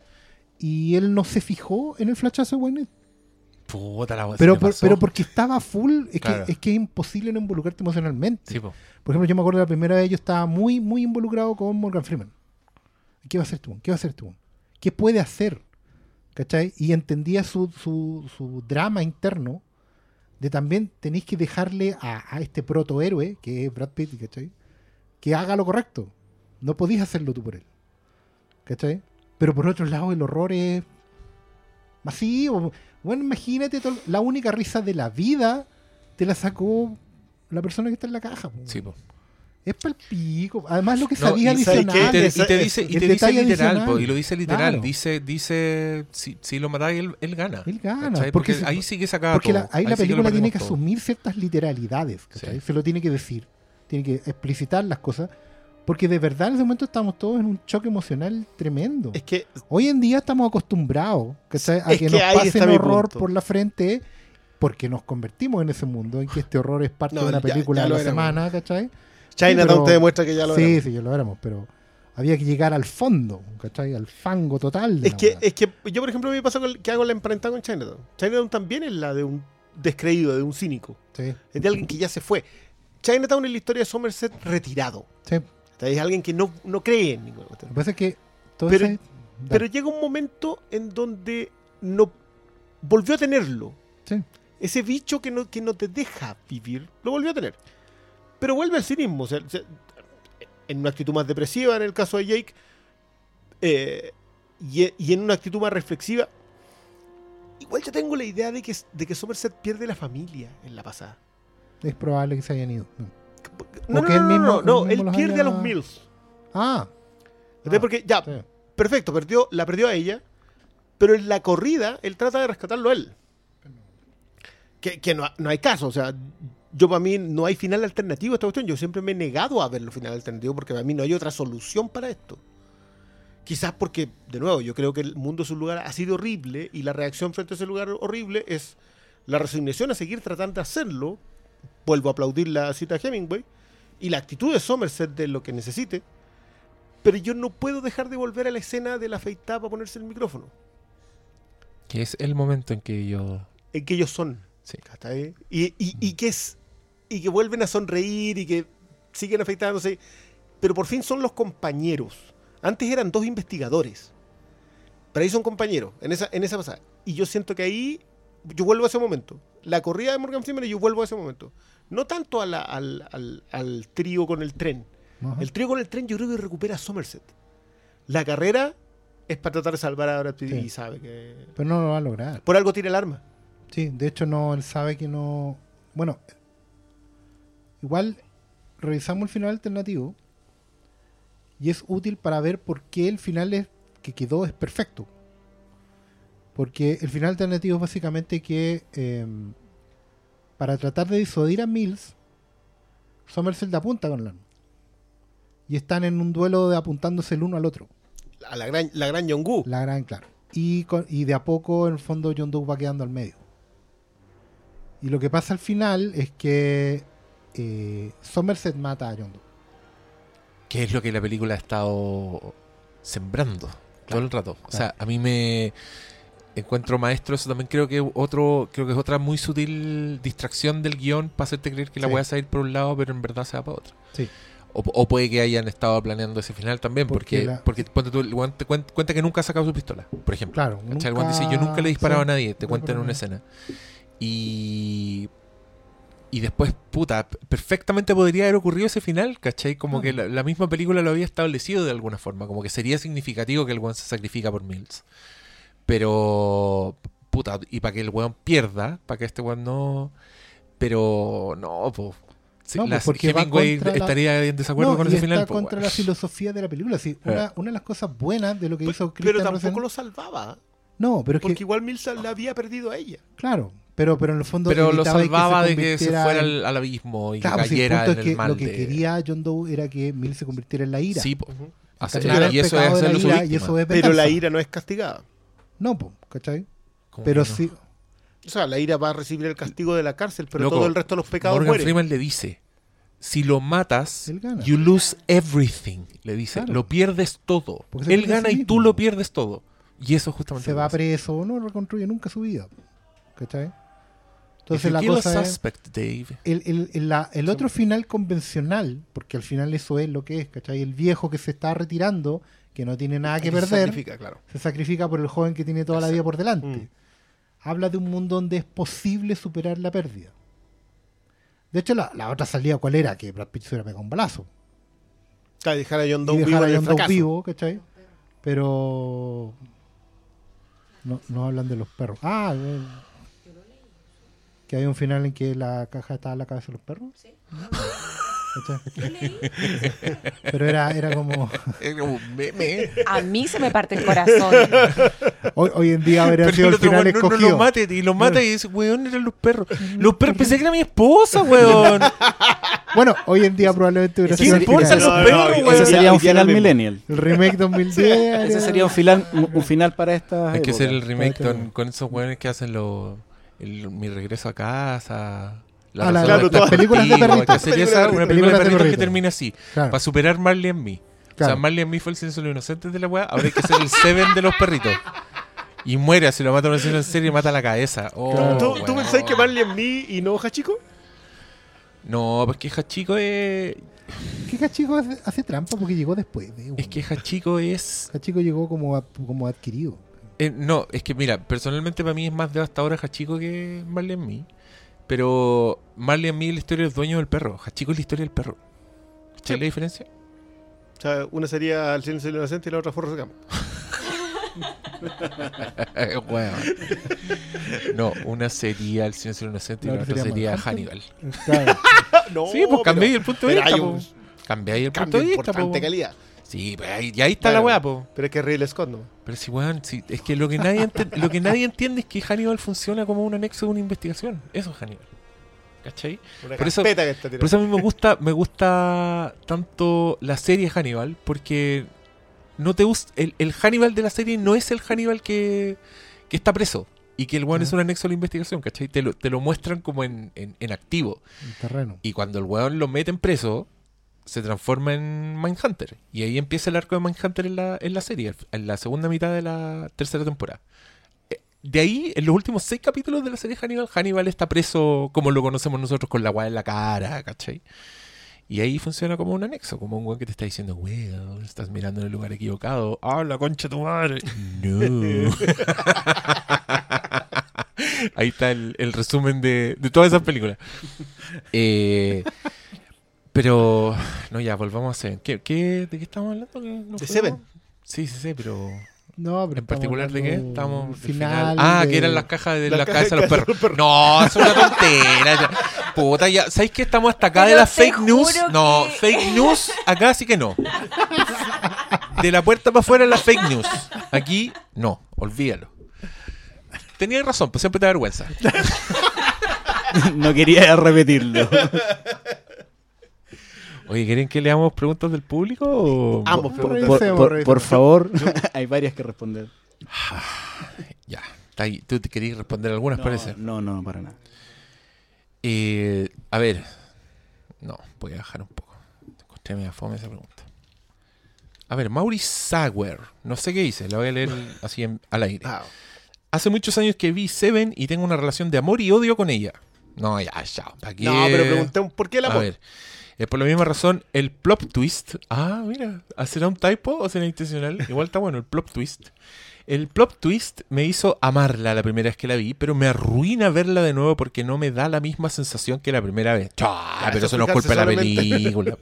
[0.59, 2.86] Y él no se fijó en el flachazo de Wayne.
[3.66, 6.44] Puta la Pero, por- pero porque estaba full, es, Claro.
[6.44, 8.52] que, es que es imposible no involucrarte emocionalmente.
[8.52, 8.74] Sí, po.
[9.02, 12.04] Por ejemplo, yo me acuerdo la primera vez yo estaba muy, muy involucrado con Morgan
[12.04, 12.30] Freeman.
[13.28, 13.78] ¿Qué va a hacer tú?
[13.82, 14.34] ¿Qué va a hacer tú?
[14.78, 15.62] ¿Qué puede hacer?
[16.34, 16.72] ¿Cachai?
[16.76, 19.62] Y entendía su, su, su drama interno
[20.40, 24.50] de también tenéis que dejarle a, a este protohéroe, que es Brad Pitt, ¿cachai?
[25.20, 26.09] Que haga lo correcto.
[26.60, 27.62] No podías hacerlo tú por él.
[28.64, 29.02] ¿Cachai?
[29.38, 30.82] Pero por otro lado, el horror es
[32.02, 32.72] masivo.
[33.02, 35.66] Bueno, imagínate, la única risa de la vida
[36.16, 36.96] te la sacó
[37.50, 38.50] la persona que está en la caja.
[38.64, 38.94] Sí, po.
[39.64, 40.64] Es pa'l pico.
[40.68, 42.10] Además, lo que No, sabía y ¿sabes adicional.
[42.10, 42.18] qué?
[42.18, 44.34] Y te, y te es- dice, y el te dice literal, po, y lo dice
[44.36, 44.72] literal.
[44.72, 44.82] Claro.
[44.82, 47.62] Dice, dice si, si lo matáis, él, él gana.
[47.66, 48.32] Él gana, ¿cachai?
[48.32, 49.62] porque Porque, se- ahí sí que saca Porque todo.
[49.62, 50.66] la- ahí la sí que película tiene que todo.
[50.66, 52.26] asumir ciertas literalidades.
[52.26, 52.55] ¿cachai?
[52.56, 52.66] Sí.
[52.66, 53.47] Se lo tiene que decir.
[53.86, 55.30] Tiene que explicitar las cosas.
[55.84, 59.10] Porque de verdad en ese momento estamos todos en un choque emocional tremendo.
[59.14, 61.80] Es que Hoy en día estamos acostumbrados ¿cachai?
[61.84, 64.01] a Es que, que nos ahí pasen está mi horror por la frente
[64.59, 67.39] porque nos convertimos en ese mundo en que este horror es parte No, de una
[67.40, 68.90] ya- película ya de lo la semana, ¿cachai?
[69.34, 70.84] Chinatown pero- te demuestra que ya lo sí, éramos.
[70.84, 71.66] sí, ya lo éramos, pero
[72.16, 73.94] había que llegar al fondo, ¿cachai?
[73.94, 75.00] Al fango total.
[75.00, 77.52] de Es que, es que yo, por ejemplo, me pasa con- que hago la emparentada
[77.52, 77.98] con Chinatown.
[78.16, 79.42] Chinatown también es la de un
[79.76, 80.96] descreído, de un cínico.
[81.14, 82.44] Sí, Es de alguien que ya se fue.
[83.02, 85.06] Chinatown es la historia de Somerset retirado.
[85.24, 85.36] sí.
[85.80, 87.70] Es alguien que no, no cree en ninguna cuestión.
[87.70, 88.16] Lo que pasa es que
[88.56, 89.00] todo Pero- ese-
[89.48, 91.50] Pero llega un momento en donde
[91.80, 92.12] no
[92.82, 93.72] volvió a tenerlo.
[94.04, 94.22] Sí.
[94.60, 97.56] Ese bicho que no, que no te deja vivir, lo volvió a tener.
[98.43, 99.23] Pero vuelve al cinismo.
[99.23, 99.60] o sea, o sea,
[100.66, 102.52] en una actitud más depresiva, en el caso de Jake,
[103.60, 104.10] eh,
[104.60, 106.28] y, y en una actitud más reflexiva.
[107.60, 110.82] Igual yo tengo la idea de que, de que Somerset pierde la familia en la
[110.82, 111.16] pasada.
[111.85, 112.86] es probable que se hayan ido.
[113.86, 116.01] No, no, no, él no, mismo- no, él no, pierde a los Mills.
[116.52, 116.89] Ah.
[117.64, 118.32] Ah, Porque ya, sí.
[118.74, 120.20] perfecto, perdió, la perdió a ella,
[120.98, 123.14] pero en la corrida él trata de rescatarlo a él.
[124.81, 126.12] Que, que no, no hay caso, o sea,
[126.73, 128.66] yo para mí no hay final alternativo a esta cuestión.
[128.66, 131.12] Yo siempre me he negado a ver los final alternativo porque para mí no hay
[131.15, 132.39] otra solución para esto.
[133.44, 136.70] Quizás porque, de nuevo, yo creo que el mundo es un lugar ha sido horrible
[136.73, 138.77] y la reacción frente a ese lugar horrible es
[139.27, 141.19] la resignación a seguir tratando de hacerlo.
[141.85, 143.44] Vuelvo a aplaudir la cita de Hemingway
[144.01, 146.03] y la actitud de Somerset de lo que necesite.
[147.03, 149.99] pero yo no puedo dejar de volver a la escena de la afeitada para ponerse
[149.99, 150.49] el micrófono.
[151.89, 153.47] Que es el momento en que yo.
[153.73, 154.40] En que ellos son.
[154.62, 154.78] Sí.
[155.51, 156.59] Y, y, y que es.
[157.12, 158.66] Y que vuelven a sonreír y que
[159.12, 159.98] siguen afeitándose.
[160.60, 162.16] Pero por fin son los compañeros.
[162.62, 164.12] Antes eran dos investigadores.
[165.12, 166.78] Pero ahí son compañeros, en esa, en esa pasada.
[167.05, 168.01] Y yo siento que ahí
[168.55, 169.39] yo vuelvo a ese momento.
[169.62, 171.52] La corrida de Morgan Freeman y yo vuelvo a ese momento.
[171.90, 174.86] No tanto a la- al, al- al trío con el tren.
[175.20, 175.36] Ajá.
[175.40, 177.22] El trío con el tren yo creo que recupera a Somerset.
[178.06, 178.74] La carrera
[179.28, 180.56] es para tratar de salvar a Brad Pitt Sí.
[180.56, 181.36] y sabe que...
[181.55, 182.40] Pero no lo va a lograr.
[182.43, 183.22] Por algo tira el arma.
[183.70, 185.56] Sí, de hecho no, él sabe que no.
[185.94, 186.18] Bueno,
[187.82, 188.16] igual
[188.78, 190.14] revisamos el final alternativo
[191.60, 193.68] y es útil para ver por qué el final es,
[194.02, 195.06] que quedó es perfecto.
[196.54, 199.26] Porque el final alternativo es básicamente que eh,
[200.59, 202.14] para tratar de disuadir a Mills,
[203.26, 204.34] Somerset le apunta con la
[205.68, 207.88] y están en un duelo de apuntándose el uno al otro.
[208.46, 209.62] A la gran, la gran Yongu.
[209.66, 210.26] La gran, claro.
[210.52, 213.36] Y, con- y de a poco, en el fondo, Doe va quedando al medio.
[215.00, 217.04] Y lo que pasa al final es que
[217.55, 219.43] eh, Somerset mata a John Doe.
[220.69, 222.55] Que es lo que la película ha estado
[223.03, 223.69] sembrando
[224.09, 224.57] todo el rato.
[224.66, 225.73] O sea, a mí me
[226.55, 230.97] encuentro maestro, eso también creo que otro, creo que es otra muy sutil distracción del
[230.97, 232.12] guion para hacerte creer que la Sí.
[232.12, 233.95] voy a salir por un lado, pero en verdad se va para otro.
[234.12, 234.29] Sí.
[234.74, 238.11] O, o puede que hayan estado planeando ese final también, Porque porque, porque, la- ponte
[238.11, 240.55] tú, el weón te cuen- cuenta que nunca ha sacado su pistola, por ejemplo.
[240.55, 240.81] Claro.
[240.91, 241.12] ¿Cachai?
[241.15, 243.12] El dice, yo nunca le he disparado sí, a nadie, te nunca cuenta en una
[243.12, 243.43] escena.
[244.19, 245.29] Y...
[246.32, 249.76] Y después, puta, perfectamente podría haber ocurrido ese final, ¿cachai?
[249.76, 252.96] Como que la, la misma película lo había establecido de alguna forma, como que sería
[252.98, 255.04] significativo que el weón se sacrifica por Mills.
[255.86, 256.96] Pero,
[257.30, 260.10] puta, y para que el weón pierda, para que este weón no...
[260.78, 262.16] Pero, no, pues...
[262.76, 265.46] No, pues, porque Hemingway la- estaría en desacuerdo No, con y ese está final.
[265.46, 266.98] po, contra la filosofía de la película.
[266.98, 269.82] Sí, una, una de las cosas buenas de lo que hizo Pero Christian tampoco Rosen-
[269.82, 270.59] lo salvaba.
[270.96, 273.18] No, pero es Porque que, igual Mills la había perdido a ella.
[273.36, 273.72] claro,
[274.03, 276.45] pero, pero en el fondo Pero lo que salvaba se de que se fuera en-
[276.45, 278.57] al, al abismo y Claro, que pues, el cayera en es el que mal lo
[278.57, 281.23] que de- quería John Doe era que Mills se convirtiera en la ira.
[281.23, 281.37] Sí.
[282.15, 284.66] Era el y eso es hacerlo ira, y eso es Pero la ira no es
[284.66, 285.23] castigada.
[285.79, 286.66] No, po, ¿cachai?
[287.24, 287.55] Pero que no.
[287.57, 287.70] sí,
[288.45, 290.87] O sea, la ira va a recibir el castigo de la cárcel, pero Loco, todo
[290.87, 291.85] el resto de los pecados Morgan mueren.
[291.85, 292.61] Freeman le dice,
[293.20, 294.33] si lo matas,
[294.65, 296.07] you lose everything.
[296.24, 296.73] Le dice, Claro.
[296.73, 297.85] lo pierdes todo.
[298.09, 299.62] Él gana y tú lo pierdes todo.
[300.01, 302.66] Y eso justamente se va preso, no reconstruye nunca su vida.
[303.37, 303.73] ¿Cachai?
[304.62, 305.60] Entonces la cosa es...
[305.93, 306.26] Dave.
[306.44, 310.39] El, el- el- la- el otro final convencional, porque al final eso es lo que
[310.40, 310.80] es, ¿cachai?
[310.82, 314.18] El viejo que se está retirando, que no tiene nada que Aquí se perder, sacrifica,
[314.18, 314.40] claro.
[314.51, 316.66] se sacrifica por el joven que tiene toda la vida por delante.
[316.66, 316.89] Mm.
[317.64, 320.30] Habla de un mundo donde es posible superar la pérdida.
[321.70, 323.16] De hecho, la, la otra salida, ¿cuál era?
[323.16, 324.43] Que Brad Pitt se hubiera pegado un balazo.
[324.43, 324.47] O
[325.62, 327.80] sea, dejar a John Doe vivo dejar a John Doe vivo, ¿cachai?
[328.43, 329.52] Pero
[331.05, 332.18] no, no hablan de los perros.
[332.22, 332.80] Ah, eh,
[334.73, 337.11] que hay un final en que la caja estaba en la cabeza de los perros.
[338.55, 339.39] ¿Cachai?
[340.51, 341.51] Pero era, era como
[341.85, 342.89] un meme.
[343.07, 344.55] A mí se me parte el corazón.
[345.55, 347.51] hoy, hoy en día habría Pero sido el el otro final weón no, no escogido.
[347.51, 347.86] lo mate.
[347.90, 349.66] Y lo mata y dice, weón, eran los perros.
[349.99, 352.01] Los perros, pensé que era mi esposa, weón.
[352.94, 355.16] Bueno, hoy en día probablemente hubiera ¿Qué sido el importan final.
[355.19, 355.74] los perros, no, weón?
[355.82, 357.01] Ese sería un final millennial.
[357.11, 358.49] El remake 2010.
[358.51, 360.53] Ese sería un final, un final para esta.
[360.53, 361.59] Hay que hacer el remake Claro.
[361.59, 363.16] con, con esos weones que hacen los
[363.61, 365.51] el- mi regreso a casa.
[365.99, 367.55] Ah, la- claro, todas- estar películas de perritos.
[367.62, 369.53] que sería esa, una película de perritos que termina así.
[369.74, 371.01] Claro, Para superar Marley and Me.
[371.35, 373.24] O sea, Marley and Me fue el silencio de los inocentes de la weá.
[373.24, 374.93] Ahora hay que hacer el Seven de los perritos.
[375.85, 378.11] Y muere, si lo mata una escena en serie, mata la cabeza.
[378.15, 378.57] Oh, Claro.
[378.59, 378.97] ¿Tú, ¿Tú weón.
[379.05, 380.79] pensás que Marley en mí y no Hachiko?
[382.05, 383.77] No, porque Hachiko es.
[384.51, 385.77] ¿Qué Cachico hace, hace trampa?
[385.77, 386.55] Porque llegó después.
[386.57, 388.11] de- Es que Hachiko es.
[388.12, 389.97] Cachico llegó como, a- como adquirido.
[390.43, 394.27] Eh, no, es que mira, personalmente para mí es más devastadora Hachiko que Marley and
[394.27, 394.44] Me.
[395.06, 397.60] Pero Marley and Me es la historia del dueño del perro.
[397.64, 398.56] Hachiko es la historia del perro.
[399.36, 400.05] ¿Cachai la diferencia?
[400.98, 403.32] O sea, una sería El silencio del inocente y la otra Forrest Gump.
[406.28, 406.55] Weón.
[407.94, 410.56] no, una sería El silencio del inocente y La la otra sería.
[410.59, 411.02] Hannibal.
[411.44, 411.78] Claro.
[412.35, 413.77] no, sí, pues cambié el punto de vista.
[413.77, 413.82] po.
[413.85, 414.01] un
[414.44, 415.51] Cambié el punto de vista.
[415.52, 416.14] importante po.
[416.53, 417.59] Sí, pues ahí, y ahí está Claro.
[417.61, 418.07] la weá, po.
[418.15, 418.99] Pero es que Ridley Scott no.
[419.24, 422.20] Pero si, weón, si- es que lo que, nadie lo que nadie entiende es que
[422.20, 424.43] Hannibal funciona como un anexo de una investigación.
[424.53, 425.07] Eso es Hannibal.
[425.83, 426.20] ¿Cachai?
[426.47, 430.37] Una Por eso- que está Por eso a mí me gusta, me gusta tanto la
[430.37, 431.87] serie Hannibal, porque
[432.59, 433.12] no te gusta.
[433.16, 435.77] El, el Hannibal de la serie no es el Hannibal que,
[436.29, 436.87] que está preso.
[437.16, 438.89] Y que el weón es un anexo a la investigación, ¿cachai?
[438.89, 441.20] Te lo, te lo muestran como en, en, en activo.
[441.47, 441.99] El terreno.
[442.03, 443.66] Y cuando el weón lo meten preso,
[444.24, 445.97] se transforma en Mindhunter.
[446.12, 449.09] Y ahí empieza el arco de Mindhunter en la, en la serie, en la segunda
[449.09, 450.61] mitad de la tercera temporada.
[451.31, 455.11] Eh, De ahí, en los últimos seis capítulos de la serie Hannibal, Hannibal está preso
[455.12, 457.62] como lo conocemos nosotros, con la guay en la cara, ¿cachai?
[458.49, 461.70] Y ahí funciona como un anexo, como un weón que te está diciendo, weón, estás
[461.70, 462.99] mirando en el lugar equivocado.
[463.03, 464.19] ¡Ah, la concha de tu madre!
[464.62, 465.31] No.
[468.16, 470.59] ahí está el, el resumen de, de todas esas películas.
[471.53, 472.24] Eh,
[473.32, 473.96] pero,
[474.30, 475.20] no, ya, volvamos a Seven.
[475.20, 476.60] ¿Qué, qué, ¿De qué estamos hablando?
[476.60, 477.06] ¿Que no De?
[477.06, 477.38] Seven.
[477.84, 478.70] Sí, sí, sí, pero...
[479.16, 480.34] No, pero ¿En particular de qué?
[480.34, 481.56] Estamos del final.
[481.59, 483.76] Ah, de- que eran las cajas de La la, caja de los casa perros.
[483.76, 485.50] No, es una tontera.
[485.94, 486.50] Puta, ya.
[486.50, 488.34] ¿Sabéis que estamos hasta acá de Pero la te fake news?
[488.50, 490.56] No, fake news, acá sí que no.
[492.22, 493.66] De la puerta para afuera la fake news.
[494.10, 495.70] Aquí, no, olvídalo.
[496.96, 498.26] Tenías razón, pues siempre te da vergüenza.
[500.14, 501.50] no quería repetirlo.
[503.93, 505.66] Oye, ¿quieren que leamos preguntas del público?
[505.69, 506.24] O...
[506.27, 506.86] Ambos Por- preguntas.
[506.89, 507.55] Por, Revisemos, por- revisemos.
[507.55, 508.10] por favor,
[508.55, 509.48] hay varias que responder.
[511.06, 511.81] Ya, está ahí.
[511.86, 513.35] tú te querías responder algunas, parece.
[513.36, 514.16] No, no, no, para nada.
[515.43, 516.64] Eh, a ver.
[517.60, 518.74] No, voy a bajar un poco.
[519.20, 520.31] Encontré media fome esa pregunta.
[521.69, 523.01] A ver, Mauri Sauer.
[523.24, 524.31] No sé qué dice, la voy a leer
[524.62, 525.44] así en- al aire.
[525.47, 525.62] Ah,
[526.31, 529.28] Hace muchos años que vi Seven y tengo una relación de amor y odio con
[529.28, 529.52] ella.
[529.97, 530.64] No, ya, ya.
[530.81, 531.05] ¿para qué?
[531.05, 532.43] No, pero pregunté por qué el A amor.
[532.43, 532.59] ver.
[533.18, 535.16] Es por la misma razón, el plot twist.
[535.28, 536.02] Ah, mira.
[536.26, 537.78] ¿Será un typo o será intencional?
[537.89, 539.09] Igual está bueno, el plot twist.
[539.66, 543.48] El plot twist me hizo amarla la primera vez que la vi, pero me arruina
[543.48, 546.51] verla de nuevo porque no me da la misma sensación que la primera vez.
[546.56, 548.76] Chá, pero eso no es culpa de la película.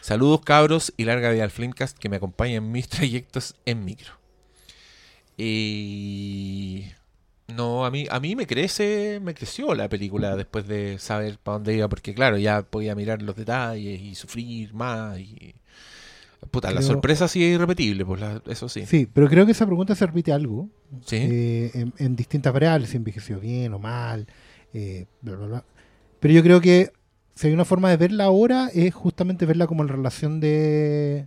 [0.00, 4.20] Saludos cabros y larga vida al Flimcast que me acompaña en mis trayectos en micro.
[5.36, 6.84] Y
[7.56, 11.58] no, a mí, a mí me crece, me creció la película después de saber para
[11.58, 15.54] dónde iba, porque claro, ya podía mirar los detalles y sufrir más y
[16.50, 18.86] puta, la sorpresa sí es irrepetible, pues la- eso sí.
[18.86, 20.68] Sí, pero creo que esa pregunta se repite algo.
[21.04, 21.16] Sí.
[21.20, 24.26] eh, en, en distintas variables, si envejeció bien o mal,
[24.72, 25.64] eh, bla, bla, bla.
[26.18, 26.92] Pero yo creo que
[27.34, 31.26] si hay una forma de verla ahora es justamente verla como la relación de,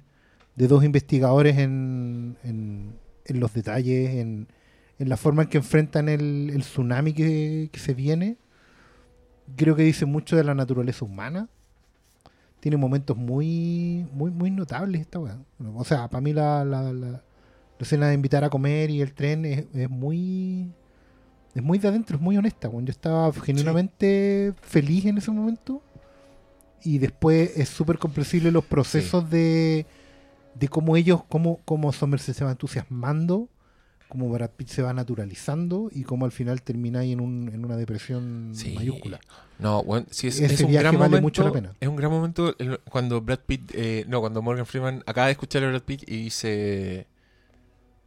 [0.55, 2.93] de dos investigadores en, en,
[3.25, 4.47] en los detalles, en,
[4.99, 8.37] en la forma en que enfrentan el, el tsunami que, que se viene.
[9.55, 11.49] Creo que dice mucho de la naturaleza humana.
[12.59, 15.37] Tiene momentos muy muy muy notables esta weá.
[15.75, 17.23] O sea, para mí la, la, la-
[17.79, 20.71] la escena de invitar a comer y el tren es, es muy
[21.55, 22.69] es muy de adentro, es muy honesta.
[22.69, 22.85] weón.
[22.85, 25.81] Yo estaba genuinamente feliz en ese momento
[26.83, 29.85] y después es súper comprensible los procesos de,
[30.55, 33.49] de cómo ellos, cómo, cómo Somerset se va entusiasmando,
[34.13, 37.65] cómo Brad Pitt se va naturalizando y cómo al final termina ahí en, un, en
[37.65, 38.73] una depresión Sí.
[38.75, 39.19] mayúscula.
[39.57, 41.21] No, bueno, sí, es, Ese es un viaje gran vale momento.
[41.23, 41.73] mucho la pena.
[41.79, 42.55] Es un gran momento
[42.91, 46.25] cuando Brad Pitt, eh, no, cuando Morgan Freeman acaba de escuchar a Brad Pitt y
[46.25, 47.07] dice,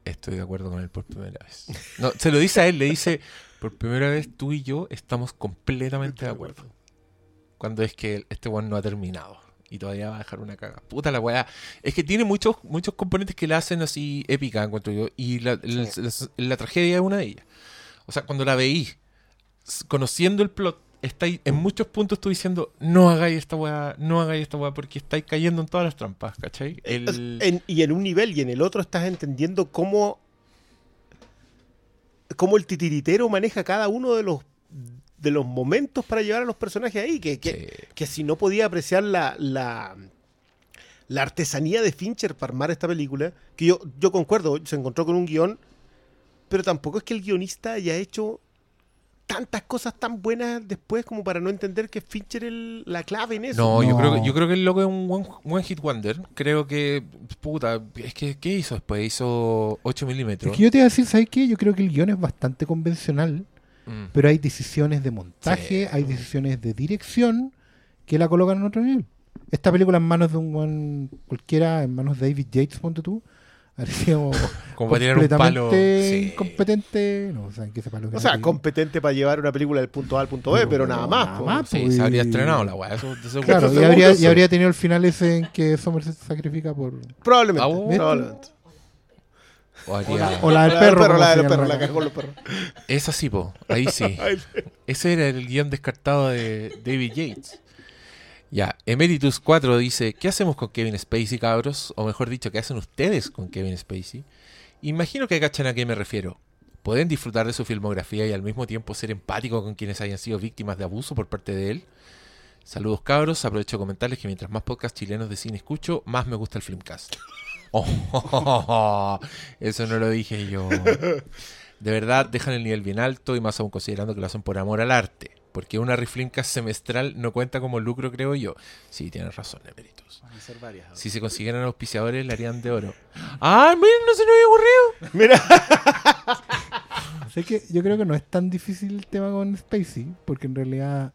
[0.05, 1.67] estoy de acuerdo con él por primera vez.
[1.99, 3.21] No, se lo dice a él, le dice,
[3.61, 6.63] por primera vez tú y yo estamos completamente de acuerdo.
[7.59, 9.39] Cuando es que este one no ha terminado
[9.71, 10.83] y todavía va a dejar una caga.
[10.89, 11.47] Puta la weá.
[11.83, 15.09] Es que tiene muchos muchos componentes que la hacen así épica, encuentro yo.
[15.17, 17.45] Y la, la- la- la tragedia es una de ellas.
[18.07, 18.89] O sea, cuando la veí,
[19.89, 24.43] conociendo el plot, estáis en muchos puntos tú diciendo, no hagáis esta weá, no hagáis
[24.43, 26.81] esta weá, porque estáis cayendo en todas las trampas, ¿cachai?
[26.85, 30.19] El- En- y en un nivel y en el otro estás entendiendo cómo,
[32.37, 34.41] cómo el titiritero maneja cada uno de los
[35.19, 37.19] de los momentos para llevar a los personajes ahí.
[37.21, 37.87] Que, que, Sí.
[37.95, 39.97] que si no podía apreciar la, la,
[41.09, 45.17] la artesanía de Fincher para armar esta película, que yo, yo concuerdo, se encontró con
[45.17, 45.59] un guion,
[46.49, 48.41] pero tampoco es que el guionista haya hecho
[49.27, 52.53] tantas cosas tan buenas después como para no entender que Fincher es
[52.87, 53.61] la clave en eso.
[53.61, 55.09] No, Yo, creo que, yo creo que el loco es un
[55.43, 56.23] one hit wonder.
[56.35, 57.03] Creo que,
[57.41, 59.05] puta, es que, ¿qué hizo después?
[59.05, 60.53] Hizo 8 milímetros.
[60.53, 61.49] Es que yo te iba a decir, ¿sabes qué?
[61.49, 63.45] Yo creo que el guion es bastante convencional,
[63.87, 64.07] Mm.
[64.13, 65.89] pero hay decisiones de montaje, Sí.
[65.93, 67.53] hay decisiones de dirección
[68.05, 69.05] que la colocan en otro nivel.
[69.51, 73.23] Esta película en manos de un buen cualquiera, en manos de David Yates, ponte tú,
[74.07, 74.31] Como
[74.95, 75.69] un palo.
[75.69, 76.33] completamente Sí.
[76.33, 77.31] incompetente.
[77.35, 79.81] No, o sea, ¿en qué ese palo que O sea, competente para llevar una película
[79.81, 81.27] del punto A al punto B, pero nada más.
[81.27, 81.45] Nada po.
[81.45, 81.69] más.
[81.69, 82.97] Sí, pues, se habría estrenado la weá.
[83.45, 86.95] Claro, y habría, y habría tenido el final ese en que Somerset se sacrifica por...
[87.23, 87.63] Probablemente.
[87.71, 88.49] Ah, probablemente.
[89.87, 91.17] O haría- O la del La perro.
[91.19, 92.35] la del perro, la cagó los perros.
[92.89, 93.53] Esa sí, po.
[93.69, 94.19] Ahí sí.
[94.87, 97.61] Ese era el guion descartado de David Yates.
[98.51, 101.93] Ya, Emeritus 4 dice, ¿qué hacemos con Kevin Spacey, cabros?
[101.97, 104.25] O mejor dicho, ¿qué hacen ustedes con Kevin Spacey?
[104.83, 106.39] Imagino que cachan a qué me refiero.
[106.85, 110.39] ¿Pueden disfrutar de su filmografía y al mismo tiempo ser empático con quienes hayan sido
[110.39, 111.85] víctimas de abuso por parte de él?
[112.63, 116.37] Saludos cabros, aprovecho de comentarles que mientras más podcasts chilenos de cine escucho, más me
[116.37, 117.17] gusta el Filmcast.
[117.73, 119.19] Oh,
[119.61, 120.69] eso no lo dije yo.
[120.69, 124.59] De verdad, dejan el nivel bien alto y más aún considerando que lo hacen por
[124.59, 125.31] amor al arte.
[125.53, 128.55] Porque una Reflimcast semestral no cuenta como lucro, creo yo.
[128.91, 130.21] Sí, tienes razón, Emeritus.
[130.23, 130.99] Van a ser varias.
[130.99, 132.95] Si se consiguieran auspiciadores, le harían de oro.
[133.41, 134.01] ¡Ah, miren!
[134.07, 135.11] No se nos había ocurrido.
[135.15, 135.43] Mira,
[137.33, 140.55] Sé que yo creo que no es tan difícil el tema con Spacey, porque en
[140.55, 141.13] realidad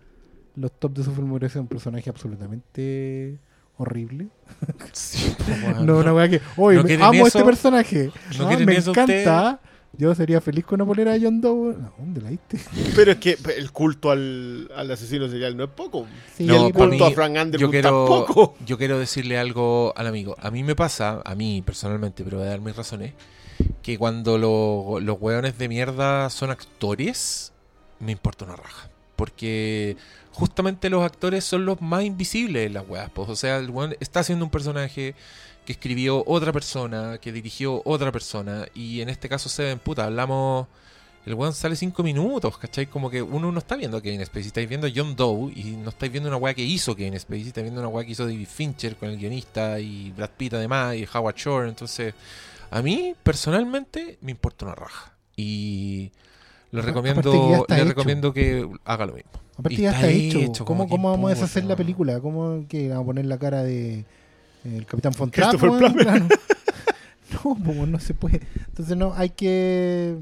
[0.56, 3.40] los top de su filmografía es un personaje absolutamente
[3.82, 4.28] horrible.
[5.82, 7.40] No, una weá que, oye, ¿No me- quieren amo eso?
[7.40, 8.12] este personaje.
[8.38, 9.60] ¿No Ah, me encanta.
[9.98, 11.74] Yo sería feliz con una polera de John Doe.
[11.78, 12.60] No, ¿Dónde la diste?
[12.96, 16.08] pero es que el culto al, al asesino serial no es poco.
[16.38, 18.56] Sí, No, el culto mí- a Frank yo Underwood quiero, tampoco.
[18.66, 20.36] yo quiero decirle algo al amigo.
[20.40, 23.14] A mí me pasa, a mí personalmente, pero voy a dar mis razones,
[23.84, 27.52] que cuando lo- los hueones de mierda son actores,
[28.00, 28.90] me importa una raja.
[29.18, 29.98] Porque
[30.42, 33.12] justamente los actores son los más invisibles en las weas.
[33.12, 33.30] pues.
[33.30, 35.14] O sea, el weón está haciendo un personaje
[35.66, 38.66] que escribió otra persona, que dirigió otra persona.
[38.74, 40.68] Y en este caso se ven, puta, hablamos...
[41.28, 42.88] El weón sale cinco minutos, ¿cachai?
[42.88, 45.76] Como que uno no está viendo a Kevin Spacey, estáis viendo a John Doe y
[45.78, 48.26] no estáis viendo una weá que hizo Kevin Spacey, estáis viendo una weá que hizo
[48.26, 51.70] David Fincher con el guionista y Brad Pitt además y Howard Shore.
[51.70, 52.16] Entonces,
[52.72, 55.14] a mí personalmente me importa una raja.
[55.36, 56.12] Y
[56.72, 57.90] le Aparte recomiendo, que ya está le hecho.
[57.90, 59.41] recomiendo que haga lo mismo.
[59.58, 60.40] Aparte Y ya está hecho.
[60.40, 62.20] hecho, ¿Cómo, como cómo vamos a deshacer la película?
[62.20, 64.06] ¿Cómo que vamos a poner la cara de eh,
[64.64, 65.14] el Capitán.
[65.32, 65.58] Claro.
[67.44, 68.42] No, pues, no se puede.
[68.68, 70.18] Entonces no, hay que...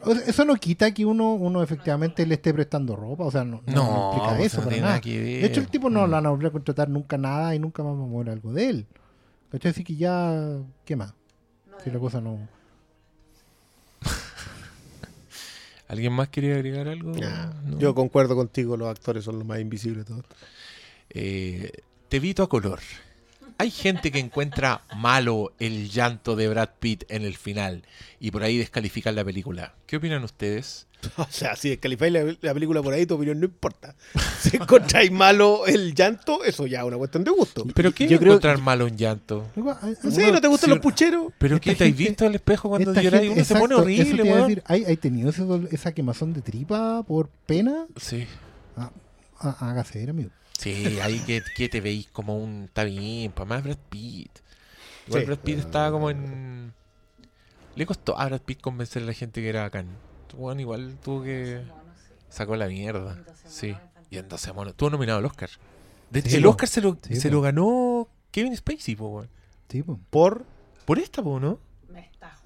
[0.00, 3.44] o sea, Eso no quita que uno, uno efectivamente le esté prestando ropa, o sea,
[3.44, 4.88] no, no, No, implica pues eso no para nada.
[4.90, 5.40] nada que ver.
[5.40, 6.10] De hecho, el tipo no Mm.
[6.10, 8.52] lo van a volver a contratar nunca nada y nunca más vamos a mover algo
[8.52, 8.86] de él.
[9.50, 9.72] ¿Cachai?
[9.72, 11.14] Así que ya, ¿qué más?
[11.82, 12.38] Si la cosa no...
[15.88, 17.12] ¿Alguien más quiere agregar algo?
[17.12, 17.78] Nah, No.
[17.78, 20.24] Yo concuerdo contigo, los actores son los más invisibles de todos.
[21.10, 21.70] Eh,
[22.08, 22.80] te vito a color.
[23.58, 27.84] Hay gente que encuentra malo el llanto de Brad Pitt en el final
[28.20, 29.74] y por ahí descalifican la película.
[29.86, 30.85] ¿Qué opinan ustedes?
[31.18, 33.94] O sea, si descalifáis la, la película por ahí, tu opinión no importa.
[34.40, 37.64] Si encontráis malo el llanto, eso ya es una cuestión de gusto.
[37.74, 39.46] ¿Pero qué yo creo- encontrar malo un llanto?
[39.82, 41.32] Hay- No sé, ¿no te gustan si- los pucheros?
[41.38, 43.30] ¿Pero qué te has visto al espejo cuando lloráis?
[43.30, 45.42] Uno se pone exacto, horrible, decir, ¿hay, hay tenido ese
[45.72, 47.86] esa quemazón de tripa por pena?
[47.96, 48.26] Sí.
[48.76, 48.90] Ah,
[49.40, 50.30] ah, hágase amigo.
[50.58, 52.64] Sí, ahí que, que te veis como un...
[52.64, 54.30] Está bien, para más Brad Pitt.
[55.06, 55.26] Igual Sí.
[55.26, 56.72] Brad Pitt estaba como en...
[57.74, 59.86] Le costó a Brad Pitt convencer a la gente que era bacán.
[60.34, 61.62] Bueno, igual tuvo que...
[62.28, 63.22] Sacó la mierda.
[63.46, 63.74] Sí.
[64.10, 64.72] Y en 12 monos.
[64.72, 65.48] Estuvo nominado al Oscar.
[66.10, 66.46] De hecho, Sí, el.
[66.46, 67.34] Oscar se lo, Sí, se po.
[67.36, 69.28] lo ganó Kevin Spacey, po, weón.
[69.68, 69.98] Sí, po.
[70.10, 70.44] Por.
[70.84, 71.58] Por esta, po, ¿no?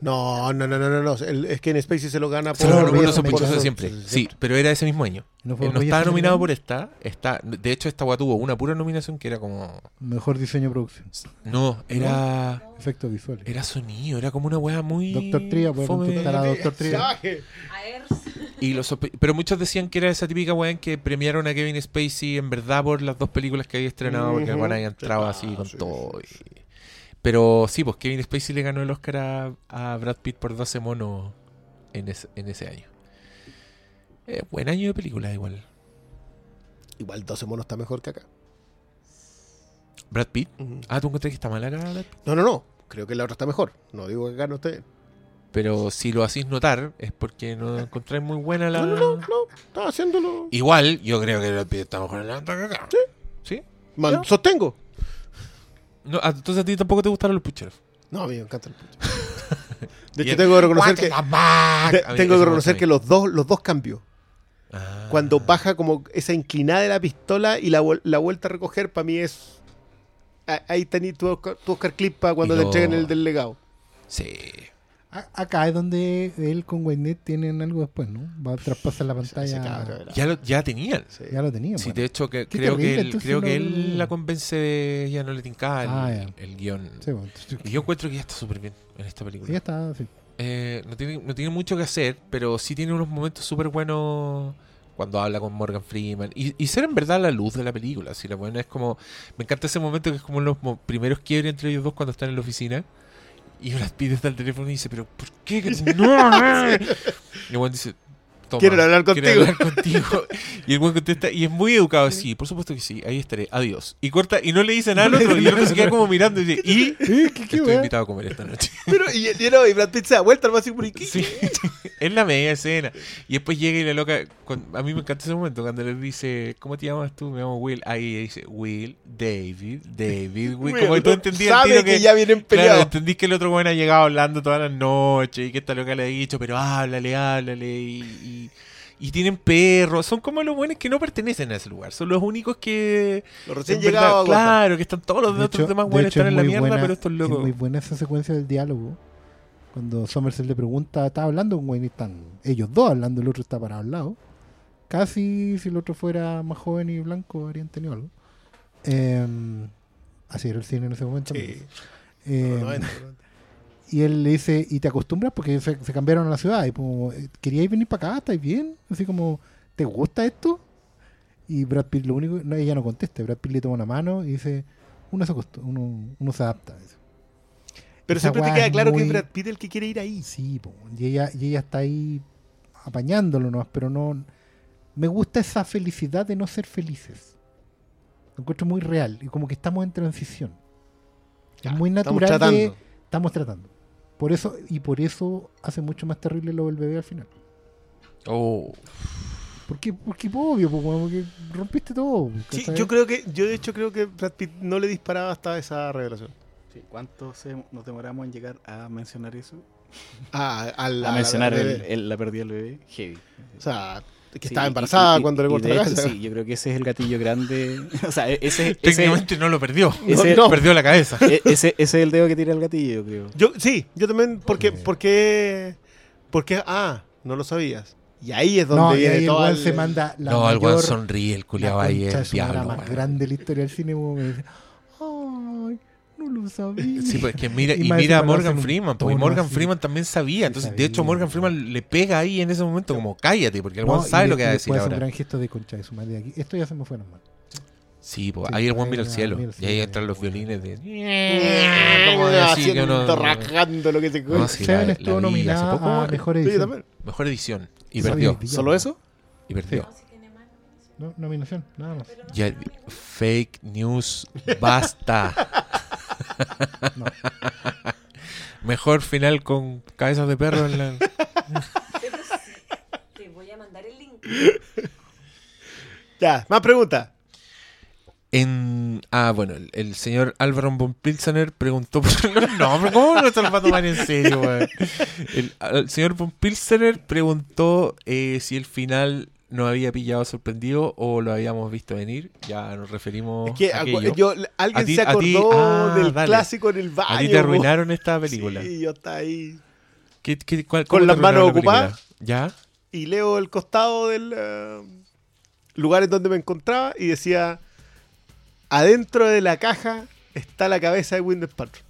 [0.00, 1.02] No, no, no, no, no.
[1.02, 1.14] no.
[1.14, 2.66] El, es que en Spacey se lo gana por.
[2.66, 3.90] Se lo los sospechosos de siempre.
[4.06, 5.24] Sí, pero era ese mismo año.
[5.42, 6.90] ¿No Orgullo estaba nominado por esta.
[7.00, 9.80] Está, de hecho, esta weá tuvo una pura nominación que era como.
[9.98, 11.06] Mejor diseño de producción.
[11.44, 12.62] No, era.
[12.78, 13.46] Efectos visuales.
[13.46, 15.12] Era sonido, era como una weá muy.
[15.12, 17.18] Doctor Tria, Doctor Tria.
[18.60, 21.80] Y los pero muchos decían que era esa típica weá en que premiaron a Kevin
[21.80, 25.46] Spacey en verdad por las dos películas que había estrenado, porque el entrado Ah, así
[25.54, 26.12] con sí, todo.
[26.28, 26.59] sí, y-
[27.22, 30.80] Pero sí, pues Kevin Spacey le ganó el Oscar a, a Brad Pitt por 12
[30.80, 31.32] monos
[31.92, 32.86] en, ese- en ese año.
[34.26, 35.66] Eh, buen año de película igual.
[36.98, 38.22] Igual 12 monos está mejor que acá.
[40.10, 40.48] Brad Pitt.
[40.88, 42.06] Ah, ¿tú encontrás que está mal acá, Brad Pitt?
[42.24, 42.64] No, no, no.
[42.88, 43.72] Creo que la otra está mejor.
[43.92, 44.84] No digo que esté bien.
[45.52, 48.80] Pero si lo hacéis notar es porque no encontráis muy buena la...
[48.80, 49.54] No, no, no, no.
[49.54, 50.48] Estaba haciéndolo.
[50.50, 52.88] Igual, yo creo que Brad Pitt está mejor en la otra que acá.
[52.90, 52.98] Sí.
[53.42, 53.62] ¿Sí?
[54.24, 54.76] Sostengo.
[56.04, 57.74] No, entonces a ti tampoco te gustaron los pucheros.
[58.10, 58.98] No, a mí me encanta el pucho.
[60.16, 61.08] De hecho, tengo que reconocer que.
[61.92, 64.00] De- tengo que reconocer que los dos, los dos cambios.
[64.72, 65.06] Ah.
[65.10, 69.04] Cuando baja como esa inclinada de la pistola y la, la vuelta a recoger, para
[69.04, 69.60] mí es.
[70.68, 73.56] Ahí tenés tu, Oscar- tu Oscar Clip para cuando te entreguen el del legado.
[74.08, 74.50] Sí.
[75.10, 78.20] Acá es donde él con Waynet tienen algo después, ¿no?
[78.46, 79.60] Va a traspasar la pantalla.
[79.62, 81.04] cabrón Ya, lo, ya tenían.
[81.08, 81.24] sí.
[81.32, 81.78] Ya lo tenía.
[81.78, 81.94] Sí, bueno.
[81.96, 85.82] de hecho, que creo que él, creo que la convence de ya no le tincaba
[85.82, 85.88] el,
[86.28, 86.88] Ah, el guion.
[87.00, 89.50] Sí, bueno, entonces- Y yo encuentro que ya está súper bien en esta película.
[89.50, 90.06] ya está, sí.
[90.38, 94.54] Eh, no, tiene, no tiene mucho que hacer, pero sí tiene unos momentos súper buenos
[94.96, 96.30] cuando habla con Morgan Freeman.
[96.36, 98.14] Y, y ser en verdad la luz de la película.
[98.14, 98.96] Si la buena es como.
[99.36, 102.12] Me encanta ese momento que es como los mo- primeros quiebres entre ellos dos cuando
[102.12, 102.84] están en la oficina.
[103.62, 105.62] Y Brad Pitt está al teléfono y dice, pero ¿por qué?
[105.62, 106.70] que- ¡No!
[107.50, 107.94] y buen dice,
[108.50, 110.26] Toma, Quieren hablar quiero hablar contigo.
[110.66, 113.48] y el buen contesta, y es muy educado, sí, por supuesto que sí, ahí estaré,
[113.50, 113.96] adiós.
[114.00, 116.06] Y corta, y no le dice nada al otro, y el otro se queda como
[116.06, 118.70] mirando y dice, y ¿Qué, qué, qué estoy invitado a comer esta noche.
[118.86, 121.06] Pero, y, y, no, y Brad Pitt se da vuelta al más y ¿y qué?
[121.06, 121.24] Sí.
[122.00, 122.92] Es la media escena.
[123.28, 124.24] Y después llega y la loca.
[124.44, 127.30] con- a mí me encanta ese momento cuando le dice, ¿cómo te llamas tú?
[127.30, 127.82] Me llamo Will.
[127.84, 130.78] Ahí dice, Will, David, David, Will.
[130.78, 132.82] Como que tú entendías Sabe que, ya vienen Claro, peleados.
[132.84, 135.94] entendí que el otro weón ha llegado hablando todas las noches y que esta loca
[135.94, 137.66] le ha dicho, pero háblale, háblale.
[137.66, 138.39] Y, y,
[138.98, 140.06] y tienen perros.
[140.06, 141.92] Son como los buenos que no pertenecen a ese lugar.
[141.92, 143.24] Son los únicos que.
[143.48, 144.24] Los recién llegados.
[144.26, 146.60] Claro, que están todos los De otros hecho- demás de buenos están en la mierda,
[146.60, 147.40] buena- pero estos Es locos.
[147.40, 148.96] muy buena esa secuencia del diálogo.
[149.74, 153.40] Cuando Somerset le pregunta, está hablando con Wayne y están ellos dos hablando, el otro
[153.42, 154.16] está parado al lado.
[154.88, 158.08] Casi si el otro fuera más joven y blanco habrían tenido algo.
[158.84, 159.24] Eh,
[160.28, 161.34] así era el cine en ese momento.
[161.34, 161.62] Sí.
[162.26, 163.24] Eh, Los 90, los 90.
[163.90, 165.32] Y él le dice, ¿y te acostumbras?
[165.34, 166.64] Porque se, se cambiaron a la ciudad.
[166.64, 168.18] Y como, ¿queríais venir para acá?
[168.18, 168.76] ¿Estáis bien?
[168.88, 169.40] Así como,
[169.74, 170.60] ¿te gusta esto?
[171.48, 173.24] Y Brad Pitt lo único, no, ella no contesta.
[173.24, 174.64] Brad Pitt le toma una mano y dice,
[175.10, 176.76] uno se, uno, uno se adapta.
[176.78, 176.94] dice.
[178.06, 180.22] Pero Esa siempre te queda claro que es Brad Pitt el que quiere ir ahí.
[180.22, 182.22] Sí, po, y ella, y ella está ahí
[182.84, 184.24] apañándolo nomás, pero no...
[184.94, 187.36] Me gusta esa felicidad de no ser felices.
[188.36, 190.52] Lo encuentro muy real y como que estamos en transición.
[191.62, 192.76] Ya, es muy natural tratando.
[193.04, 193.69] Estamos tratando.
[194.20, 197.26] Por eso, y por eso hace mucho más terrible lo del bebé al final.
[198.26, 198.72] Oh.
[199.66, 201.24] Porque, porque obvio, porque
[201.54, 202.30] rompiste todo.
[202.50, 205.56] Sí, yo creo que, yo de hecho creo que Brad Pitt no le disparaba hasta
[205.58, 206.30] esa revelación.
[206.72, 209.56] Sí, ¿Cuánto se- nos demoramos en llegar a mencionar eso?
[210.32, 212.78] Ah, al, A mencionar al el- el- la pérdida del bebé.
[212.88, 213.18] Heavy.
[213.56, 214.02] O sea,
[214.38, 216.02] que Sí, estaba y- embarazada y- cuando le y corta de la cabeza.
[216.08, 217.80] Sí, yo creo que ese es el gatillo grande.
[218.06, 219.92] o sea, e- ese, ese, Técnicamente no lo perdió.
[220.06, 220.50] ese- No, no.
[220.50, 221.18] Perdió la cabeza.
[221.22, 223.26] e- ese, ese es el dedo que tira el gatillo, yo creo.
[223.34, 225.74] Yo, sí, yo también, porque, porque,
[226.30, 227.96] porque, ah, no lo sabías.
[228.22, 230.56] Y ahí es donde No, y ahí el todo el- se manda la no, el
[230.60, 232.64] mayor, weón sonríe, el culiado ahí es diablo.
[232.64, 233.94] más grande de la historia del cine.
[233.94, 234.44] weón, que dice,
[235.00, 235.78] Ay,
[236.28, 237.02] no lo sabía.
[237.02, 239.54] Sí, pues que mira, Y mira a Morgan Freeman, porque Morgan así.
[239.54, 240.40] Freeman también sabía.
[240.40, 241.02] Sí, Entonces, de hecho.
[241.04, 244.30] Morgan Freeman le pega ahí en ese momento como cállate, porque el No, sabe de-
[244.30, 244.96] lo que va a decir hace un ahora.
[244.96, 246.32] gran gesto de concha de su madre aquí.
[246.36, 247.20] Esto ya se me fue manos.
[248.02, 249.36] Sí, pues Sí, ahí el ahí mira al cielo.
[249.36, 250.74] mira Y ahí entran los violines de.
[250.76, 256.06] Como decir que haciendo, uno- rajando lo que se No, sí, Seven estuvo nominada a
[256.06, 256.84] mejor edición.
[257.04, 257.68] Mejor edición.
[257.90, 258.38] Y Sí, perdió.
[258.46, 258.98] ¿Solo eso?
[259.48, 259.86] Y perdió.
[260.98, 262.06] No, nominación, nada más.
[262.34, 262.54] Ya,
[262.88, 264.26] fake news,
[264.60, 265.34] basta.
[266.96, 267.04] No.
[268.62, 270.98] Mejor final con cabezas de perro en la.
[273.14, 274.24] Te voy a mandar el link.
[276.20, 277.10] Ya, más preguntas.
[278.32, 282.92] En, ah, bueno, el, el señor Álvaro von Pilsener preguntó por los nombres.
[282.92, 284.42] ¿Cómo no se lo va a tomar en serio?
[285.34, 291.20] El, el señor von Pilsener preguntó eh, si el final nos había pillado sorprendido o
[291.20, 292.30] lo habíamos visto venir.
[292.48, 294.14] Ya nos referimos Es que a acu- aquello.
[294.14, 296.26] yo, alguien A ti- se ti- acordó ah, del dale.
[296.26, 297.08] clásico en el baño.
[297.10, 298.62] A ti te arruinaron esta película.
[298.62, 299.58] Sí, yo estaba ahí.
[300.22, 302.06] ¿Qué- qué- cuál- Con las manos la ocupadas.
[302.20, 302.52] ¿Ya?
[302.92, 304.80] Y leo el costado del eh,
[305.74, 307.60] lugar en donde me encontraba y decía:
[308.68, 310.04] Adentro de la caja
[310.34, 311.84] está la cabeza de Windows Paltrow.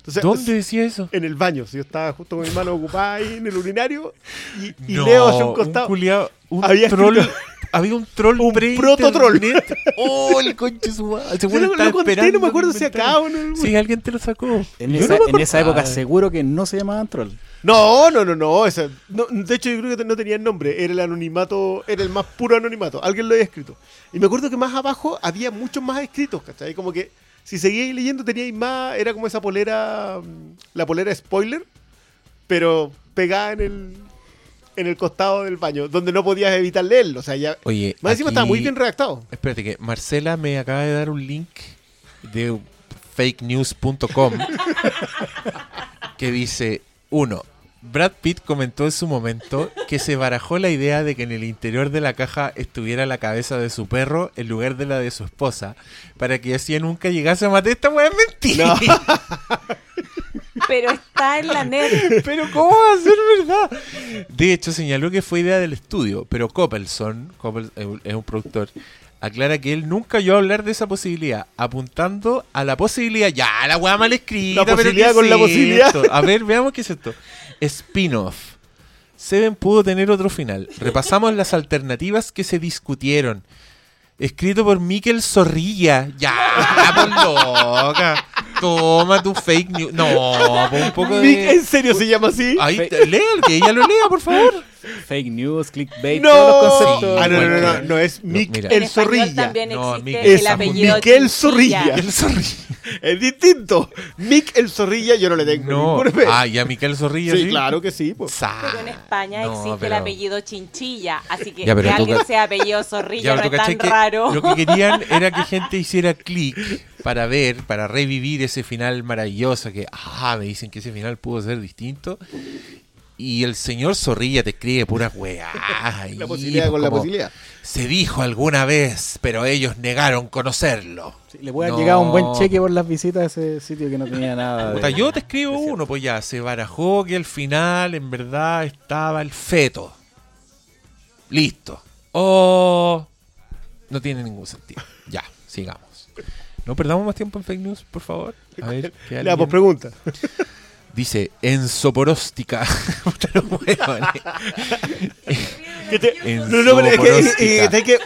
[0.00, 1.08] Entonces, ¿Dónde decía eso?
[1.12, 1.66] En el baño.
[1.66, 4.14] Si yo estaba justo con mi mano ocupada ahí en el urinario
[4.60, 5.88] y, y No, leo hacia un costado.
[5.88, 7.18] culiao- un Había troll.
[7.18, 7.38] escrito-
[7.72, 9.40] Había un troll Un prototroll.
[9.96, 11.36] Oh, el conche su madre.
[11.38, 13.54] Yo lo, lo conté, no me acuerdo si acá o no.
[13.56, 14.46] Sí, alguien te lo sacó.
[14.78, 17.28] En, esa, no me en esa época seguro que no se llamaban troll.
[17.62, 20.82] No, no, no, no, esa- no, De hecho, yo creo que no tenía nombre.
[20.82, 23.04] Era el anonimato, era el más puro anonimato.
[23.04, 23.76] Alguien lo había escrito.
[24.14, 26.74] Y me acuerdo que más abajo había muchos más escritos, ¿cachai?
[26.74, 27.10] Como que
[27.44, 28.96] si seguíais leyendo teníais más.
[28.98, 30.20] Era como esa polera.
[30.22, 31.64] mm, La polera spoiler,
[32.46, 33.96] pero pegada en el.
[34.76, 37.20] En el costado del baño, donde no podías evitar leerlo.
[37.20, 37.58] O sea, ya.
[37.64, 39.22] Oye, Más encima estaba muy bien redactado.
[39.30, 41.48] Espérate, que Marcela me acaba de dar un link
[42.32, 42.56] de
[43.14, 44.32] fakenews.com
[46.16, 47.42] que dice: uno,
[47.82, 51.44] Brad Pitt comentó en su momento que se barajó la idea de que en el
[51.44, 55.10] interior de la caja estuviera la cabeza de su perro en lugar de la de
[55.10, 55.76] su esposa,
[56.18, 58.74] para que así nunca llegase a matar esta weá es mentira.
[60.68, 62.22] Pero está en la net.
[62.24, 64.26] Pero ¿cómo va a ser verdad?
[64.28, 68.22] De hecho, señaló que fue idea del estudio, pero Coppelson, Coppel- es un- es un
[68.22, 68.68] productor,
[69.20, 73.78] aclara que él nunca oyó hablar de esa posibilidad, apuntando a la posibilidad, ya, la
[73.78, 75.86] weá mal escrita, La pero posibilidad ¿qué con es la posibilidad.
[75.86, 76.02] esto?
[76.12, 77.14] A ver, veamos qué es esto.
[77.60, 78.36] Spin-off.
[79.16, 80.68] Seven pudo tener otro final.
[80.78, 83.44] Repasamos las alternativas que se discutieron.
[84.18, 86.08] Escrito por Miquel Zorrilla.
[86.18, 86.34] Ya,
[86.94, 88.26] por loca.
[88.60, 89.92] Toma tu fake news.
[89.92, 91.52] No, un poco de.
[91.52, 92.56] ¿En serio se llama así?
[92.60, 92.76] Ahí,
[93.06, 94.62] lea, que ella lo lea, por favor.
[95.06, 96.30] Fake news, clickbait, ¡No!
[96.30, 97.20] todos los conceptos.
[97.22, 99.34] Ah, no, no, no, no, es Mick el Zorrilla.
[99.34, 101.30] también No, existe Miguel- el.
[101.30, 101.96] Zorrilla.
[103.02, 103.90] Es distinto.
[104.16, 106.24] Mick el Zorrilla, yo no le tengo fe.
[106.28, 107.48] Ah, y a Miquel Zorrilla sí, sí.
[107.50, 108.14] claro que sí.
[108.14, 108.32] pues.
[108.40, 112.80] Pero en España No, existe pero- el apellido Chinchilla, así que que alguien sea apellido
[112.80, 114.34] Ya, Zorrilla no es tan que raro.
[114.34, 116.56] Lo que querían era que gente hiciera clic
[117.02, 121.42] para ver, para revivir ese final maravilloso que, ah, me dicen que ese final pudo
[121.42, 122.18] ser distinto.
[123.22, 125.50] Y el señor Zorrilla te escribe puras weas.
[125.82, 127.30] ahí, La posibilidad pues, con la posibilidad.
[127.62, 131.14] Se dijo alguna vez, pero ellos negaron conocerlo.
[131.30, 131.74] Sí, le puede No.
[131.74, 134.72] haber llegado un buen cheque por las visitas a ese sitio que no tenía nada.
[134.72, 139.20] de- yo te escribo uno, pues ya, se barajó que al final en verdad estaba
[139.20, 139.92] el feto.
[141.28, 141.80] Listo.
[142.12, 143.06] Oh,
[143.90, 144.82] no tiene ningún sentido.
[145.08, 146.08] Ya, sigamos.
[146.66, 148.34] No perdamos más tiempo en fake news, por favor.
[148.62, 149.90] A ver, que Le alguien- damos pregunta.
[150.94, 152.66] Dice ensoporóstica.
[156.48, 156.76] No, no,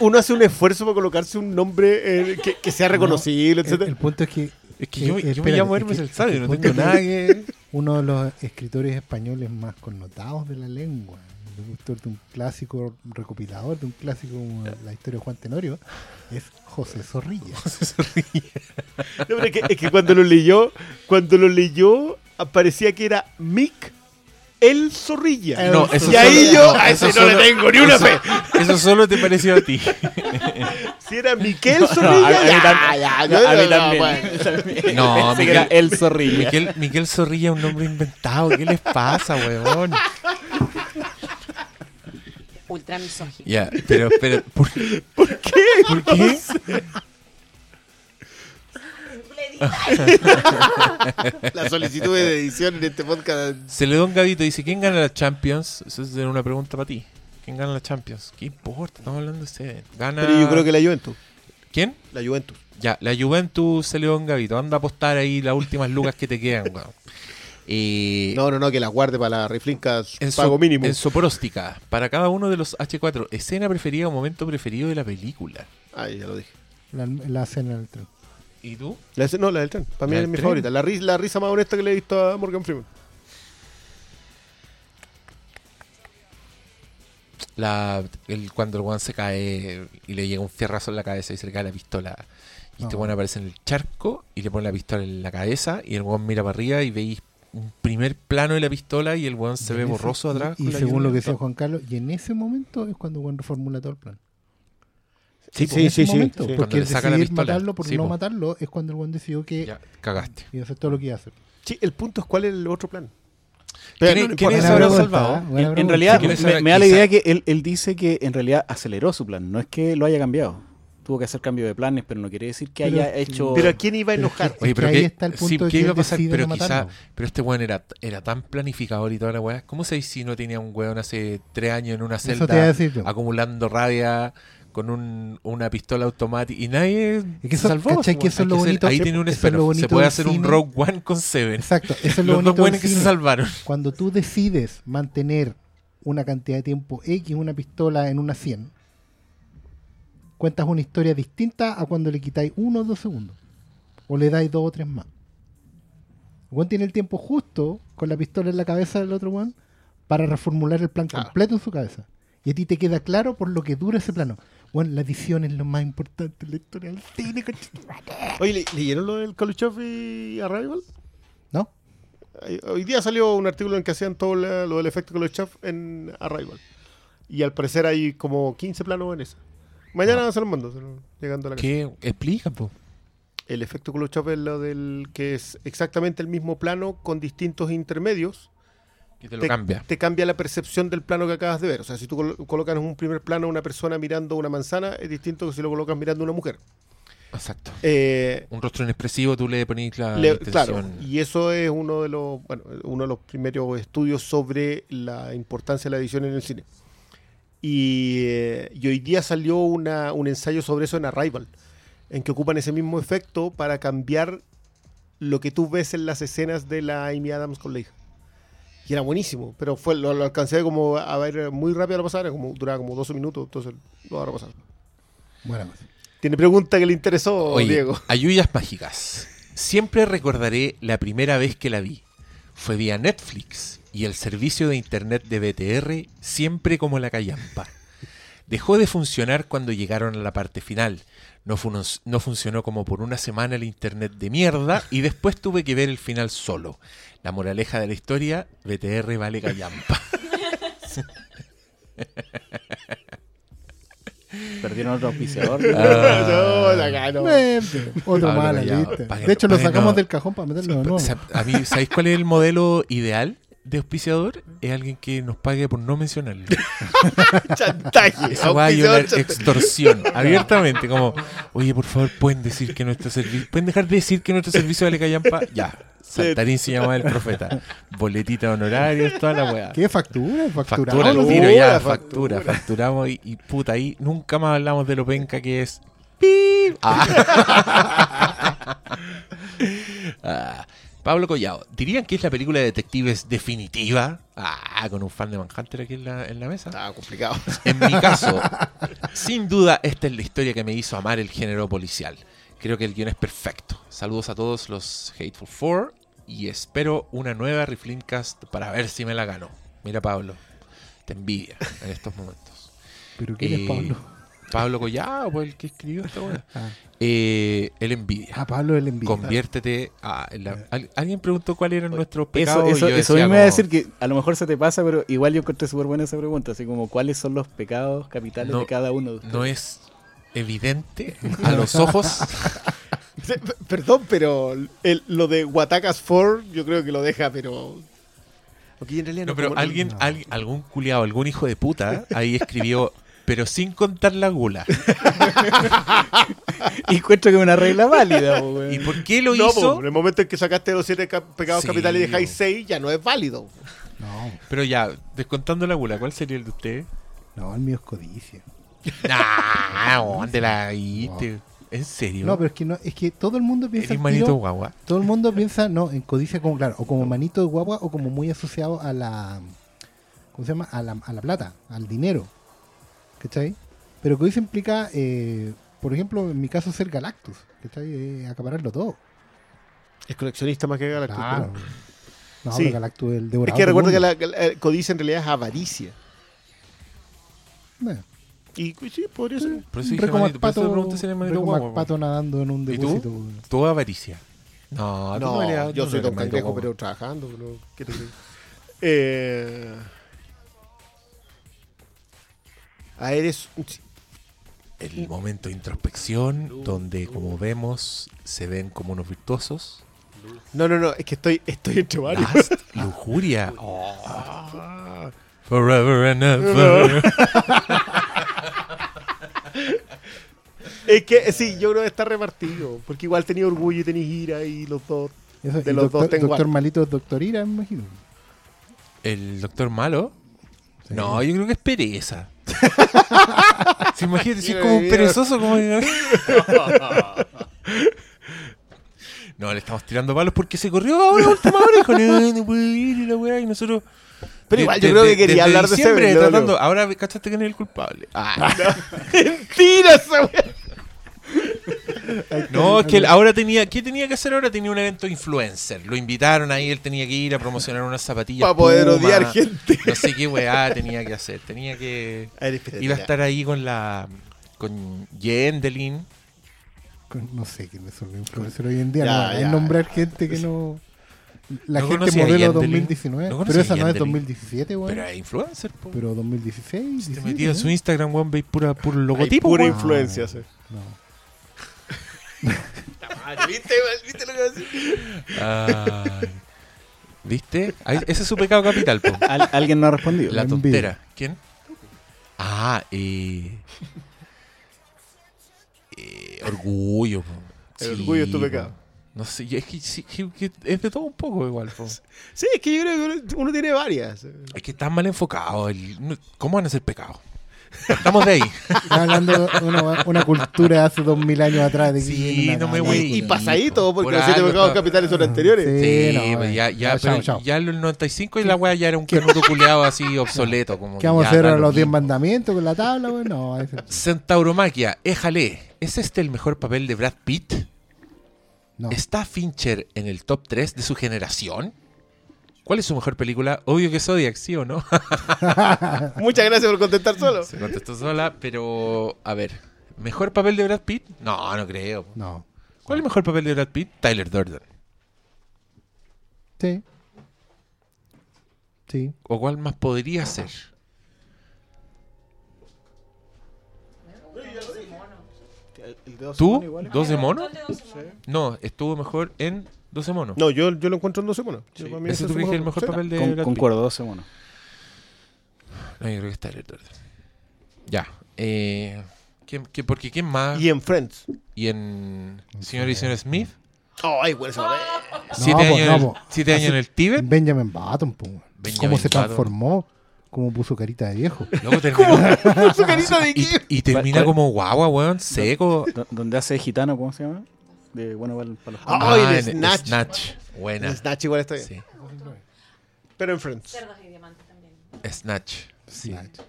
[0.01, 3.89] uno hace un esfuerzo para colocarse un nombre eh, que, que sea reconocible, El, etcétera.
[3.89, 4.49] el punto es que
[4.79, 6.47] Es que yo, Eh, yo me espérate, llamo es Hermes que- el Sabio, es que
[6.47, 7.43] no el tengo nada que.
[7.71, 11.17] uno de los escritores españoles más connotados de la lengua,
[11.57, 15.79] el autor de un clásico recopilador, de un clásico como la historia de Juan Tenorio,
[16.31, 17.55] es José Zorrilla.
[19.19, 20.71] No, pero es, que, es que cuando lo leyó,
[21.07, 22.17] cuando lo leyó,
[22.51, 23.93] parecía que era Mick
[24.61, 25.69] el Zorrilla.
[25.71, 27.79] No, eso y ahí solo- yo, no, a eso ese no le solo- tengo ni
[27.79, 28.19] una eso- fe.
[28.61, 29.81] Eso solo te pareció a ti.
[31.07, 33.37] Si era Miquel Zorrilla, no,
[35.29, 35.67] a mí también.
[35.69, 36.37] el zorrilla.
[36.45, 38.49] Miquel, Miquel Zorrilla es un nombre inventado.
[38.49, 39.91] ¿Qué les pasa, huevón?
[42.67, 43.45] Ultra misógino.
[43.47, 44.67] Ya, pero, pero, ¿por,
[45.13, 45.53] ¿Por qué?
[45.87, 46.39] ¿por qué?
[51.53, 53.55] La solicitud de edición en este podcast.
[53.67, 55.83] Celedón Gavito dice: ¿Quién gana la Champions?
[55.85, 57.03] Esa es una pregunta para ti.
[57.43, 58.33] ¿Quién gana la Champions?
[58.37, 58.99] ¿Qué importa?
[58.99, 59.83] Estamos hablando de Seven.
[59.99, 60.21] Gana.
[60.25, 61.15] Pero yo creo que la Juventus.
[61.71, 61.95] ¿Quién?
[62.13, 62.57] La Juventus.
[62.79, 64.57] Ya, la Juventus Celedón Gavito.
[64.57, 66.87] Anda a apostar ahí las últimas lucas que te quedan, weón.
[67.67, 70.85] Eh, No, no, no, que la guarde para la riflinca en pago so- mínimo.
[70.85, 75.03] En Soporóstica, para cada uno de los H4, escena preferida o momento preferido de la
[75.03, 75.65] película.
[75.95, 76.49] Ay, ya lo dije.
[76.91, 78.07] La, la cena del tren.
[78.67, 78.97] ¿Y tú?
[79.15, 79.85] La, no, la del tren.
[79.97, 80.43] Para mí ¿La es mi tren?
[80.43, 80.69] favorita.
[80.71, 82.85] La, ris- la risa más honesta que le he visto a Morgan Freeman.
[87.55, 91.33] La, el, cuando el weón se cae y le llega un fierrazo en la cabeza
[91.33, 92.15] y se le cae la pistola.
[92.77, 95.81] Y este weón aparece en el charco y le pone la pistola en la cabeza
[95.85, 97.21] y el weón mira para arriba y veis
[97.53, 100.59] un primer plano de la pistola y el weón se Y ve ese- borroso atrás.
[100.59, 103.37] Y, la según lo que decía Juan Carlos, y en ese momento es cuando Juan
[103.37, 104.17] reformula todo el plan.
[105.55, 106.47] Sí, Sí, En ese sí, momento, sí.
[106.47, 107.53] Cuando Porque le el saca la decidir pistola.
[107.53, 108.09] matarlo por Sí, no po.
[108.09, 110.43] matarlo es cuando el Juan decidió que Ya, cagaste.
[110.59, 111.31] a hacer todo lo que iba a hacer.
[111.63, 113.09] Sí, el punto es cuál es el otro plan.
[113.99, 115.57] ¿Quién- no quién habrá salvado?
[115.57, 115.61] ¿eh?
[115.63, 118.33] En, en realidad, ¿Quiénes me, me da la idea que él, él dice que en
[118.33, 119.51] realidad aceleró su plan.
[119.51, 120.59] No es que lo haya cambiado.
[121.03, 123.53] Tuvo que hacer cambio de planes, pero no quiere decir que Pero- haya hecho.
[123.53, 124.51] Pero a quién iba a Pero enojar.
[124.57, 126.19] que- Oye, pero ahí ¿qué, está el punto sí, de ¿qué que iba a pasar?
[126.29, 129.61] Pero no quizá, pero este weón era, era tan planificador y toda la weá.
[129.65, 132.69] ¿Cómo sabéis si no tenía un weón hace tres años en una Eso te iba
[132.69, 134.33] a celda acumulando rabia
[134.75, 137.95] con un, una pistola automática y nadie Es que se eso- salvó?
[137.95, 138.15] ¿cachai?
[138.15, 139.73] pues, Que eso hay es lo bonito- ahí tiene un es lo.
[139.73, 140.43] Se puede hacer un.
[140.43, 141.55] Rogue One con Seven.
[141.55, 143.47] Exacto, eso es lo Los bonito que se salvaron.
[143.63, 145.55] Cuando tú decides mantener
[146.03, 148.69] una cantidad de tiempo X, una pistola en una 100,
[150.37, 153.35] cuentas una historia distinta a cuando le quitáis uno o dos segundos.
[154.07, 155.05] O le dais dos o tres más.
[156.51, 159.55] Weón tiene el tiempo justo con la pistola en la cabeza del otro weón
[160.07, 162.05] para reformular el plan completo en su cabeza.
[162.43, 164.37] Y a ti te queda claro por lo que dura ese plano.
[164.75, 167.45] Bueno, la edición es lo más importante en la historia del cine.
[168.41, 170.81] Oye, ¿le- ¿leyeron lo del Khrushchev y Arrival?
[171.53, 171.69] ¿No?
[172.67, 176.11] Hoy día salió un artículo en que hacían todo la- lo del efecto Khrushchev en
[176.19, 176.59] Arrival.
[177.29, 179.37] Y al parecer hay como 15 planos en esa.
[179.93, 181.61] Mañana se los mando, se los- llegando a la casa.
[181.65, 181.89] ¿Qué?
[182.01, 182.69] Explica, po.
[183.47, 188.51] El efecto Khrushchev es lo del que es exactamente el mismo plano con distintos intermedios.
[189.19, 189.83] Te lo te, cambia.
[189.87, 191.81] te cambia la percepción del plano que acabas de ver.
[191.81, 194.49] O sea, si tú colo- colocas en un primer plano a una persona mirando una
[194.49, 196.57] manzana, es distinto que si lo colocas mirando una mujer.
[197.33, 197.71] Exacto.
[197.83, 202.09] Eh, Un rostro inexpresivo, tú le pones la Le- claro, y eso es uno de
[202.09, 206.41] los bueno, uno de los primeros estudios sobre la importancia de la edición en el
[206.41, 206.63] cine.
[207.61, 211.47] Y, eh, y hoy día salió una- un ensayo sobre eso en Arrival,
[212.09, 214.41] en que ocupan ese mismo efecto para cambiar
[215.19, 217.91] lo que tú ves en las escenas de la Amy Adams con la hija.
[218.87, 222.03] Y era buenísimo, pero fue lo, lo alcancé como a ver muy rápido a la
[222.03, 223.73] pasada, era como, duraba como 12 minutos, entonces
[224.09, 224.49] lo voy a repasar.
[225.43, 225.85] Buena cosa.
[226.19, 227.99] Tiene pregunta que le interesó, Oye, Diego.
[228.07, 229.27] Ayuyas Mágicas.
[229.53, 232.03] Siempre recordaré la primera vez que la vi.
[232.53, 237.67] Fue vía Netflix y el servicio de internet de BTR siempre como la callampa.
[238.47, 241.01] Dejó de funcionar cuando llegaron a la parte final.
[241.45, 245.63] No, fun- no funcionó como por una semana el internet de mierda y después tuve
[245.63, 246.79] que ver el final solo.
[247.23, 250.01] La moraleja de la historia, BTR vale callampa.
[254.61, 255.61] Perdieron otro auspiciador.
[255.75, 256.25] Ah.
[256.27, 256.75] No,
[258.05, 258.35] Otro la
[259.07, 260.99] pa' que- De hecho, lo sacamos no- del cajón para meterlo de nuevo.
[261.33, 264.43] A mí, ¿sabéis cuál es el modelo ideal de auspiciador?
[264.61, 266.45] Es alguien que nos pague por no mencionarlo.
[267.55, 268.35] Chantaje.
[268.35, 269.21] Weá auspiciador violar chantaje.
[269.21, 271.13] extorsión, abiertamente, como,
[271.53, 274.85] oye, por favor, pueden decir que nuestro servicio, pueden dejar de decir que nuestro servicio
[274.87, 275.73] vale callampa, ya.
[276.01, 277.61] Saltarín se llamaba el profeta.
[277.97, 279.71] Boletita de honorarios, toda la weá.
[279.73, 280.45] ¿Qué factura?
[280.53, 281.09] Factura Factura.
[281.09, 282.37] al tiro ya, factura.
[282.37, 285.81] factura, facturamos y, y puta, ahí nunca más hablamos de lo penca que es.
[286.19, 286.77] ¡Pip!
[286.83, 288.77] Ah.
[290.23, 290.65] Ah.
[291.05, 294.21] Pablo Collado, ¿dirían que es la película de detectives definitiva?
[294.35, 296.69] Ah, con un fan de Manhunter aquí en la, en la mesa.
[296.71, 297.35] Estaba complicado.
[297.63, 298.41] En mi caso,
[299.13, 302.17] sin duda, esta es la historia que me hizo amar el género policial.
[302.59, 303.79] Creo que el guion es perfecto.
[303.87, 305.93] Saludos a todos los Hateful Four
[306.25, 309.51] y espero una nueva Riflincast para ver si me la gano.
[309.83, 310.33] Mira, Pablo,
[311.05, 312.71] te envidia en estos momentos.
[313.19, 313.95] ¿Pero quién es Eh, Pablo?
[314.55, 316.43] Pablo Collado, pues el que escribió esta weá.
[316.55, 316.69] Ah,
[316.99, 318.29] Eh, el envidia.
[318.35, 319.07] ah, Pablo el envidia.
[319.07, 320.27] Conviértete a.
[320.31, 322.65] en la- al- alguien preguntó cuáles eran nuestros pecados.
[322.69, 324.55] Eso, eso, eso mismo me iba a como, decir que a lo mejor se te
[324.57, 326.53] pasa, pero igual yo encontré súper buena esa pregunta.
[326.53, 329.33] Así como, ¿cuáles son los pecados capitales No, de cada uno de ustedes?
[329.33, 329.81] No es
[330.33, 332.19] evidente a los ojos.
[333.67, 334.53] Perdón, pero
[334.83, 337.75] el- lo de Watakas 4 yo creo que lo deja, pero...
[338.81, 339.97] Aquí en realidad No, pero como- alguien, no.
[339.99, 342.93] alguien- algún culiado, algún hijo de puta, ahí escribió,
[343.25, 344.65] pero sin contar la gula.
[346.89, 348.73] Y encuentro que es una regla válida, po, weón.
[348.73, 349.73] ¿Y por qué lo No, hizo?
[349.75, 352.29] po, en el momento en que sacaste los siete ca- pecados Sí, capitales y dejáis.
[352.31, 353.47] 6, ya no es válido.
[353.99, 356.83] No, Pero ya, descontando la gula, ¿cuál sería el de usted?
[357.35, 358.41] no, el mío es codicia.
[359.07, 361.39] Nah, ¿dónde la viste?
[361.71, 362.25] ¿En serio?
[362.25, 364.35] No, pero es que no, es que todo el mundo piensa ¿Eres al manito tiro-
[364.35, 364.71] guagua?
[364.85, 367.89] todo el mundo piensa no en codicia como claro, o como manito de guagua o
[367.91, 369.39] como muy asociado a la
[370.31, 370.67] ¿cómo se llama?
[370.71, 372.27] a la, a la plata, al dinero.
[373.27, 373.55] ¿Cachai?
[374.03, 377.85] Pero codicia implica eh, por ejemplo, en mi caso ser Galactus, ¿cachai?
[377.91, 378.95] Eh, acapararlo todo.
[380.07, 381.17] Es coleccionista más que Galactus.
[381.17, 381.47] Claro.
[381.47, 381.53] ¿no?
[382.43, 382.63] No, Sí.
[382.65, 383.57] pero Galactus es el Es devorador.
[383.57, 385.91] que de recuerda que la, que la- codicia en realidad es avaricia.
[387.79, 388.03] Bueno,
[388.57, 389.63] Y pues, sí, podría ser.
[389.71, 391.05] Por eso dije manito, si
[391.41, 391.67] guagua.
[391.67, 392.87] Macpato nadando en un ¿Y tú?
[392.87, 393.09] depósito.
[393.09, 393.41] weón.
[393.49, 394.17] Tu avaricia.
[394.71, 397.27] No, tú No, eres- yo soy Don Cangrejo, pero trabajando.
[397.27, 398.09] pero ¿qué te crees?
[398.81, 399.75] Eh,
[402.99, 403.49] ah, eres...
[404.77, 409.85] El momento de introspección, donde como vemos, se ven como unos virtuosos.
[410.53, 412.33] No, no, no, es que estoy, estoy entre varios.
[412.33, 413.53] Last, lujuria.
[415.47, 417.03] Forever and ever.
[420.87, 422.79] Es que sí, yo creo que está repartido.
[422.85, 425.11] Porque igual tenía orgullo y tenía ira y los dos.
[425.43, 426.47] Eso, De los doctor, dos tengo doctor.
[426.47, 427.83] Malito es Doctor Ira, me imagino.
[429.03, 430.11] El doctor malo.
[430.87, 430.93] Sí.
[430.93, 432.29] No, yo creo que es pereza.
[433.95, 435.39] ¿Se imagínate si es como un perezoso?
[435.39, 435.55] Como...
[439.37, 441.77] no, le estamos tirando palos porque se corrió ahora última hora.
[441.77, 443.83] Dijo, no, no puedo ir y la weá y nosotros...
[444.47, 446.17] Pero igual yo creo que quería hablar de Seven.
[446.17, 448.07] tratando, Ahora cachaste que no es el culpable.
[448.13, 448.53] Ah,
[449.13, 450.45] Mentira esa wea.
[452.51, 453.65] No, es que él ahora tenía...
[453.65, 454.49] ¿Qué tenía que hacer ahora?
[454.51, 455.85] Tenía un evento influencer.
[455.85, 459.31] Lo invitaron ahí, él tenía que ir a promocionar unas zapatillas Para poder Puma, odiar
[459.31, 459.79] gente.
[459.85, 461.39] No sé qué weá tenía que hacer.
[461.45, 462.29] Tenía que...
[462.39, 464.07] A ver, espérate, Iba a estar ahí con la...
[464.57, 466.05] Con Yendelin.
[467.09, 469.05] Con- No sé quiénes son los influencers hoy en día.
[469.05, 469.39] Ya, no, ya.
[469.41, 470.79] es nombrar gente que no.
[471.67, 472.53] La No gente a modelo Yendelin.
[472.53, 473.29] 2019.
[473.29, 474.13] No pero esa a no es Yendelin.
[474.13, 474.87] 2017, weón.
[474.89, 475.91] Pero Pero, es influencer, po.
[475.91, 476.71] 2016.
[476.71, 476.79] Te
[477.11, 477.69] 17, metí en su.
[477.69, 479.49] Instagram, weón, veis pura, puro Hay logotipo.
[479.49, 479.75] pura weón.
[479.75, 480.27] influencia.
[480.27, 480.39] sí.
[480.69, 481.04] No.
[483.47, 483.73] ¿Viste?
[484.05, 486.33] ¿Viste lo que va a decir?
[487.23, 487.73] ¿Viste?
[487.83, 489.17] Ahí- ese es su pecado capital, po.
[489.27, 490.31] Al- alguien no ha respondido.
[490.31, 490.61] La envidia.
[490.61, 490.99] tontera.
[491.15, 491.37] ¿Quién?
[492.37, 493.57] Ah, eh...
[495.97, 497.31] eh, orgullo, po.
[497.79, 498.43] El Sí, orgullo es tu po.
[498.45, 498.71] pecado.
[499.15, 501.87] No sé, y es que, sí, que- que es de todo un poco igual, po.
[502.33, 504.25] Sí, es que yo creo que uno- uno tiene varias.
[504.53, 505.71] Es que están mal enfocados.
[505.71, 507.17] el- no- ¿Cómo van a ser pecados?
[507.87, 508.41] Estamos de ahí.
[508.89, 511.93] Hablando de una, una cultura de hace 2000 años atrás.
[511.93, 513.15] De Sí, no me güey.
[513.15, 515.65] Y pasadito, porque Por los siete está- capitales son anteriores.
[515.81, 517.41] Sí, Sí, no, pues ya, ya, Chao, pero chao.
[517.43, 520.79] ya en el 95 y la weá ya era un canuto culeado así obsoleto.
[520.79, 521.91] Como ¿Qué que vamos a hacer a los 10 mismo.
[521.93, 523.27] mandamientos con la tabla, weón?
[523.27, 525.59] No, ese- Centauromaquia, éjale.
[525.79, 527.53] ¿Es este el mejor papel de Brad Pitt?
[528.77, 528.89] no.
[528.91, 531.73] ¿Está Fincher en el top 3 de su generación?
[532.65, 533.61] ¿Cuál es su mejor película?
[533.65, 534.77] Obvio que Zodiac, ¿sí o no?
[536.17, 537.43] Muchas gracias por contestar solo.
[537.43, 539.61] Se contestó sola, pero a ver,
[539.97, 541.07] ¿mejor papel de Brad Pitt?
[541.21, 542.05] No, no creo.
[542.15, 542.43] No.
[542.83, 543.89] ¿Cuál es el mejor papel de Brad Pitt?
[543.99, 544.59] Tyler Durden.
[546.59, 546.81] Sí.
[548.87, 549.13] Sí.
[549.23, 550.49] ¿O cuál más podría ser?
[556.05, 556.47] El de 12 ¿Tú?
[556.53, 557.51] monos igual es- ¿12 monos?
[558.25, 560.37] No, estuvo mejor en 12 monos.
[560.37, 561.63] No, yo, yo lo encuentro en 12 monos.
[561.73, 561.85] Sí.
[562.07, 562.87] ¿Ese tú crees que es el mejor Sí.
[562.87, 564.25] papel de Con- concuerdo, 12 monos.
[565.99, 566.87] No, yo creo que es Tyler Durden.
[567.87, 568.07] Ya.
[568.37, 569.01] Eh,
[569.47, 570.59] ¿quién, qué- porque ¿quién más?
[570.59, 571.25] Y en Friends.
[571.55, 573.47] Y en Señor y Señor Smith.
[574.03, 574.77] Ay, bueno, ese papel.
[575.31, 576.21] Siete pues, años, no, en, el, pues.
[576.29, 577.21] siete años en el Tíbet.
[577.27, 578.25] Benjamin Button, po.
[578.57, 579.87] Benjamin ¿Cómo se transformó?
[580.29, 581.47] ¿Cómo puso carita de viejo?
[581.63, 582.17] Luego terminó,
[582.75, 583.61] Su carita de y, qué?
[583.69, 585.85] y termina ¿Cuál- como guagua, weón, seco.
[586.11, 587.43] Donde hace gitano, ¿cómo se llama?
[587.95, 589.85] De bueno para, para los Ah, Ay, el en Snatch.
[589.87, 590.19] Snatch.
[590.59, 590.87] Buena.
[590.89, 591.67] En Snatch igual está bien.
[591.67, 591.81] Sí.
[593.17, 593.71] Pero en Friends.
[593.71, 594.73] Cerdos y diamantes también.
[595.11, 595.53] Snatch.
[595.87, 596.11] Sí.
[596.11, 596.39] Snatch.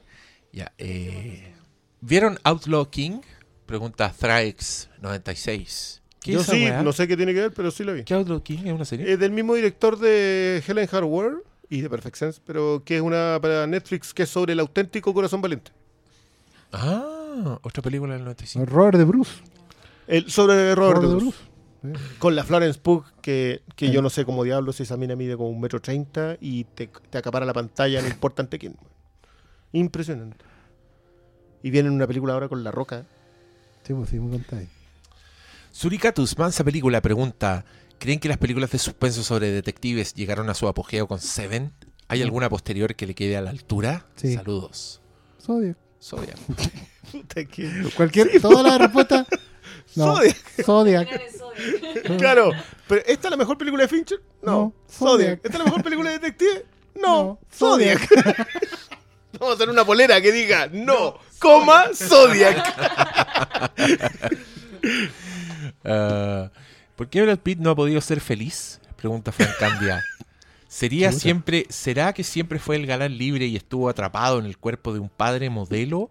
[0.53, 1.53] Ya, eh,
[2.01, 3.21] ¿Vieron Outlaw King?
[3.67, 6.01] Pregunta Thrax96.
[6.21, 6.83] ¿Qué Yo sí, weá?
[6.83, 8.03] no sé qué tiene que ver, pero sí lo vi.
[8.05, 9.13] ¿Qué Outlaw King es una serie?
[9.13, 11.35] Es del mismo director de Helen Hardware
[11.69, 15.15] y de Perfect Sense, pero que es una para Netflix que es sobre el auténtico
[15.15, 15.71] corazón valiente.
[16.73, 18.67] Ah, otra película del 95.
[18.67, 19.33] Robert de Bruce.
[20.09, 21.39] El, sobre Robert, Robert de Bruce.
[22.19, 25.51] Con la Florence Pugh, que, que yo no sé cómo diablos esa mina mide como
[25.51, 28.77] un metro treinta y te, te acapara la pantalla, no importa ante quién.
[29.73, 30.45] Impresionante.
[31.63, 33.05] Y viene en una película ahora con La Roca.
[33.85, 34.69] Sí, pues sí, me contáis.
[36.39, 37.65] Mansa película, pregunta:
[37.99, 41.73] ¿Creen que las películas de suspenso sobre detectives llegaron a su apogeo con Seven?
[42.09, 44.07] ¿Hay alguna posterior que le quede a la altura?
[44.17, 44.35] Sí.
[44.35, 45.01] Saludos.
[45.41, 45.77] Zodiac.
[46.03, 46.37] Zodiac.
[47.13, 49.27] Puta que- Cualquier, toda la respuesta.
[49.97, 50.17] No.
[50.17, 50.37] Zodiac.
[50.65, 51.09] Zodiac.
[52.19, 52.51] Claro,
[52.87, 54.21] pero ¿esta es la mejor película de Fincher?
[54.43, 54.53] No.
[54.53, 55.09] No, Zodiac.
[55.09, 55.41] Zodiac.
[55.45, 56.67] ¿Esta es la mejor película de detective?
[56.95, 57.01] No.
[57.01, 58.09] No, Zodiac.
[59.41, 62.63] Vamos a hacer una polera que diga no, coma, Zodiac.
[65.85, 66.51] Ah,
[66.97, 68.81] ¿Por qué Brad Pitt no ha podido ser feliz?
[68.97, 70.03] Pregunta Frank Candia.
[70.69, 74.93] ¿Sería siempre, ¿Será que siempre fue el galán libre y estuvo atrapado en el cuerpo
[74.93, 76.11] de un padre modelo?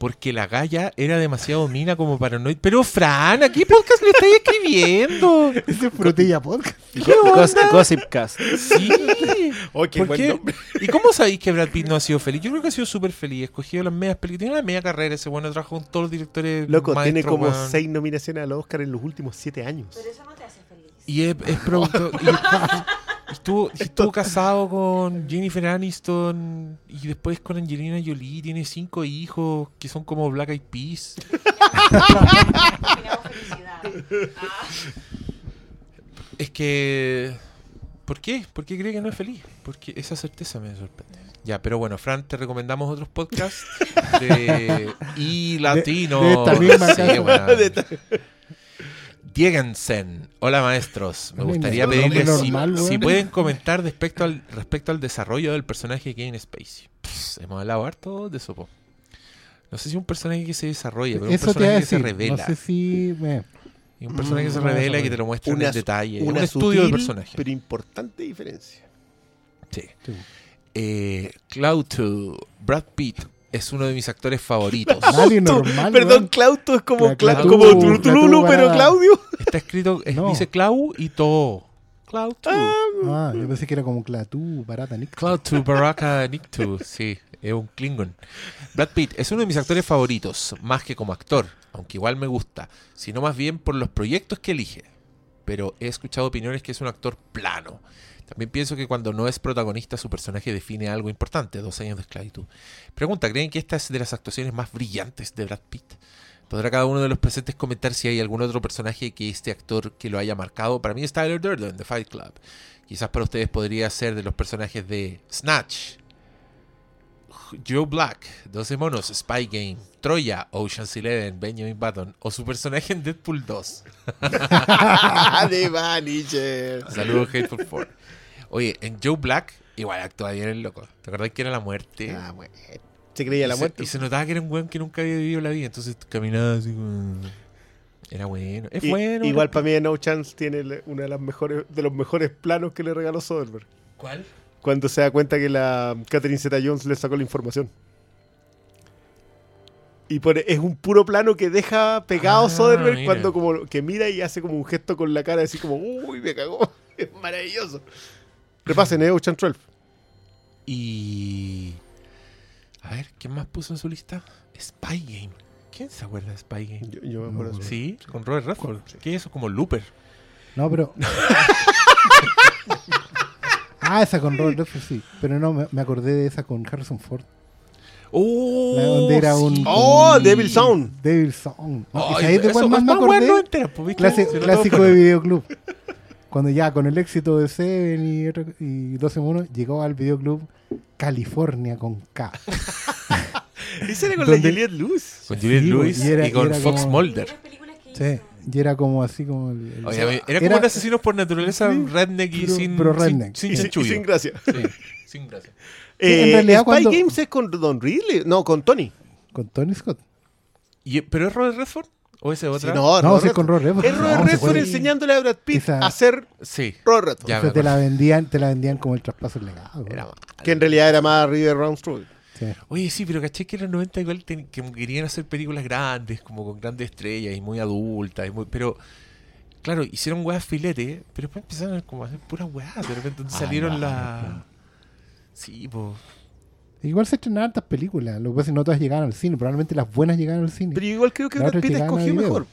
[0.00, 2.48] Porque la galla era demasiado mina como para no...
[2.58, 5.52] Pero Fran, ¿a qué podcast le estáis escribiendo?
[5.66, 6.78] Ese es frutilla podcast.
[6.96, 8.40] Gossip, Gossip Cast.
[8.40, 8.88] Sí.
[9.74, 10.28] Oh, qué ¿Por buen qué?
[10.28, 10.54] nombre.
[10.80, 12.40] ¿Y cómo sabéis que Brad Pitt no ha sido feliz?
[12.40, 13.44] Yo creo que ha sido súper feliz.
[13.44, 14.38] Escogido las medias películas.
[14.38, 15.50] Tiene una media carrera ese bueno.
[15.50, 16.68] Trabajó con todos los directores.
[16.70, 17.70] Loco, tiene como weón.
[17.70, 19.88] seis nominaciones al Oscar en los últimos siete años.
[19.94, 20.86] Pero eso no te hace feliz.
[21.04, 22.10] Y es, es productor.
[23.78, 26.78] estuvo, casado con Jennifer Aniston.
[26.88, 28.42] Y después con Angelina Jolie.
[28.42, 31.16] Tiene cinco hijos que son como Black Eyed Peas.
[36.38, 37.36] Es que.
[38.04, 38.44] ¿Por qué?
[38.52, 39.42] ¿Por qué cree que no es feliz?
[39.62, 41.18] Porque esa certeza me sorprende.
[41.44, 43.64] Ya, pero bueno, Fran, te recomendamos otros podcasts
[44.20, 46.20] de y latino.
[46.22, 47.86] de esta misma Sí, casa.
[49.34, 50.28] Diegensen.
[50.40, 53.00] Hola maestros, me gustaría pedirles si, normal, si weón.
[53.00, 56.88] pueden comentar respecto al respecto al desarrollo del personaje de Kevin Spacey.
[57.02, 58.54] Pss, hemos hablado harto de eso.
[58.54, 58.68] po.
[59.70, 62.36] No sé si un personaje que se desarrolla, pero un Eso personaje que se revela.
[62.36, 63.14] No sé si.
[64.00, 66.22] Y un personaje que se revela y que te lo muestra en detalle.
[66.22, 67.32] una un estudio de sutil, personaje.
[67.36, 68.82] Pero importante diferencia.
[69.70, 69.82] Sí.
[70.04, 70.12] sí.
[70.74, 74.98] Eh, Cloud 2, Brad Pitt es uno de mis actores favoritos.
[75.16, 75.92] Nadie normal.
[75.92, 76.28] Perdón.
[76.28, 77.64] Clauto es como, Cla- Clatu- como
[78.00, 79.20] Clatu pero Claudio.
[79.38, 80.28] Está escrito, es- No.
[80.28, 81.66] dice Cloud y To.
[82.06, 82.52] Cloud 2.
[83.06, 85.14] Ah, yo pensé que era como Clatú, Barata, Nick.
[85.14, 86.78] Cloud 2, Baraka Nikto.
[86.84, 88.14] Sí, es un Klingon.
[88.74, 92.26] Brad Pitt es uno de mis actores favoritos, más que como actor, aunque igual me
[92.26, 94.82] gusta, sino más bien por los proyectos que elige.
[95.44, 97.80] Pero he escuchado opiniones que es un actor plano.
[98.30, 102.02] También pienso que cuando no es protagonista su personaje define algo importante, dos años de
[102.02, 102.44] esclavitud.
[102.94, 105.94] Pregunta, ¿creen que esta es de las actuaciones más brillantes de Brad Pitt?
[106.48, 109.94] ¿Podrá cada uno de los presentes comentar si hay algún otro personaje que este actor
[109.94, 110.80] que lo haya marcado?
[110.80, 112.32] Para mí es Tyler Durden, de Fight Club.
[112.86, 115.96] Quizás para ustedes podría ser de los personajes de Snatch,
[117.68, 123.02] Joe Black, 12 monos, Spy Game, Troya, Ocean's Eleven, Benjamin Button o su personaje en
[123.02, 123.84] Deadpool 2.
[125.50, 126.84] de Vanisher.
[126.92, 127.88] Saludos, Hateful Four.
[128.50, 130.86] Oye, en Joe Black, igual actúa bien el loco.
[131.02, 132.10] ¿Te acordás que era la muerte?
[132.12, 132.52] Ah, bueno.
[133.14, 133.82] Se creía la Y se- muerte.
[133.82, 136.54] Y se notaba que era un weón que nunca había vivido la vida, entonces caminaba
[136.54, 137.16] así como...
[138.10, 138.68] Era bueno.
[138.72, 139.24] Es Y- bueno.
[139.24, 142.82] igual para mí No Chance tiene uno de, las mejores, de los mejores planos que
[142.82, 143.66] le regaló Soderbergh.
[143.96, 144.24] ¿Cuál?
[144.62, 147.70] Cuando se da cuenta que la Catherine Zeta-Jones le sacó la información.
[150.08, 153.06] Y pone, es un puro plano que deja pegado Ah, Soderbergh mira.
[153.06, 156.20] cuando como que mira y hace como un gesto con la cara así como, uy,
[156.20, 156.72] me cagó.
[156.96, 157.80] Es maravilloso.
[158.64, 159.58] Repasen, eh, Ocean 12.
[160.66, 161.74] Y.
[162.82, 164.22] A ver, ¿quién más puso en su lista?
[164.58, 165.30] Spy Game.
[165.76, 166.88] ¿Quién se acuerda de Spy Game?
[166.90, 167.68] Yo, yo me acuerdo de eso.
[167.68, 168.78] Sí, con Robert Redford.
[169.00, 169.30] ¿Qué es eso?
[169.30, 169.82] Como Looper.
[170.56, 170.94] No, pero.
[173.80, 175.02] ah, esa con Robert Redford, sí.
[175.20, 177.22] Pero no, me, me acordé de esa con Harrison Ford.
[178.12, 178.74] ¡Oh!
[178.76, 179.64] La donde era un- sí.
[179.66, 181.00] ¡Oh, Devil Sound!
[181.02, 181.84] Devil Song.
[181.92, 183.06] No, Ay, ¿sabes de eso cuál más me acordé?
[183.06, 184.32] bueno entera, pues, clásico
[184.76, 184.82] tomo.
[184.84, 185.44] de videoclub.
[186.30, 190.40] Cuando ya con el éxito de Seven y, otro- y 12 monos, llegó al videoclub
[190.96, 192.32] California con K.
[193.88, 194.38] Ese era con ¿Dónde?
[194.40, 195.24] la Juliette Luz.
[195.28, 197.28] Con Juliette Sí, Lewis y era- y con era Fox como- Mulder.
[197.94, 198.20] Sí,
[198.52, 201.14] y era como así como el, el- Oye, a ver, era como un asesino por
[201.14, 203.36] naturaleza Sí, redneck y pero- sin, pero sin- redneck.
[203.36, 203.92] sin, Y, sin- y chanchullo.
[203.94, 204.32] sin gracia.
[204.44, 204.52] Sí,
[205.06, 205.52] sin gracia.
[205.98, 208.22] Sí, en Eh, realidad Spy cuando- Games es con Don Ridley.
[208.26, 208.92] No, con Tony.
[209.32, 209.98] con Tony Scott.
[210.84, 211.86] Y- ¿Pero es Robert Redford?
[212.22, 212.74] ¿O ese Sí, otra?
[212.74, 213.62] no, No, Robert sí, es con Redford.
[213.64, 213.84] Robert Redford.
[213.94, 216.74] Es Robert No, Redford enseñándole a Brad Pitt Esa- a ser Sí.
[216.84, 217.28] Robert Redford.
[217.28, 217.38] Ya.
[217.38, 219.86] O sea, me te la vendían, te la vendían como el traspaso legado.
[219.88, 220.14] Era mal.
[220.44, 222.06] Que en realidad era más River Round Struggle.
[222.38, 222.46] Sí.
[222.68, 226.20] Oye, sí, pero caché que en los 90 igual ten- que querían hacer películas grandes,
[226.22, 228.26] como con grandes estrellas y muy adultas.
[228.26, 228.76] Y muy, pero,
[229.62, 232.76] claro, hicieron weas filete, pero después empezaron como a hacer puras weas.
[232.88, 234.24] De repente Ah, salieron ya, las...
[235.32, 235.96] Sí, pues...
[236.82, 238.20] Igual se estrenaron hartas películas.
[238.20, 239.36] Lo que pasa es que no todas llegaron al cine.
[239.36, 240.72] Probablemente las buenas llegaron al cine.
[240.74, 242.46] Pero yo igual creo que Brad Pitt escogió mejor.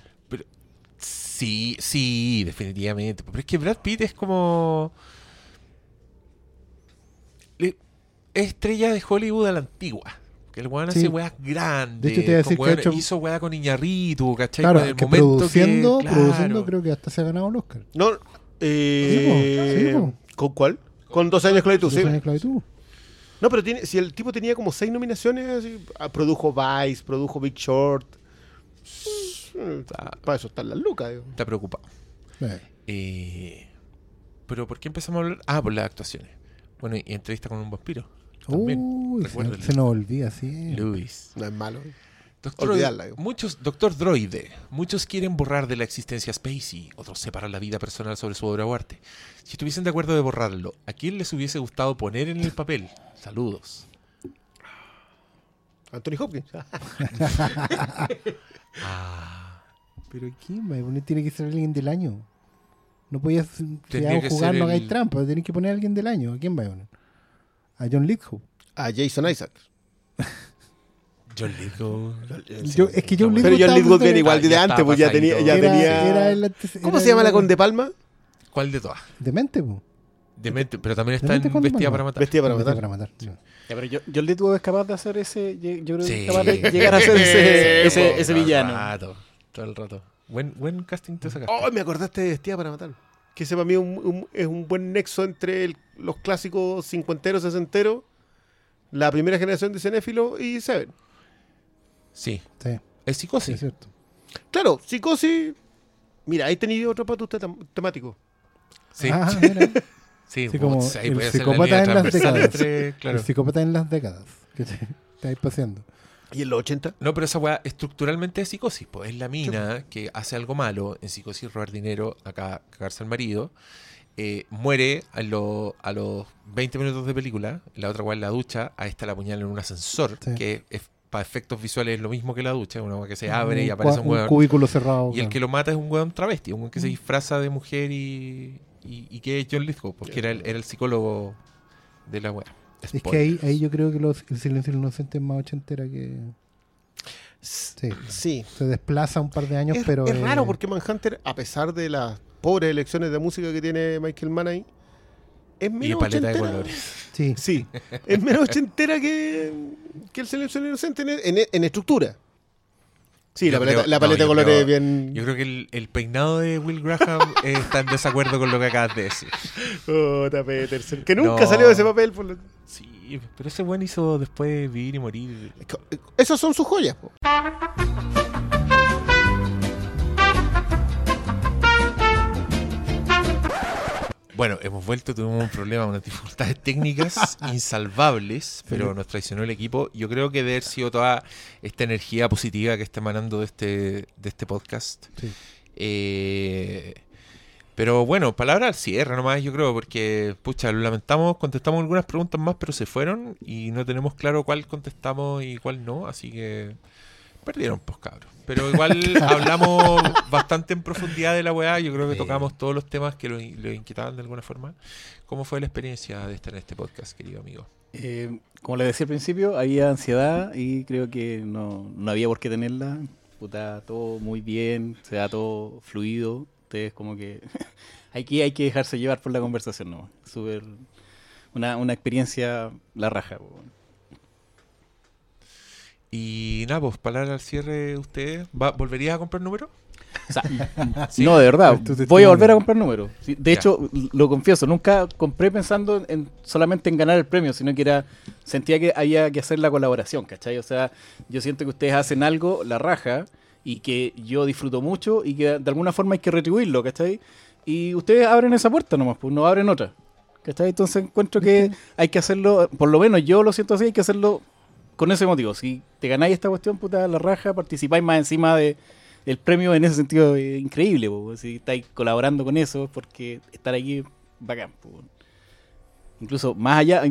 [0.97, 3.23] Sí, sí, definitivamente.
[3.23, 4.91] Pero es que Brad Pitt es como...
[8.33, 10.03] estrella de Hollywood a la antigua.
[10.51, 10.99] Que el weón Sí.
[10.99, 12.01] hace weas grandes.
[12.01, 14.63] De hecho, te iba a decir que hecho- hizo wea con Iñarritu, ¿cachai?
[14.63, 16.65] claro, Con el que momento produciendo, que, produciendo claro.
[16.65, 17.81] creo que hasta se ha ganado el Oscar.
[17.95, 18.09] No,
[18.59, 20.79] eh, Sí, po, sí, ¿Con cuál?
[21.09, 21.99] Con 12 años de esclavitud, Dos sí.
[21.99, 22.61] años de esclavitud.
[23.41, 25.65] No, pero tiene, si el tipo tenía como seis nominaciones,
[25.99, 28.07] ah, produjo Vice, produjo Big Short.
[30.23, 31.23] Para eso están las lucas, digo.
[31.29, 31.83] Está preocupado.
[32.41, 33.67] Eh, Eh,
[34.45, 35.41] pero ¿por qué empezamos a hablar?
[35.45, 36.31] Ah, por las actuaciones.
[36.79, 38.07] Bueno, y entrevista con un vampiro.
[38.47, 38.79] También.
[38.81, 40.73] Uy, se, nos olvida, sí.
[40.75, 41.31] Luis.
[41.35, 41.81] No es malo.
[42.41, 43.17] Doctor, Olvidarla, digo.
[43.17, 44.51] muchos, Doctor Droide.
[44.69, 48.45] Muchos quieren borrar de la existencia a Spacey, otros separan la vida personal sobre su
[48.45, 49.01] obra o arte.
[49.47, 52.89] Si estuviesen de acuerdo de borrarlo, ¿a quién les hubiese gustado poner en el papel?
[53.15, 53.87] Saludos.
[55.93, 56.45] Anthony Hopkins.
[58.83, 59.63] Ah,
[60.11, 60.69] Pero ¿quién?
[60.71, 61.01] va a poner?
[61.01, 62.21] Tiene que ser alguien del año.
[63.09, 63.47] No podías
[63.89, 65.25] que jugar, no hagáis el- trampa.
[65.25, 66.33] Tenés que poner a alguien del año.
[66.33, 66.85] ¿A quién va a poner?
[67.77, 68.39] A John Lithgow.
[68.75, 69.51] A Jason Isaac.
[71.39, 72.13] John Lithgow.
[72.75, 75.09] Yo- es que John Pero Lithgow Pero John Lithgow viene igual de antes, pues ya
[75.11, 75.39] tenía.
[75.39, 76.07] Ya era, tenía...
[76.09, 77.89] era el antes- ¿Cómo era se llama la con De Palma?
[78.57, 78.99] ¿Cuál de todas?
[79.19, 79.83] Demente, po.
[80.35, 82.19] Demente, pero también está Demente en Vestida para matar.
[82.21, 82.73] Vestida para matar.
[82.73, 83.09] para matar.
[83.19, 83.27] sí.
[83.27, 83.35] Ya,
[83.75, 85.59] pero yo, John Lithgow es capaz de hacer ese.
[85.59, 86.13] Yo yo creo que Sí.
[86.13, 88.73] es capaz de llegar a ser ese, ese, Sí, ese todo el villano.
[88.73, 89.15] rato,
[89.51, 90.01] todo el rato.
[90.27, 91.53] Buen, buen casting te sacaste.
[91.53, 92.89] Oh, me acordaste de Vestida para matar.
[93.35, 96.83] Que ese para mí es un, un- es un buen nexo entre el- los clásicos
[96.87, 98.03] cincuenteros, sesenteros,
[98.89, 100.89] la primera generación de cinéfilo y Seven.
[102.11, 102.69] Sí, Sí,
[103.05, 103.53] es sí, psicosis.
[103.53, 103.87] es cierto.
[104.49, 105.53] Claro, psicosis.
[106.25, 107.39] Mira, ahí tenido otro pato usted
[107.73, 108.17] temático.
[108.97, 109.69] Sí, Ah, mira.
[110.27, 112.55] sí, sí, como el puede ser la psicópata en las transversal décadas.
[112.61, 113.17] entre- claro.
[113.19, 114.23] El psicópata en las décadas.
[114.55, 114.77] Que te,
[115.21, 115.81] te vais paseando.
[116.33, 116.95] ¿Y en los 80?
[116.99, 118.87] No, pero esa weá estructuralmente es psicosis.
[118.89, 123.09] Pues es la mina que hace algo malo en psicosis, robar dinero, acá cagarse al
[123.09, 123.51] marido.
[124.19, 127.61] eh, muere a, lo- a los 20 minutos de película.
[127.75, 128.71] La otra weá en la ducha.
[128.75, 130.17] A esta la apuñala en un ascensor.
[130.19, 130.33] Sí.
[130.35, 132.81] Que es, para efectos visuales es lo mismo que la ducha.
[132.81, 134.27] Una weá que se abre y Un aparece un weón.
[134.27, 135.11] cubículo cerrado.
[135.13, 136.51] Y el que lo mata es un weón travesti.
[136.51, 136.89] Un weón que se Mm.
[136.89, 139.93] disfraza de mujer y, y, y que es John Lithgow.
[139.95, 141.35] Porque era el, era el psicólogo
[142.11, 142.45] de la weá.
[142.81, 145.85] Es que ahí, ahí yo creo que los, el silencio del inocente es más ochentera
[145.85, 146.17] que.
[147.41, 147.89] Sí.
[148.07, 148.45] Sí.
[148.57, 150.05] Se desplaza un par de años, es, pero.
[150.05, 153.99] es eh, raro porque Manhunter, a pesar de las pobres elecciones de música que tiene
[153.99, 154.65] Michael Mann ahí,
[155.59, 156.51] es menos paleta de ochentera.
[156.51, 156.93] colores.
[157.13, 157.33] Sí.
[157.37, 157.65] Sí,
[158.05, 159.51] es menos ochentera que,
[160.11, 162.15] que el silencio del inocente en, en- en estructura.
[163.37, 165.13] Sí, Yo la paleta, creo- la no, paleta yo de colores creo- bien.
[165.13, 168.59] Yo creo que el, el peinado de Will Graham eh, está en desacuerdo con lo
[168.59, 169.29] que acabas de decir.
[169.85, 171.47] Puta, Peterson, que nunca No.
[171.47, 172.11] salió de ese papel.
[172.11, 175.51] por lo- Sí, pero ese buen hizo después vivir y morir.
[176.17, 176.95] Esas son sus joyas.
[176.95, 177.11] po.
[184.37, 189.89] Bueno, hemos vuelto, tuvimos un problema, unas dificultades técnicas insalvables, pero nos traicionó el equipo.
[189.93, 191.23] Yo creo que debe haber sido toda
[191.63, 193.65] esta energía positiva que está emanando de este,
[194.15, 195.07] de este podcast.
[195.19, 195.33] Sí.
[195.75, 196.93] Eh,
[197.73, 202.39] pero bueno, palabra al cierre nomás, yo creo, porque, pucha, lo lamentamos, contestamos algunas preguntas
[202.39, 206.75] más, pero se fueron y no tenemos claro cuál contestamos y cuál no, así que
[207.47, 208.29] Perdieron, pues cabros.
[208.47, 208.97] Pero igual
[209.27, 210.01] hablamos
[210.31, 211.79] bastante en profundidad de la weá.
[211.79, 214.73] Yo creo que tocamos todos los temas que lo, lo inquietaban de alguna forma.
[215.25, 217.67] ¿Cómo fue la experiencia de estar en este podcast, querido amigo?
[217.91, 222.39] Eh, como les decía al principio, había ansiedad y creo que no, no había por
[222.39, 222.99] qué tenerla.
[223.37, 226.47] Puta, todo muy bien, se da todo fluido.
[226.63, 227.41] Ustedes como que
[228.13, 230.09] aquí hay que dejarse llevar por la conversación, ¿no?
[230.23, 230.63] Súper
[231.53, 233.37] una, una experiencia la raja.
[233.37, 233.59] po.
[236.11, 238.47] Y nada, pues, palabra al cierre de ustedes.
[238.59, 239.69] ¿Va- ¿Volverías a comprar número?
[240.29, 240.41] O sea,
[241.09, 241.23] Sí.
[241.25, 243.09] no, de verdad, voy a volver a comprar números.
[243.25, 243.51] De Ya.
[243.53, 248.05] hecho, lo confieso, nunca compré pensando en solamente en ganar el premio, sino que era
[248.43, 250.57] sentía que había que hacer la colaboración, ¿cachai?
[250.57, 250.91] O sea,
[251.29, 253.25] yo siento que ustedes hacen algo, la raja,
[253.63, 257.19] y que yo disfruto mucho y que de alguna forma hay que retribuirlo, ¿cachai?
[257.65, 259.91] Y ustedes abren esa puerta nomás, pues no abren otra.
[260.41, 260.69] ¿Cachai?
[260.69, 263.99] Entonces encuentro que hay que hacerlo, por lo menos yo lo siento así, hay que
[264.01, 264.41] hacerlo
[264.97, 265.53] con ese motivo.
[265.53, 268.75] Si te ganáis esta cuestión, puta, la raja, participáis más encima de,
[269.25, 271.07] del premio en ese sentido eh, increíble.
[271.09, 271.37] po.
[271.37, 274.05] Si estáis colaborando con eso, es porque estar aquí es
[274.41, 274.71] bacán.
[274.81, 274.89] po.
[276.19, 277.03] Incluso más allá,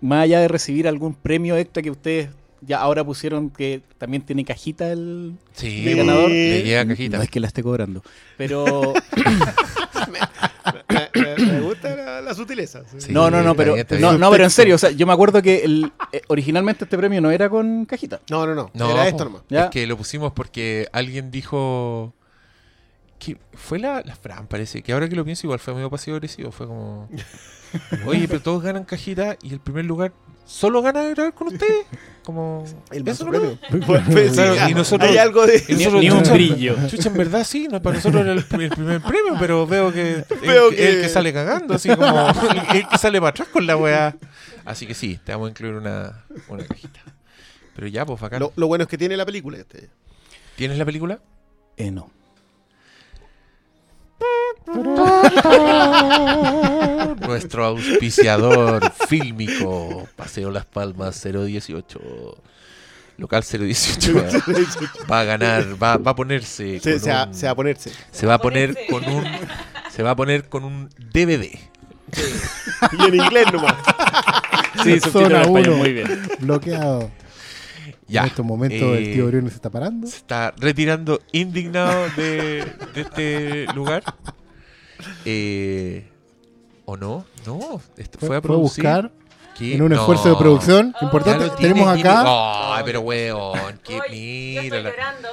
[0.00, 2.30] más allá de recibir algún premio extra que ustedes
[2.62, 6.30] ya ahora pusieron que también tiene cajita el, Sí, el ganador.
[6.30, 7.18] le llega cajita.
[7.18, 8.02] No es que la esté cobrando.
[8.38, 8.94] Pero
[10.10, 12.82] me, me- me gusta la, la sutileza.
[12.90, 13.00] sí.
[13.00, 13.12] Sí.
[13.12, 15.64] no, no, no, pero no, no, pero en serio, o sea, yo me acuerdo que
[15.64, 18.20] el, eh, originalmente este premio no era con cajita.
[18.30, 18.70] No, no, no.
[18.74, 19.42] No, Era esto nomás.
[19.48, 19.64] ¿Ya?
[19.64, 22.14] Es que lo pusimos porque alguien dijo.
[23.18, 24.82] que Fue la, la Fran, parece.
[24.82, 26.50] Que ahora que lo pienso, igual fue medio pasivo agresivo.
[26.50, 27.08] Fue como.
[28.06, 30.12] Oye, pero todos ganan cajita y el primer lugar
[30.44, 31.86] solo gana grabar con ustedes.
[32.24, 32.64] Como.
[32.90, 33.58] El eso premio.
[33.86, 35.62] Pues, pues, sí, Claro, ah, y nosotros- hay algo de.
[35.68, 36.76] Y nosotros, ni un chucha, brillo.
[36.88, 40.12] Chucha, en verdad sí, no, para nosotros era el, el primer premio, pero veo que
[40.14, 43.28] el, Veo que- que- el que sale cagando, así como el, el que sale para
[43.30, 44.16] atrás con la weá.
[44.64, 47.00] Así que sí, te vamos a incluir una, una cajita.
[47.76, 48.40] Pero ya, pues bacán.
[48.40, 49.58] Lo, lo bueno es que tiene la película.
[49.58, 49.90] Este.
[50.56, 51.18] ¿Tienes la película?
[51.76, 52.10] Eh, no.
[57.26, 62.00] Nuestro auspiciador fílmico, Paseo Las Palmas 018.
[63.16, 64.12] Local 018
[65.10, 66.80] va a ganar, va, va a ponerse.
[66.80, 67.92] Se, con se va, un- se va a ponerse.
[68.10, 69.24] se va a poner con un
[69.90, 71.44] se va a poner con un DVD.
[72.92, 73.76] Y en inglés nomás.
[74.82, 75.76] Sí, Zona español, uno.
[75.76, 76.22] muy bien.
[76.40, 77.10] Bloqueado.
[78.08, 78.22] Ya.
[78.22, 80.06] En estos momentos eh, el tío Briones se está parando.
[80.08, 82.64] se está retirando indignado de,
[82.94, 84.02] de este lugar.
[85.24, 86.08] Eh,
[86.86, 87.24] ¿O no?
[87.46, 88.84] No, esto fue, Fue, a producir.
[88.84, 89.10] buscar
[89.56, 89.74] ¿Qué?
[89.74, 89.96] en un No.
[90.00, 91.48] esfuerzo de producción Oh, importante.
[91.56, 92.76] Tiene Tenemos acá.
[92.76, 94.76] Ay, pero weón, qué Oye, yo mira.
[94.78, 95.28] estoy la- llorando.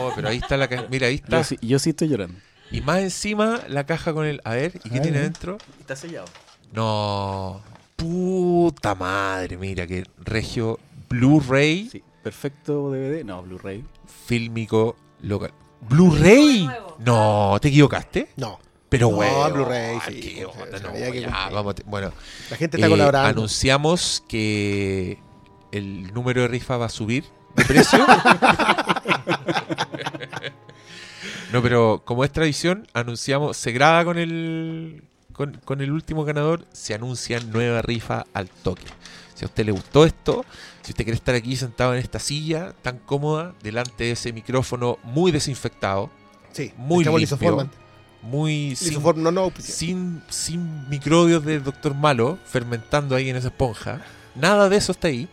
[0.00, 0.86] Oh, pero ahí está la caja.
[0.90, 1.38] Mira, ahí está.
[1.38, 2.36] Yo sí, yo sí estoy llorando.
[2.72, 4.40] Y más encima la caja con el.
[4.44, 5.58] A ver, ¿y qué A tiene adentro?
[5.80, 6.26] Está sellado.
[6.72, 7.60] No.
[7.96, 10.78] Puta madre, mira que regio
[11.10, 13.24] Blu-ray Sí, perfecto DVD.
[13.24, 13.84] No, Blu-ray.
[14.26, 15.52] fílmico local.
[15.80, 16.68] ¿Blu-ray?
[16.98, 18.28] No, ¿te equivocaste?
[18.36, 18.58] No.
[18.88, 19.52] Pero No, weón.
[19.52, 21.28] Blu-ray, sí, qué onda, se no, ya, cumplir.
[21.30, 22.12] vamos bueno,
[22.50, 23.28] La gente está eh, colaborando.
[23.28, 25.18] anunciamos que
[25.72, 27.24] el número de rifa va a subir
[27.54, 28.04] de precio.
[31.52, 36.66] no, pero como es tradición, anunciamos, se graba con el con, con el último ganador,
[36.72, 38.84] se anuncia nueva rifa al toque.
[39.34, 40.44] Si a usted le gustó esto,
[40.90, 44.98] si usted quiere estar aquí sentado en esta silla tan cómoda, delante de ese micrófono
[45.04, 46.10] muy desinfectado,
[46.50, 47.70] Sí, muy limpio,
[48.22, 49.72] muy sin, Lisoform no, no, auspicia.
[49.72, 54.00] sin, sin microbios del doctor malo fermentando ahí en esa esponja.
[54.34, 55.28] Nada de eso está ahí.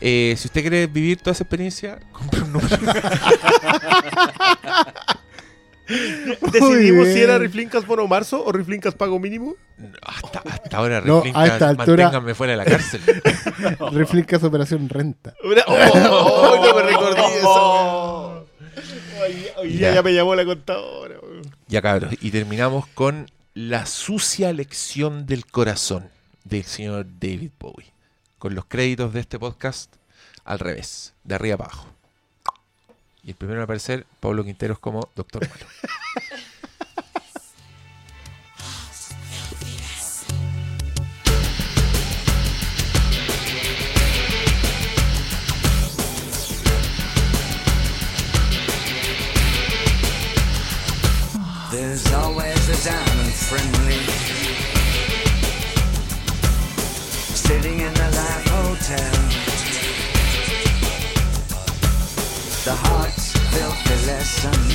[0.00, 2.78] Eh, si usted quiere vivir toda esa experiencia, compre un número.
[6.52, 7.38] Decidimos si era.
[7.38, 9.54] Riflincas Bono Marzo o Riflincas Pago Mínimo.
[10.02, 13.00] hasta, hasta ahora, No, a Riflincas, esta altura- manténganme fuera de la cárcel.
[13.92, 15.34] Reflincas Operación Renta.
[15.44, 16.10] Una- ¡Oh!
[16.10, 18.46] oh, no me recordé eso.
[19.20, 19.94] Hoy, hoy día Ya.
[19.96, 21.16] ya me llamó la contadora.
[21.22, 21.42] weón.
[21.66, 26.08] ya cabros, y terminamos con la sucia lección del corazón
[26.44, 27.92] del señor David Bowie.
[28.38, 29.92] Con los créditos de este podcast
[30.44, 31.88] al revés, de arriba para abajo.
[33.28, 35.60] Y el primero en aparecer, Pablo Quinteros como Doctor Malo.
[51.70, 53.98] There's always a diamond friendly
[57.34, 59.27] sitting in the Life Hotel.
[62.68, 64.72] the heart's filthy lessons.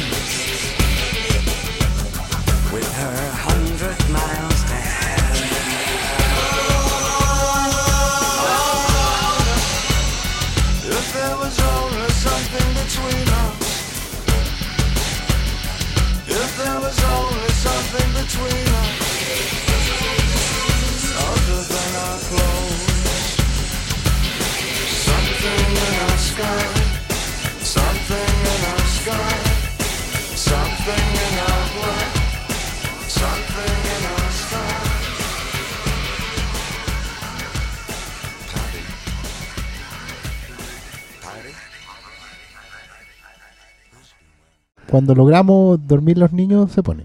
[2.73, 5.45] With her hundred miles to heaven.
[10.97, 13.61] If there was only something between us.
[16.41, 19.01] If there was only something between us.
[21.29, 22.85] Other than our clothes.
[25.05, 26.82] Something in our sky.
[44.93, 47.01] Cuando logramos dormir los niños se ponen.